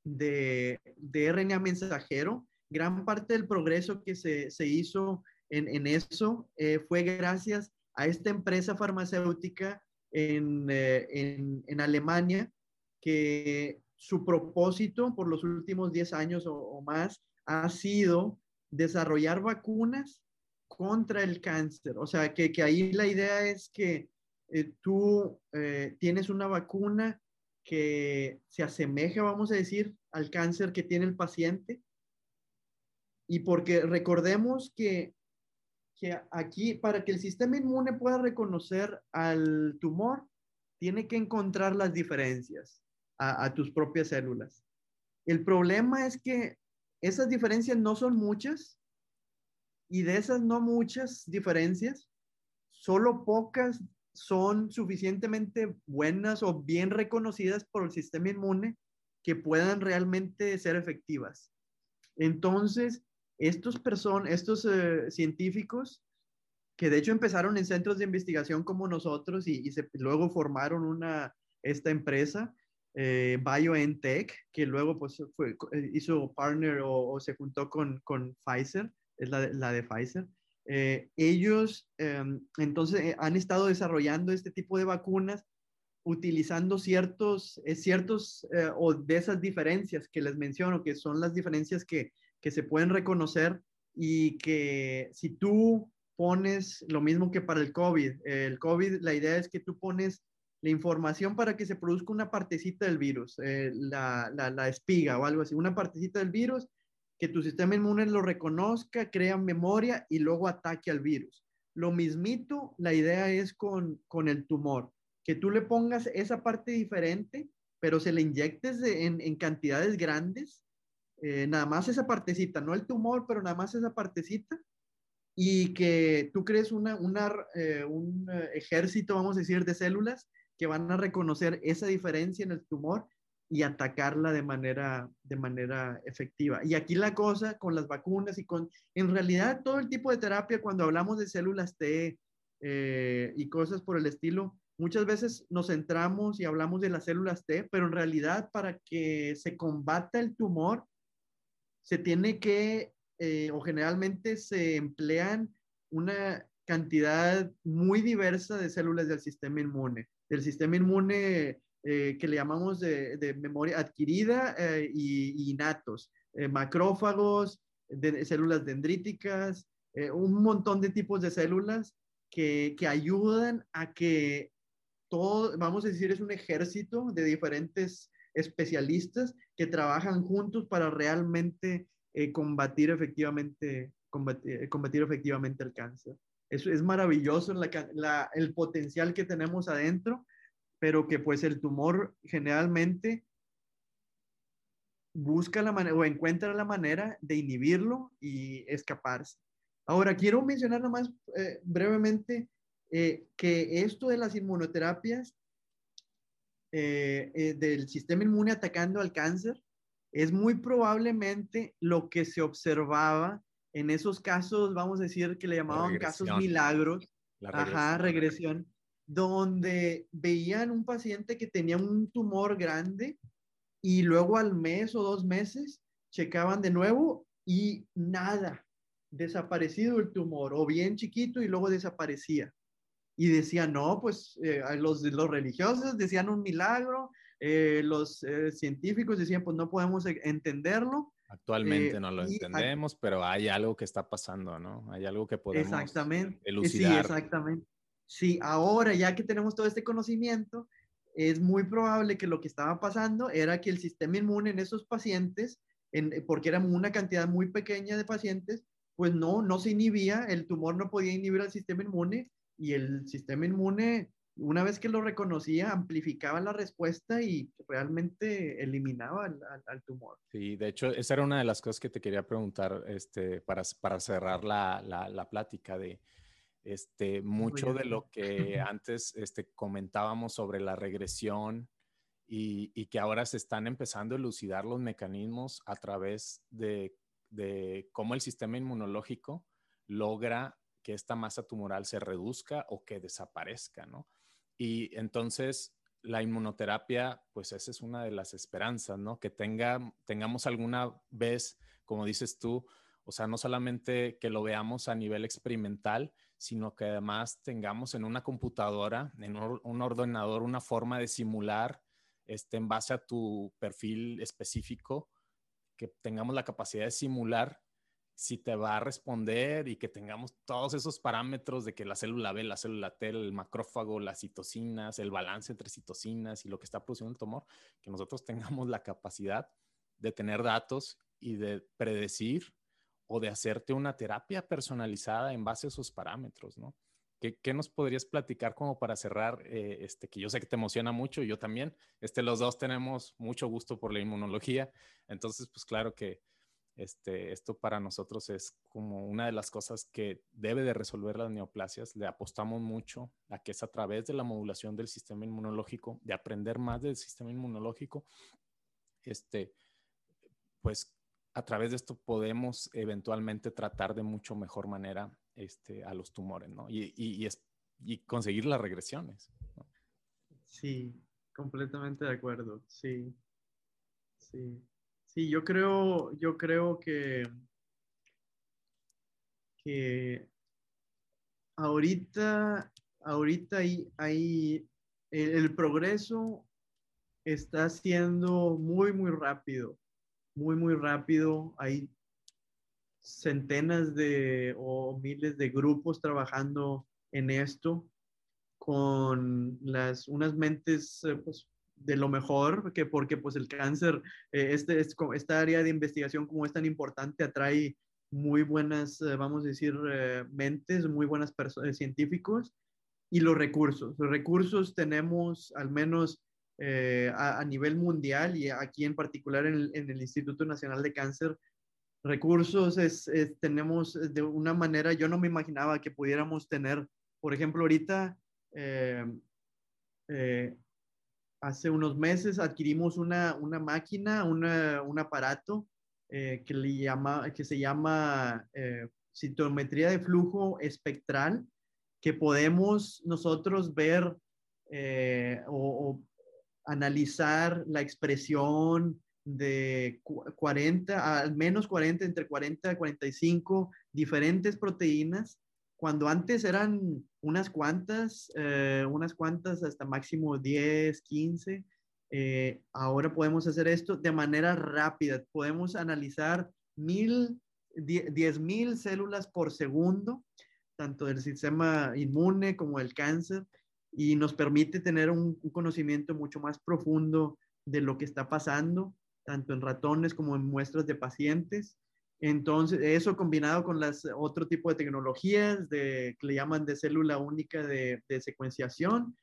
de, 0.06 0.80
de 0.96 1.32
RNA 1.32 1.60
mensajero, 1.60 2.48
gran 2.70 3.04
parte 3.04 3.34
del 3.34 3.48
progreso 3.48 4.02
que 4.02 4.16
se, 4.16 4.50
se 4.52 4.66
hizo 4.66 5.24
en, 5.50 5.68
en 5.68 5.88
eso 5.88 6.50
eh, 6.58 6.80
fue 6.88 7.04
gracias 7.04 7.72
a 7.96 8.06
esta 8.06 8.30
empresa 8.30 8.76
farmacéutica 8.76 9.82
en, 10.12 10.68
en, 10.70 11.64
en 11.68 11.82
Alemania 11.82 12.50
que 13.02 13.82
su 13.98 14.24
propósito 14.24 15.16
por 15.16 15.28
los 15.28 15.44
últimos 15.44 15.92
10 15.92 16.14
años 16.14 16.44
o, 16.46 16.82
más 16.82 17.24
ha 17.46 17.68
sido 17.70 18.40
desarrollar 18.72 19.42
vacunas 19.42 20.22
contra 20.68 21.24
el 21.24 21.42
cáncer. 21.42 21.98
O 21.98 22.06
sea, 22.06 22.34
que, 22.34 22.52
ahí 22.62 22.92
la 22.92 23.08
idea 23.08 23.48
es 23.48 23.70
que 23.70 24.10
eh, 24.50 24.74
tú 24.82 25.40
eh, 25.54 25.96
tienes 26.00 26.30
una 26.30 26.48
vacuna 26.48 27.22
que 27.64 28.40
se 28.48 28.64
asemeja, 28.64 29.22
vamos 29.22 29.52
a 29.52 29.56
decir, 29.56 29.96
al 30.12 30.30
cáncer 30.30 30.72
que 30.72 30.84
tiene 30.84 31.06
el 31.06 31.16
paciente. 31.16 31.82
Y 33.28 33.40
porque 33.40 33.82
recordemos 33.82 34.72
que 34.76 35.14
que 35.98 36.20
aquí, 36.32 36.76
para 36.76 37.04
que 37.04 37.12
el 37.12 37.20
sistema 37.20 37.58
inmune 37.58 37.94
pueda 37.94 38.20
reconocer 38.20 39.02
al 39.12 39.78
tumor, 39.82 40.26
tiene 40.80 41.08
que 41.08 41.16
encontrar 41.16 41.76
las 41.76 41.92
diferencias 41.92 42.84
a, 43.20 43.52
tus 43.56 43.72
propias 43.72 44.10
células. 44.10 44.64
El 45.26 45.44
problema 45.44 46.06
es 46.06 46.22
que 46.22 46.58
esas 47.02 47.30
diferencias 47.30 47.78
no 47.78 47.96
son 47.96 48.16
muchas 48.16 48.80
y 49.90 50.02
de 50.04 50.18
esas 50.18 50.42
no 50.42 50.60
muchas 50.60 51.24
diferencias, 51.26 52.10
solo 52.72 53.24
pocas 53.24 53.82
son 54.14 54.72
suficientemente 54.72 55.76
buenas 55.86 56.44
o 56.44 56.62
bien 56.62 56.90
reconocidas 56.90 57.64
por 57.66 57.84
el 57.84 57.92
sistema 57.92 58.30
inmune 58.30 58.78
que 59.24 59.36
puedan 59.36 59.82
realmente 59.82 60.58
ser 60.58 60.76
efectivas. 60.76 61.52
Entonces, 62.16 63.04
estos, 63.38 63.80
person 63.80 64.28
estos 64.28 64.66
eh, 64.66 65.12
científicos 65.12 66.04
que 66.78 66.90
de 66.90 66.98
hecho 66.98 67.12
empezaron 67.12 67.58
en 67.58 67.66
centros 67.66 67.98
de 67.98 68.06
investigación 68.06 68.64
como 68.64 68.88
nosotros 68.88 69.48
y, 69.48 69.70
luego 69.94 70.30
formaron 70.30 70.84
una, 70.84 71.36
esta 71.64 71.90
empresa, 71.90 72.56
eh, 73.00 73.38
BioNTech, 73.40 74.34
que 74.52 74.66
luego 74.66 74.98
pues, 74.98 75.22
fue, 75.36 75.56
eh, 75.72 75.92
hizo 75.94 76.34
partner 76.34 76.82
o, 76.84 77.20
se 77.20 77.36
juntó 77.36 77.70
con, 77.70 78.02
con, 78.04 78.36
Pfizer, 78.44 78.92
es 79.20 79.30
la 79.30 79.72
de, 79.72 79.84
Pfizer. 79.84 80.26
Eh, 80.66 81.08
ellos 81.16 81.88
em, 82.00 82.42
entonces 82.58 83.16
han 83.20 83.36
estado 83.36 83.68
desarrollando 83.68 84.34
este 84.34 84.50
tipo 84.50 84.80
de 84.80 84.86
vacunas 84.86 85.46
utilizando 86.04 86.80
ciertos, 86.80 87.62
ciertos 87.76 88.48
o 88.78 88.94
de 88.94 89.18
esas 89.18 89.42
diferencias 89.42 90.08
que 90.08 90.22
les 90.22 90.36
menciono, 90.36 90.82
que 90.82 90.96
son 90.96 91.20
las 91.20 91.36
diferencias 91.36 91.86
que, 91.86 92.14
que 92.42 92.50
se 92.50 92.64
pueden 92.64 92.90
reconocer 92.90 93.62
y 93.94 94.38
que 94.40 95.10
si 95.14 95.30
tú 95.30 95.92
pones 96.16 96.84
lo 96.88 97.00
mismo 97.00 97.30
que 97.30 97.42
para 97.42 97.60
el 97.60 97.72
COVID. 97.72 98.26
El 98.26 98.58
COVID, 98.58 99.02
la 99.02 99.14
idea 99.14 99.38
es 99.38 99.50
que 99.50 99.60
tú 99.60 99.78
pones 99.78 100.24
la 100.68 100.72
información 100.72 101.38
para 101.38 101.56
que 101.56 101.66
se 101.66 101.78
produzca 101.78 102.12
una 102.12 102.30
partecita 102.30 102.86
del 102.86 102.98
virus, 102.98 103.40
eh, 103.40 103.72
la, 103.74 104.30
la, 104.36 104.68
espiga 104.68 105.18
o 105.18 105.24
algo 105.24 105.42
así, 105.42 105.56
una 105.56 105.74
partecita 105.74 106.20
del 106.20 106.30
virus 106.30 106.68
que 107.18 107.30
tu 107.30 107.42
sistema 107.42 107.76
inmune 107.76 108.06
lo 108.06 108.22
reconozca, 108.22 109.10
crea 109.10 109.38
memoria 109.38 110.06
y 110.10 110.20
luego 110.20 110.46
ataque 110.46 110.92
al 110.92 111.00
virus. 111.00 111.46
Lo 111.74 111.94
mismito, 111.94 112.76
la 112.80 112.94
idea 112.94 113.32
es 113.32 113.54
con, 113.54 114.02
con 114.10 114.28
el 114.28 114.46
tumor, 114.46 114.92
que 115.24 115.36
tú 115.36 115.52
le 115.52 115.62
pongas 115.62 116.08
esa 116.08 116.44
parte 116.44 116.72
diferente, 116.74 117.50
pero 117.80 118.02
se 118.02 118.12
le 118.12 118.20
inyectes 118.20 118.84
en, 118.84 119.22
en, 119.22 119.38
cantidades 119.38 119.96
grandes, 119.96 120.66
eh, 121.22 121.48
nada 121.48 121.66
más 121.66 121.88
esa 121.88 122.06
partecita, 122.06 122.60
no 122.60 122.74
el 122.74 122.86
tumor, 122.86 123.24
pero 123.26 123.42
nada 123.42 123.56
más 123.56 123.74
esa 123.74 123.94
partecita, 123.94 124.60
y 125.34 125.74
que 125.74 126.30
tú 126.34 126.44
crees 126.44 126.74
una, 126.74 127.00
eh, 127.56 127.86
un 127.86 128.28
eh, 128.30 128.50
ejército, 128.56 129.16
vamos 129.16 129.38
a 129.38 129.40
decir, 129.40 129.64
de 129.64 129.74
células 129.74 130.28
que 130.58 130.68
van 130.68 130.92
a 130.92 130.98
reconocer 130.98 131.60
esa 131.64 131.88
diferencia 131.88 132.44
en 132.44 132.52
el 132.52 132.66
tumor 132.66 133.08
y 133.50 133.64
atacarla 133.64 134.34
de 134.34 134.44
manera, 134.44 135.10
de 135.24 135.36
manera 135.36 136.02
efectiva. 136.06 136.60
Y 136.64 136.74
aquí 136.74 136.96
la 136.96 137.14
cosa 137.14 137.58
con 137.58 137.76
las 137.76 137.88
vacunas 137.88 138.38
y 138.38 138.46
con, 138.46 138.70
en 138.96 139.10
realidad, 139.10 139.62
todo 139.64 139.80
el 139.80 139.90
tipo 139.90 140.12
de 140.12 140.18
terapia, 140.18 140.62
cuando 140.62 140.84
hablamos 140.84 141.18
de 141.18 141.28
células 141.28 141.78
T 141.78 142.20
eh, 142.62 143.34
y 143.38 143.50
cosas 143.50 143.82
por 143.82 143.98
el 143.98 144.06
estilo, 144.06 144.58
muchas 144.78 145.06
veces 145.06 145.46
nos 145.50 145.68
centramos 145.68 146.40
y 146.40 146.46
hablamos 146.46 146.82
de 146.82 146.90
las 146.90 147.06
células 147.06 147.46
T, 147.46 147.68
pero 147.72 147.86
en 147.86 147.94
realidad 147.94 148.50
para 148.52 148.78
que 148.80 149.36
se 149.36 149.56
combata 149.56 150.20
el 150.20 150.36
tumor, 150.36 150.84
se 151.84 151.98
tiene 151.98 152.40
que 152.40 152.92
eh, 153.20 153.50
o 153.52 153.62
generalmente 153.62 154.38
se 154.38 154.76
emplean 154.76 155.56
una 155.90 156.46
cantidad 156.68 157.50
muy 157.64 158.02
diversa 158.02 158.58
de 158.58 158.70
células 158.70 159.08
del 159.08 159.22
sistema 159.22 159.62
inmune. 159.62 160.08
Del 160.30 160.42
sistema 160.42 160.76
inmune 160.76 161.62
eh, 161.84 162.18
que 162.20 162.28
le 162.28 162.36
llamamos 162.36 162.80
de, 162.80 163.36
memoria 163.40 163.80
adquirida 163.80 164.56
eh, 164.58 164.90
y, 164.94 165.52
innatos, 165.52 166.12
macrófagos, 166.52 167.62
de, 167.90 168.24
células 168.26 168.66
dendríticas, 168.66 169.68
un 170.14 170.44
montón 170.44 170.82
de 170.82 170.90
tipos 170.90 171.22
de 171.22 171.32
células 171.32 171.96
que, 172.30 172.76
que, 172.78 172.88
ayudan 172.88 173.66
a 173.74 173.94
que 173.94 174.52
todo, 175.10 175.58
vamos 175.58 175.86
a 175.86 175.88
decir, 175.88 176.12
es 176.12 176.20
un 176.20 176.30
ejército 176.32 177.12
de 177.12 177.24
diferentes 177.24 178.12
especialistas 178.34 179.34
que 179.56 179.66
trabajan 179.66 180.24
juntos 180.24 180.68
para 180.68 180.90
realmente 180.90 181.88
eh, 182.14 182.32
combatir, 182.32 182.90
efectivamente, 182.92 183.94
combatir, 184.10 184.64
eh, 184.64 184.70
combatir, 184.70 185.04
efectivamente 185.04 185.64
el 185.64 185.74
cáncer. 185.74 186.16
Eso 186.50 186.72
es 186.72 186.82
maravilloso 186.82 187.54
el 188.34 188.54
potencial 188.54 189.14
que 189.14 189.26
tenemos 189.26 189.68
adentro, 189.68 190.26
pero 190.80 191.08
que 191.08 191.20
pues 191.20 191.44
el 191.44 191.60
tumor 191.60 192.16
generalmente 192.24 193.26
busca 195.14 195.62
la 195.62 195.72
manera 195.72 195.96
o 195.96 196.06
encuentra 196.06 196.54
la 196.54 196.64
manera 196.64 197.18
de 197.22 197.36
inhibirlo 197.36 198.14
y 198.20 198.64
escaparse. 198.72 199.38
Ahora, 199.88 200.16
quiero 200.16 200.44
mencionar 200.44 200.82
nomás 200.82 201.10
eh, 201.36 201.60
brevemente 201.64 202.50
que 202.90 203.82
esto 203.82 204.08
de 204.08 204.18
las 204.18 204.34
inmunoterapias 204.36 205.36
del 206.72 207.90
sistema 207.90 208.24
inmune 208.24 208.52
atacando 208.52 209.02
al 209.02 209.12
cáncer 209.12 209.62
es 210.14 210.32
muy 210.32 210.56
probablemente 210.56 211.76
lo 211.80 212.10
que 212.10 212.24
se 212.26 212.42
observaba 212.42 213.44
en 213.74 213.90
esos 213.90 214.20
casos, 214.20 214.74
vamos 214.74 215.00
a 215.00 215.04
decir 215.04 215.38
que 215.38 215.48
le 215.48 215.58
llamaban 215.58 215.98
casos 215.98 216.30
milagros, 216.38 217.08
ajá, 217.42 217.98
regresión, 217.98 218.66
donde 219.06 220.08
veían 220.12 220.72
un 220.72 220.84
paciente 220.84 221.38
que 221.38 221.48
tenía 221.48 221.78
un 221.78 222.10
tumor 222.12 222.58
grande 222.58 223.18
y 223.82 224.02
luego 224.02 224.38
al 224.38 224.56
mes 224.56 224.96
o 224.96 225.04
dos 225.04 225.24
meses 225.24 225.82
checaban 226.12 226.62
de 226.62 226.72
nuevo 226.72 227.26
y 227.46 227.88
nada, 227.96 228.66
desaparecido 229.12 230.00
el 230.00 230.12
tumor 230.12 230.54
o 230.54 230.66
bien 230.66 230.96
chiquito 230.96 231.42
y 231.42 231.48
luego 231.48 231.70
desaparecía. 231.70 232.54
Y 233.18 233.30
decían, 233.30 233.74
no, 233.74 234.00
pues 234.02 234.38
eh, 234.44 234.62
los, 234.78 235.02
los 235.02 235.30
religiosos 235.30 235.98
decían 235.98 236.30
un 236.30 236.42
milagro, 236.42 237.12
eh, 237.40 237.82
los 237.84 238.24
eh, 238.24 238.52
científicos 238.52 239.18
decían, 239.18 239.44
pues 239.44 239.56
no 239.56 239.70
podemos 239.70 240.06
e-, 240.06 240.20
entenderlo. 240.24 241.14
Actualmente 241.30 241.98
eh, 241.98 242.00
no 242.00 242.12
lo 242.12 242.24
entendemos, 242.24 242.96
pero 242.96 243.24
hay 243.24 243.50
algo 243.50 243.76
que 243.76 243.86
está 243.86 244.10
pasando, 244.10 244.60
¿no? 244.60 244.90
Hay 244.92 245.06
algo 245.06 245.28
que 245.28 245.38
podemos 245.38 245.68
exactamente. 245.68 246.40
elucidar. 246.46 246.94
Sí, 246.94 247.00
exactamente. 247.00 247.68
Sí, 248.06 248.40
ahora 248.42 248.94
ya 248.94 249.14
que 249.14 249.24
tenemos 249.24 249.54
todo 249.54 249.68
este 249.68 249.84
conocimiento, 249.84 250.70
es 251.16 251.42
muy 251.42 251.64
probable 251.64 252.18
que 252.18 252.28
lo 252.28 252.40
que 252.40 252.48
estaba 252.48 252.80
pasando 252.80 253.30
era 253.30 253.60
que 253.60 253.70
el 253.70 253.80
sistema 253.80 254.18
inmune 254.18 254.52
en 254.52 254.60
esos 254.60 254.86
pacientes, 254.86 255.60
en, 255.92 256.12
porque 256.26 256.50
era 256.50 256.60
una 256.60 256.92
cantidad 256.92 257.28
muy 257.28 257.52
pequeña 257.52 257.98
de 257.98 258.06
pacientes, 258.06 258.64
pues 258.96 259.14
no, 259.14 259.42
no 259.42 259.60
se 259.60 259.72
inhibía, 259.72 260.26
el 260.30 260.48
tumor 260.48 260.76
no 260.76 260.90
podía 260.90 261.14
inhibir 261.14 261.42
al 261.42 261.52
sistema 261.52 261.84
inmune 261.84 262.32
y 262.58 262.74
el 262.74 263.08
sistema 263.08 263.46
inmune 263.46 264.12
una 264.38 264.64
vez 264.64 264.80
que 264.80 264.90
lo 264.90 265.02
reconocía, 265.02 265.72
amplificaba 265.72 266.40
la 266.42 266.54
respuesta 266.54 267.22
y 267.22 267.52
realmente 267.68 268.62
eliminaba 268.62 269.26
al, 269.26 269.84
tumor. 269.84 270.18
Sí, 270.32 270.56
de 270.56 270.70
hecho, 270.70 270.88
esa 270.88 271.16
era 271.16 271.24
una 271.24 271.40
de 271.40 271.44
las 271.44 271.62
cosas 271.62 271.80
que 271.80 271.90
te 271.90 272.02
quería 272.02 272.26
preguntar 272.26 272.84
este, 272.88 273.42
para, 273.42 273.64
para 273.82 274.00
cerrar 274.00 274.44
la, 274.44 274.82
la, 274.82 275.30
plática 275.30 275.78
de 275.78 276.00
este, 276.64 277.22
mucho 277.22 277.74
de 277.74 277.86
lo 277.86 278.10
que 278.10 278.60
antes 278.60 279.16
este, 279.16 279.50
comentábamos 279.54 280.34
sobre 280.34 280.60
la 280.60 280.76
regresión 280.76 281.70
y, 282.28 282.72
y, 282.76 282.88
que 282.88 283.00
ahora 283.00 283.26
se 283.26 283.38
están 283.38 283.68
empezando 283.68 284.16
a 284.16 284.18
elucidar 284.18 284.66
los 284.66 284.80
mecanismos 284.80 285.62
a 285.66 285.76
través 285.76 286.44
de, 286.50 286.96
de 287.30 287.90
cómo 287.92 288.14
el 288.14 288.22
sistema 288.22 288.58
inmunológico 288.58 289.46
logra 289.88 290.58
que 290.84 290.94
esta 290.94 291.16
masa 291.16 291.44
tumoral 291.44 291.86
se 291.86 292.00
reduzca 292.00 292.66
o 292.70 292.84
que 292.84 293.00
desaparezca, 293.00 293.86
¿no? 293.86 294.08
Y 294.58 294.96
entonces 294.98 295.76
la 296.02 296.22
inmunoterapia, 296.22 297.22
pues 297.34 297.52
esa 297.52 297.72
es 297.72 297.82
una 297.82 298.04
de 298.04 298.12
las 298.12 298.34
esperanzas, 298.34 298.98
¿no? 298.98 299.20
Que 299.20 299.30
tenga, 299.30 299.94
tengamos 300.06 300.48
alguna 300.48 300.94
vez, 301.10 301.58
como 301.86 302.06
dices 302.06 302.40
tú, 302.40 302.66
o 303.04 303.12
sea, 303.12 303.28
no 303.28 303.38
solamente 303.38 304.18
que 304.20 304.30
lo 304.30 304.44
veamos 304.44 304.88
a 304.88 304.96
nivel 304.96 305.26
experimental, 305.26 306.14
sino 306.38 306.76
que 306.76 306.86
además 306.86 307.42
tengamos 307.42 307.96
en 307.96 308.04
una 308.04 308.24
computadora, 308.24 309.12
en 309.20 309.38
un 309.38 309.82
ordenador, 309.82 310.44
una 310.44 310.62
forma 310.62 311.00
de 311.00 311.08
simular 311.08 311.82
este, 312.26 312.58
en 312.58 312.68
base 312.68 312.94
a 312.94 313.06
tu 313.06 313.54
perfil 313.60 314.22
específico, 314.22 315.10
que 315.78 315.88
tengamos 316.02 316.36
la 316.36 316.44
capacidad 316.44 316.86
de 316.86 316.92
simular 316.92 317.62
si 318.18 318.40
te 318.40 318.56
va 318.56 318.78
a 318.78 318.80
responder 318.80 319.68
y 319.68 319.76
que 319.76 319.90
tengamos 319.90 320.34
todos 320.44 320.74
esos 320.74 321.00
parámetros 321.00 321.66
de 321.66 321.76
que 321.76 321.86
la 321.86 321.96
célula 321.96 322.34
B, 322.34 322.44
la 322.44 322.58
célula 322.58 322.98
T, 322.98 323.10
el 323.10 323.32
macrófago, 323.32 324.00
las 324.00 324.22
citocinas, 324.22 324.98
el 324.98 325.12
balance 325.12 325.52
entre 325.52 325.70
citocinas 325.70 326.44
y 326.44 326.50
lo 326.50 326.58
que 326.58 326.66
está 326.66 326.84
produciendo 326.84 327.12
el 327.12 327.18
tumor, 327.20 327.46
que 327.80 327.92
nosotros 327.92 328.26
tengamos 328.58 328.68
la 328.70 328.82
capacidad 328.82 329.48
de 330.00 330.12
tener 330.12 330.42
datos 330.42 330.98
y 331.20 331.36
de 331.36 331.62
predecir 331.78 332.56
o 333.06 333.20
de 333.20 333.30
hacerte 333.30 333.72
una 333.72 333.96
terapia 333.96 334.48
personalizada 334.48 335.32
en 335.32 335.44
base 335.44 335.68
a 335.68 335.70
esos 335.70 335.92
parámetros, 335.92 336.58
¿no? 336.58 336.76
¿Qué, 337.20 337.54
nos 337.54 337.70
podrías 337.70 338.06
platicar 338.06 338.56
como 338.56 338.80
para 338.80 338.96
cerrar? 338.96 339.42
Eh, 339.46 339.78
este, 339.82 340.08
que 340.08 340.20
yo 340.20 340.30
sé 340.30 340.40
que 340.40 340.46
te 340.46 340.56
emociona 340.56 340.92
mucho, 340.92 341.24
yo 341.24 341.38
también. 341.38 341.76
Este, 342.00 342.22
los 342.22 342.40
dos 342.40 342.58
tenemos 342.58 343.16
mucho 343.18 343.48
gusto 343.48 343.80
por 343.80 343.92
la 343.92 344.00
inmunología. 344.00 344.72
Entonces, 345.08 345.48
pues 345.48 345.66
claro 345.66 345.96
que 345.96 346.22
este, 346.78 347.32
esto 347.32 347.58
para 347.58 347.80
nosotros 347.80 348.30
es 348.30 348.56
como 348.70 349.08
una 349.08 349.26
de 349.26 349.32
las 349.32 349.50
cosas 349.50 349.86
que 349.86 350.24
debe 350.32 350.62
de 350.62 350.74
resolver 350.74 351.18
las 351.18 351.32
neoplasias. 351.32 351.96
Le 351.96 352.06
apostamos 352.06 352.62
mucho 352.62 353.12
a 353.30 353.40
que 353.40 353.52
es 353.52 353.64
a 353.64 353.68
través 353.68 354.06
de 354.06 354.14
la 354.14 354.24
modulación 354.24 354.76
del 354.76 354.88
sistema 354.88 355.26
inmunológico, 355.26 356.00
de 356.04 356.14
aprender 356.14 356.60
más 356.60 356.82
del 356.82 356.96
sistema 356.96 357.32
inmunológico, 357.32 358.06
este, 359.04 359.56
pues 360.62 360.94
a 361.34 361.44
través 361.44 361.72
de 361.72 361.78
esto 361.78 361.96
podemos 361.96 362.70
eventualmente 362.74 363.52
tratar 363.52 363.96
de 363.96 364.04
mucho 364.04 364.36
mejor 364.36 364.68
manera 364.68 365.12
este, 365.36 365.84
a 365.84 365.94
los 365.94 366.14
tumores, 366.14 366.50
¿no? 366.50 366.70
Y, 366.70 366.94
y, 366.96 367.28
y 367.80 367.98
conseguir 368.06 368.46
las 368.46 368.62
regresiones. 368.62 369.32
Sí, 370.46 370.94
completamente 371.36 372.06
de 372.06 372.12
acuerdo, 372.12 372.64
sí, 372.68 373.16
sí. 374.18 374.64
Sí, 375.08 375.30
yo 375.30 375.44
creo, 375.44 376.12
yo 376.20 376.38
creo 376.38 376.80
que, 376.80 377.28
que 379.64 380.28
ahorita, 381.56 382.72
ahorita 383.02 383.58
hay, 383.58 383.92
hay 383.98 384.68
el, 385.10 385.56
progreso 385.56 386.46
está 387.26 387.70
siendo 387.70 388.58
muy, 388.60 388.94
muy 388.94 389.12
rápido, 389.12 389.80
muy, 390.36 390.56
muy 390.56 390.76
rápido. 390.76 391.56
Hay 391.58 391.90
centenas 393.02 393.96
de 393.96 394.54
o 394.58 395.00
miles 395.00 395.38
de 395.38 395.50
grupos 395.50 396.02
trabajando 396.02 396.86
en 397.12 397.32
esto 397.32 397.88
con 398.60 399.58
las, 399.62 400.10
unas 400.10 400.36
mentes 400.36 401.04
eh, 401.06 401.16
pues, 401.16 401.48
de 401.80 401.96
lo 401.96 402.10
mejor, 402.10 402.74
que 402.74 402.86
porque 402.86 403.18
pues 403.18 403.36
el 403.36 403.48
cáncer, 403.48 404.02
eh, 404.32 404.50
este, 404.52 404.80
esta 404.80 405.40
área 405.40 405.64
de 405.64 405.70
investigación 405.70 406.28
como 406.28 406.46
es 406.46 406.54
tan 406.54 406.66
importante, 406.66 407.24
atrae 407.24 407.78
muy 408.12 408.44
buenas, 408.44 409.02
eh, 409.02 409.16
vamos 409.16 409.46
a 409.46 409.50
decir, 409.50 409.76
eh, 409.92 410.26
mentes, 410.32 410.88
muy 410.88 411.06
buenas 411.06 411.32
personas, 411.32 411.78
científicos, 411.78 412.54
y 413.10 413.22
los 413.22 413.38
recursos. 413.38 413.96
Los 413.98 414.10
recursos 414.10 414.76
tenemos 414.76 415.54
al 415.56 415.72
menos 415.72 416.22
a, 416.60 417.46
nivel 417.46 417.76
mundial 417.76 418.36
y 418.36 418.50
aquí 418.50 418.84
en 418.84 418.96
particular 418.96 419.46
en 419.46 419.72
el, 419.74 420.02
Instituto 420.02 420.44
Nacional 420.44 420.82
de 420.82 420.92
Cáncer, 420.92 421.38
recursos 422.04 422.80
es, 422.80 423.10
tenemos 423.40 423.94
de 423.94 424.24
una 424.24 424.56
manera, 424.56 424.92
yo 424.92 425.08
no 425.08 425.20
me 425.20 425.28
imaginaba 425.28 425.80
que 425.80 425.92
pudiéramos 425.92 426.50
tener, 426.50 426.88
por 427.22 427.36
ejemplo, 427.36 427.62
ahorita 427.62 428.18
hace 431.42 431.70
unos 431.70 431.98
meses 431.98 432.40
adquirimos 432.40 432.98
una, 432.98 433.36
una 433.36 433.60
máquina, 433.60 434.24
un 434.24 435.00
aparato 435.00 435.68
eh, 436.10 436.44
que, 436.46 436.54
le 436.54 436.76
llama, 436.76 437.32
que 437.34 437.44
se 437.44 437.60
llama 437.60 438.48
eh, 438.54 438.88
citometría 439.14 439.90
de 439.90 440.00
flujo 440.00 440.60
espectral, 440.60 441.46
que 442.02 442.14
podemos 442.14 443.02
nosotros 443.06 443.74
ver 443.74 444.16
eh, 444.72 445.42
o, 445.48 446.02
analizar 446.66 447.64
la 447.68 447.82
expresión 447.82 449.02
de 449.24 450.02
40, 450.04 451.20
al 451.20 451.36
menos 451.36 451.68
40, 451.68 452.06
entre 452.06 452.28
40 452.28 452.74
y 452.74 452.76
45 452.76 453.72
diferentes 453.94 454.58
proteínas 454.58 455.40
cuando 455.78 456.08
antes 456.08 456.44
eran 456.44 457.04
unas 457.22 457.50
cuantas, 457.50 458.32
eh, 458.36 458.86
unas 458.90 459.14
cuantas 459.14 459.64
hasta 459.64 459.86
máximo 459.86 460.38
10, 460.38 461.02
15, 461.04 461.64
eh, 462.10 462.62
ahora 462.74 463.14
podemos 463.14 463.48
hacer 463.48 463.68
esto 463.68 463.96
de 463.96 464.12
manera 464.12 464.56
rápida. 464.56 465.24
Podemos 465.32 465.76
analizar 465.76 466.50
mil, 466.76 467.40
10 467.76 468.40
mil 468.40 468.78
células 468.78 469.28
por 469.28 469.52
segundo, 469.52 470.24
tanto 470.78 471.06
del 471.06 471.22
sistema 471.22 471.94
inmune 471.96 472.56
como 472.56 472.80
del 472.80 472.94
cáncer, 472.94 473.46
y 473.92 474.16
nos 474.16 474.34
permite 474.34 474.80
tener 474.80 475.12
un 475.12 475.36
conocimiento 475.52 476.16
mucho 476.16 476.40
más 476.40 476.60
profundo 476.60 477.38
de 477.66 477.82
lo 477.82 477.98
que 477.98 478.06
está 478.06 478.30
pasando, 478.30 478.96
tanto 479.26 479.54
en 479.54 479.62
ratones 479.62 480.14
como 480.14 480.36
en 480.36 480.46
muestras 480.46 480.88
de 480.88 480.96
pacientes. 480.96 481.78
Entonces, 482.20 482.80
eso 482.82 483.16
combinado 483.16 483.64
con 483.64 483.80
las 483.80 484.08
otro 484.16 484.48
tipo 484.48 484.70
de 484.70 484.76
tecnologías 484.76 485.70
de, 485.70 486.16
que 486.20 486.28
le 486.28 486.36
llaman 486.36 486.66
de 486.66 486.76
célula 486.76 487.18
única 487.18 487.66
de, 487.66 488.02
secuenciación. 488.20 489.16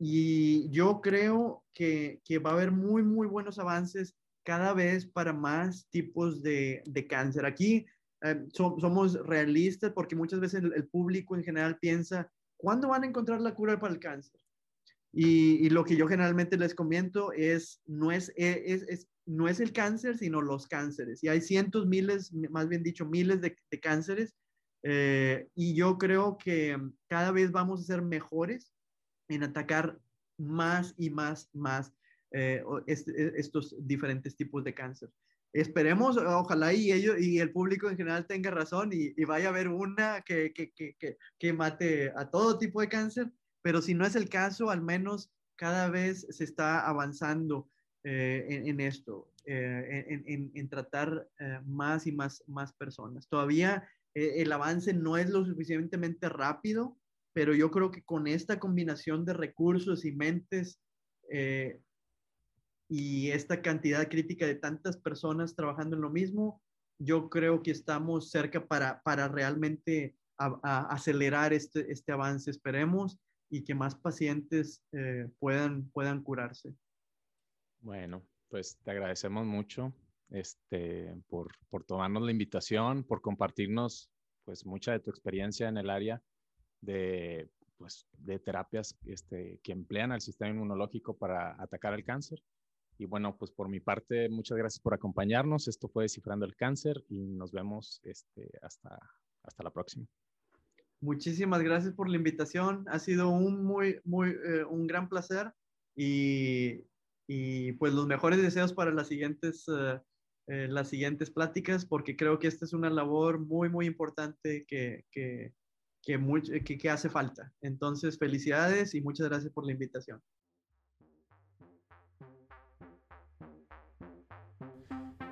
Y 0.00 0.68
yo 0.70 1.00
creo 1.00 1.64
que, 1.72 2.20
va 2.44 2.50
a 2.50 2.54
haber 2.54 2.72
muy, 2.72 3.02
muy 3.02 3.26
buenos 3.26 3.58
avances 3.58 4.16
cada 4.44 4.72
vez 4.72 5.06
para 5.06 5.32
más 5.32 5.88
tipos 5.90 6.42
de, 6.42 6.82
cáncer. 7.08 7.46
Aquí 7.46 7.86
eh, 8.22 8.46
somos 8.52 9.14
realistas 9.26 9.92
porque 9.92 10.16
muchas 10.16 10.40
veces 10.40 10.62
el, 10.64 10.88
público 10.88 11.36
en 11.36 11.44
general 11.44 11.78
piensa, 11.78 12.30
¿cuándo 12.56 12.88
van 12.88 13.04
a 13.04 13.06
encontrar 13.06 13.40
la 13.40 13.54
cura 13.54 13.78
para 13.78 13.94
el 13.94 14.00
cáncer? 14.00 14.40
Y, 15.12 15.70
lo 15.70 15.84
que 15.84 15.96
yo 15.96 16.06
generalmente 16.06 16.56
les 16.56 16.74
comento 16.74 17.32
es, 17.32 17.80
no 17.86 18.12
es, 18.12 18.32
es 18.36 19.08
no 19.28 19.46
es 19.46 19.60
el 19.60 19.72
cáncer, 19.72 20.16
sino 20.16 20.40
los 20.40 20.66
cánceres. 20.66 21.22
Y 21.22 21.28
hay 21.28 21.42
cientos, 21.42 21.86
miles, 21.86 22.32
más 22.32 22.68
bien 22.68 22.82
dicho, 22.82 23.04
miles 23.04 23.40
de, 23.42 23.54
cánceres. 23.80 24.34
Eh, 24.82 25.48
y 25.54 25.74
yo 25.74 25.98
creo 25.98 26.38
que 26.38 26.78
cada 27.08 27.30
vez 27.30 27.52
vamos 27.52 27.80
a 27.80 27.84
ser 27.84 28.02
mejores 28.02 28.72
en 29.28 29.42
atacar 29.42 29.98
más 30.38 30.94
y 30.96 31.10
más, 31.10 31.50
más 31.52 31.92
eh, 32.30 32.64
e, 32.86 33.32
estos 33.36 33.76
diferentes 33.86 34.34
tipos 34.34 34.64
de 34.64 34.74
cáncer. 34.74 35.10
Esperemos, 35.52 36.16
ojalá 36.16 36.72
y 36.72 36.92
ellos 36.92 37.20
y 37.20 37.38
el 37.38 37.52
público 37.52 37.88
en 37.88 37.96
general 37.96 38.26
tenga 38.26 38.50
razón 38.50 38.90
y, 38.92 39.12
vaya 39.24 39.46
a 39.46 39.50
haber 39.50 39.68
una 39.68 40.22
que, 40.22 40.52
que, 40.52 40.72
que, 40.72 41.18
que, 41.38 41.52
mate 41.52 42.12
a 42.16 42.30
todo 42.30 42.58
tipo 42.58 42.80
de 42.80 42.88
cáncer, 42.88 43.30
pero 43.62 43.82
si 43.82 43.94
no 43.94 44.06
es 44.06 44.16
el 44.16 44.28
caso, 44.28 44.70
al 44.70 44.82
menos 44.82 45.30
cada 45.56 45.90
vez 45.90 46.26
se 46.30 46.44
está 46.44 46.88
avanzando 46.88 47.68
eh, 48.04 48.62
en, 48.64 48.80
esto, 48.80 49.28
eh, 49.44 50.22
en, 50.54 50.68
tratar 50.68 51.28
eh, 51.40 51.60
más 51.66 52.06
y 52.06 52.12
más, 52.12 52.44
más 52.46 52.72
personas. 52.72 53.28
Todavía 53.28 53.86
el 54.14 54.50
avance 54.50 54.94
no 54.94 55.16
es 55.16 55.28
lo 55.30 55.44
suficientemente 55.44 56.28
rápido, 56.28 56.96
pero 57.34 57.54
yo 57.54 57.70
creo 57.70 57.90
que 57.90 58.02
con 58.02 58.26
esta 58.26 58.58
combinación 58.58 59.24
de 59.24 59.34
recursos 59.34 60.04
y 60.04 60.12
mentes 60.12 60.80
y 62.88 63.30
esta 63.30 63.60
cantidad 63.62 64.08
crítica 64.08 64.46
de 64.46 64.56
tantas 64.56 64.96
personas 64.96 65.54
trabajando 65.54 65.94
en 65.94 66.02
lo 66.02 66.10
mismo, 66.10 66.62
yo 66.98 67.28
creo 67.28 67.62
que 67.62 67.70
estamos 67.70 68.30
cerca 68.30 68.66
para, 68.66 69.02
para 69.02 69.28
realmente 69.28 70.16
acelerar 70.38 71.52
este, 71.52 71.92
este 71.92 72.10
avance, 72.10 72.50
esperemos, 72.50 73.20
y 73.50 73.64
que 73.64 73.74
más 73.74 73.94
pacientes 73.94 74.82
puedan, 75.38 75.88
puedan 75.90 76.22
curarse. 76.22 76.74
Bueno, 77.80 78.22
pues 78.48 78.78
te 78.82 78.90
agradecemos 78.90 79.46
mucho 79.46 79.92
este, 80.30 81.14
por, 81.28 81.52
por 81.70 81.84
tomarnos 81.84 82.22
la 82.22 82.32
invitación, 82.32 83.04
por 83.04 83.20
compartirnos 83.20 84.10
pues 84.44 84.64
mucha 84.64 84.92
de 84.92 85.00
tu 85.00 85.10
experiencia 85.10 85.68
en 85.68 85.76
el 85.76 85.90
área 85.90 86.22
de, 86.80 87.50
pues, 87.76 88.06
de 88.12 88.38
terapias 88.38 88.96
este, 89.04 89.60
que 89.62 89.72
emplean 89.72 90.12
al 90.12 90.20
sistema 90.20 90.50
inmunológico 90.50 91.16
para 91.16 91.60
atacar 91.62 91.94
el 91.94 92.04
cáncer. 92.04 92.42
Y 92.98 93.04
bueno, 93.04 93.36
pues 93.36 93.52
por 93.52 93.68
mi 93.68 93.78
parte, 93.78 94.28
muchas 94.28 94.58
gracias 94.58 94.80
por 94.80 94.94
acompañarnos. 94.94 95.68
Esto 95.68 95.88
fue 95.88 96.04
Descifrando 96.04 96.44
el 96.44 96.56
Cáncer 96.56 97.04
y 97.08 97.28
nos 97.28 97.52
vemos 97.52 98.00
este, 98.02 98.50
hasta, 98.60 98.98
hasta 99.44 99.62
la 99.62 99.70
próxima. 99.70 100.06
Muchísimas 101.00 101.62
gracias 101.62 101.94
por 101.94 102.08
la 102.08 102.16
invitación. 102.16 102.84
Ha 102.88 102.98
sido 102.98 103.28
un 103.28 103.64
muy, 103.64 104.00
muy, 104.04 104.30
eh, 104.30 104.64
un 104.64 104.86
gran 104.86 105.08
placer 105.08 105.52
y 105.96 106.84
y 107.28 107.72
pues 107.72 107.92
los 107.92 108.06
mejores 108.06 108.40
deseos 108.40 108.72
para 108.72 108.90
las 108.90 109.08
siguientes, 109.08 109.66
eh, 109.68 110.00
eh, 110.48 110.66
las 110.68 110.88
siguientes 110.88 111.30
pláticas, 111.30 111.84
porque 111.84 112.16
creo 112.16 112.38
que 112.38 112.48
esta 112.48 112.64
es 112.64 112.72
una 112.72 112.88
labor 112.88 113.38
muy, 113.38 113.68
muy 113.68 113.86
importante 113.86 114.64
que, 114.66 115.04
que, 115.12 115.52
que, 116.02 116.78
que 116.78 116.90
hace 116.90 117.10
falta. 117.10 117.52
Entonces, 117.60 118.18
felicidades 118.18 118.94
y 118.94 119.02
muchas 119.02 119.28
gracias 119.28 119.52
por 119.52 119.66
la 119.66 119.72
invitación. 119.72 120.22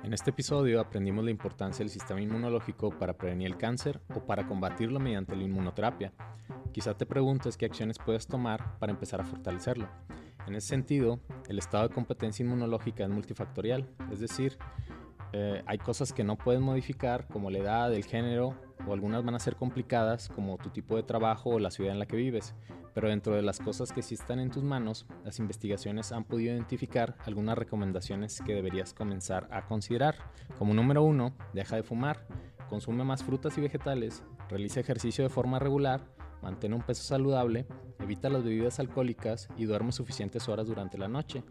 En 0.07 0.13
este 0.13 0.29
episodio 0.29 0.79
aprendimos 0.79 1.25
la 1.25 1.31
importancia 1.31 1.83
del 1.83 1.89
sistema 1.89 2.21
inmunológico 2.21 2.91
para 2.91 3.17
prevenir 3.17 3.47
el 3.47 3.57
cáncer 3.57 3.99
o 4.15 4.25
para 4.25 4.47
combatirlo 4.47 5.01
mediante 5.01 5.35
la 5.35 5.43
inmunoterapia. 5.43 6.13
Quizá 6.71 6.93
te 6.97 7.05
preguntes 7.05 7.57
qué 7.57 7.65
acciones 7.65 7.97
puedes 7.99 8.25
tomar 8.25 8.79
para 8.79 8.93
empezar 8.93 9.19
a 9.19 9.25
fortalecerlo. 9.25 9.89
En 10.47 10.55
ese 10.55 10.67
sentido, 10.67 11.19
el 11.49 11.59
estado 11.59 11.89
de 11.89 11.93
competencia 11.93 12.41
inmunológica 12.41 13.03
es 13.03 13.09
multifactorial, 13.09 13.85
es 14.09 14.21
decir, 14.21 14.57
Eh, 15.33 15.61
hay 15.65 15.77
cosas 15.77 16.13
que 16.13 16.23
no 16.23 16.37
puedes 16.37 16.61
modificar, 16.61 17.27
como 17.27 17.49
la 17.49 17.59
edad, 17.59 17.93
el 17.93 18.05
género, 18.05 18.55
o 18.87 18.93
algunas 18.93 19.23
van 19.23 19.35
a 19.35 19.39
ser 19.39 19.55
complicadas, 19.55 20.29
como 20.29 20.57
tu 20.57 20.69
tipo 20.69 20.95
de 20.95 21.03
trabajo 21.03 21.51
o 21.51 21.59
la 21.59 21.71
ciudad 21.71 21.91
en 21.91 21.99
la 21.99 22.05
que 22.05 22.15
vives. 22.15 22.55
Pero 22.93 23.09
dentro 23.09 23.35
de 23.35 23.41
las 23.41 23.59
cosas 23.59 23.91
que 23.91 24.01
sí 24.01 24.15
están 24.15 24.39
en 24.39 24.49
tus 24.49 24.63
manos, 24.63 25.05
las 25.23 25.39
investigaciones 25.39 26.11
han 26.11 26.23
podido 26.23 26.53
identificar 26.53 27.15
algunas 27.25 27.57
recomendaciones 27.57 28.41
que 28.41 28.55
deberías 28.55 28.93
comenzar 28.93 29.47
a 29.51 29.65
considerar. 29.65 30.15
Como 30.57 30.73
número 30.73 31.03
uno, 31.03 31.33
deja 31.53 31.75
de 31.75 31.83
fumar, 31.83 32.25
consume 32.69 33.03
más 33.03 33.23
frutas 33.23 33.57
y 33.57 33.61
vegetales, 33.61 34.23
realiza 34.49 34.79
ejercicio 34.79 35.23
de 35.23 35.29
forma 35.29 35.59
regular, 35.59 36.01
mantén 36.41 36.73
un 36.73 36.81
peso 36.81 37.03
saludable, 37.03 37.67
evita 37.99 38.29
las 38.29 38.43
bebidas 38.43 38.79
alcohólicas 38.79 39.49
y 39.57 39.65
duerme 39.65 39.91
suficientes 39.91 40.47
horas 40.49 40.67
durante 40.67 40.97
la 40.97 41.07
noche 41.07 41.43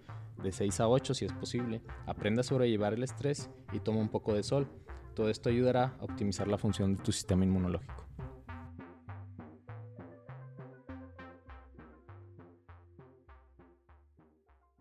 de 0.43 0.53
6 0.53 0.81
a 0.81 0.89
8 0.89 1.15
si 1.15 1.25
es 1.25 1.33
posible, 1.33 1.83
aprenda 2.07 2.41
a 2.41 2.45
sobrellevar 2.45 2.95
el 2.95 3.03
estrés 3.03 3.51
y 3.73 3.81
toma 3.81 4.01
un 4.01 4.09
poco 4.09 4.35
de 4.35 4.43
sol. 4.43 4.69
Todo 5.15 5.31
esto 5.31 5.49
ayudará 5.49 5.97
a 6.01 6.05
optimizar 6.05 6.49
la 6.49 6.59
función 6.59 6.97
de 6.97 7.03
tu 7.03 7.13
sistema 7.13 7.45
inmunológico. 7.45 8.06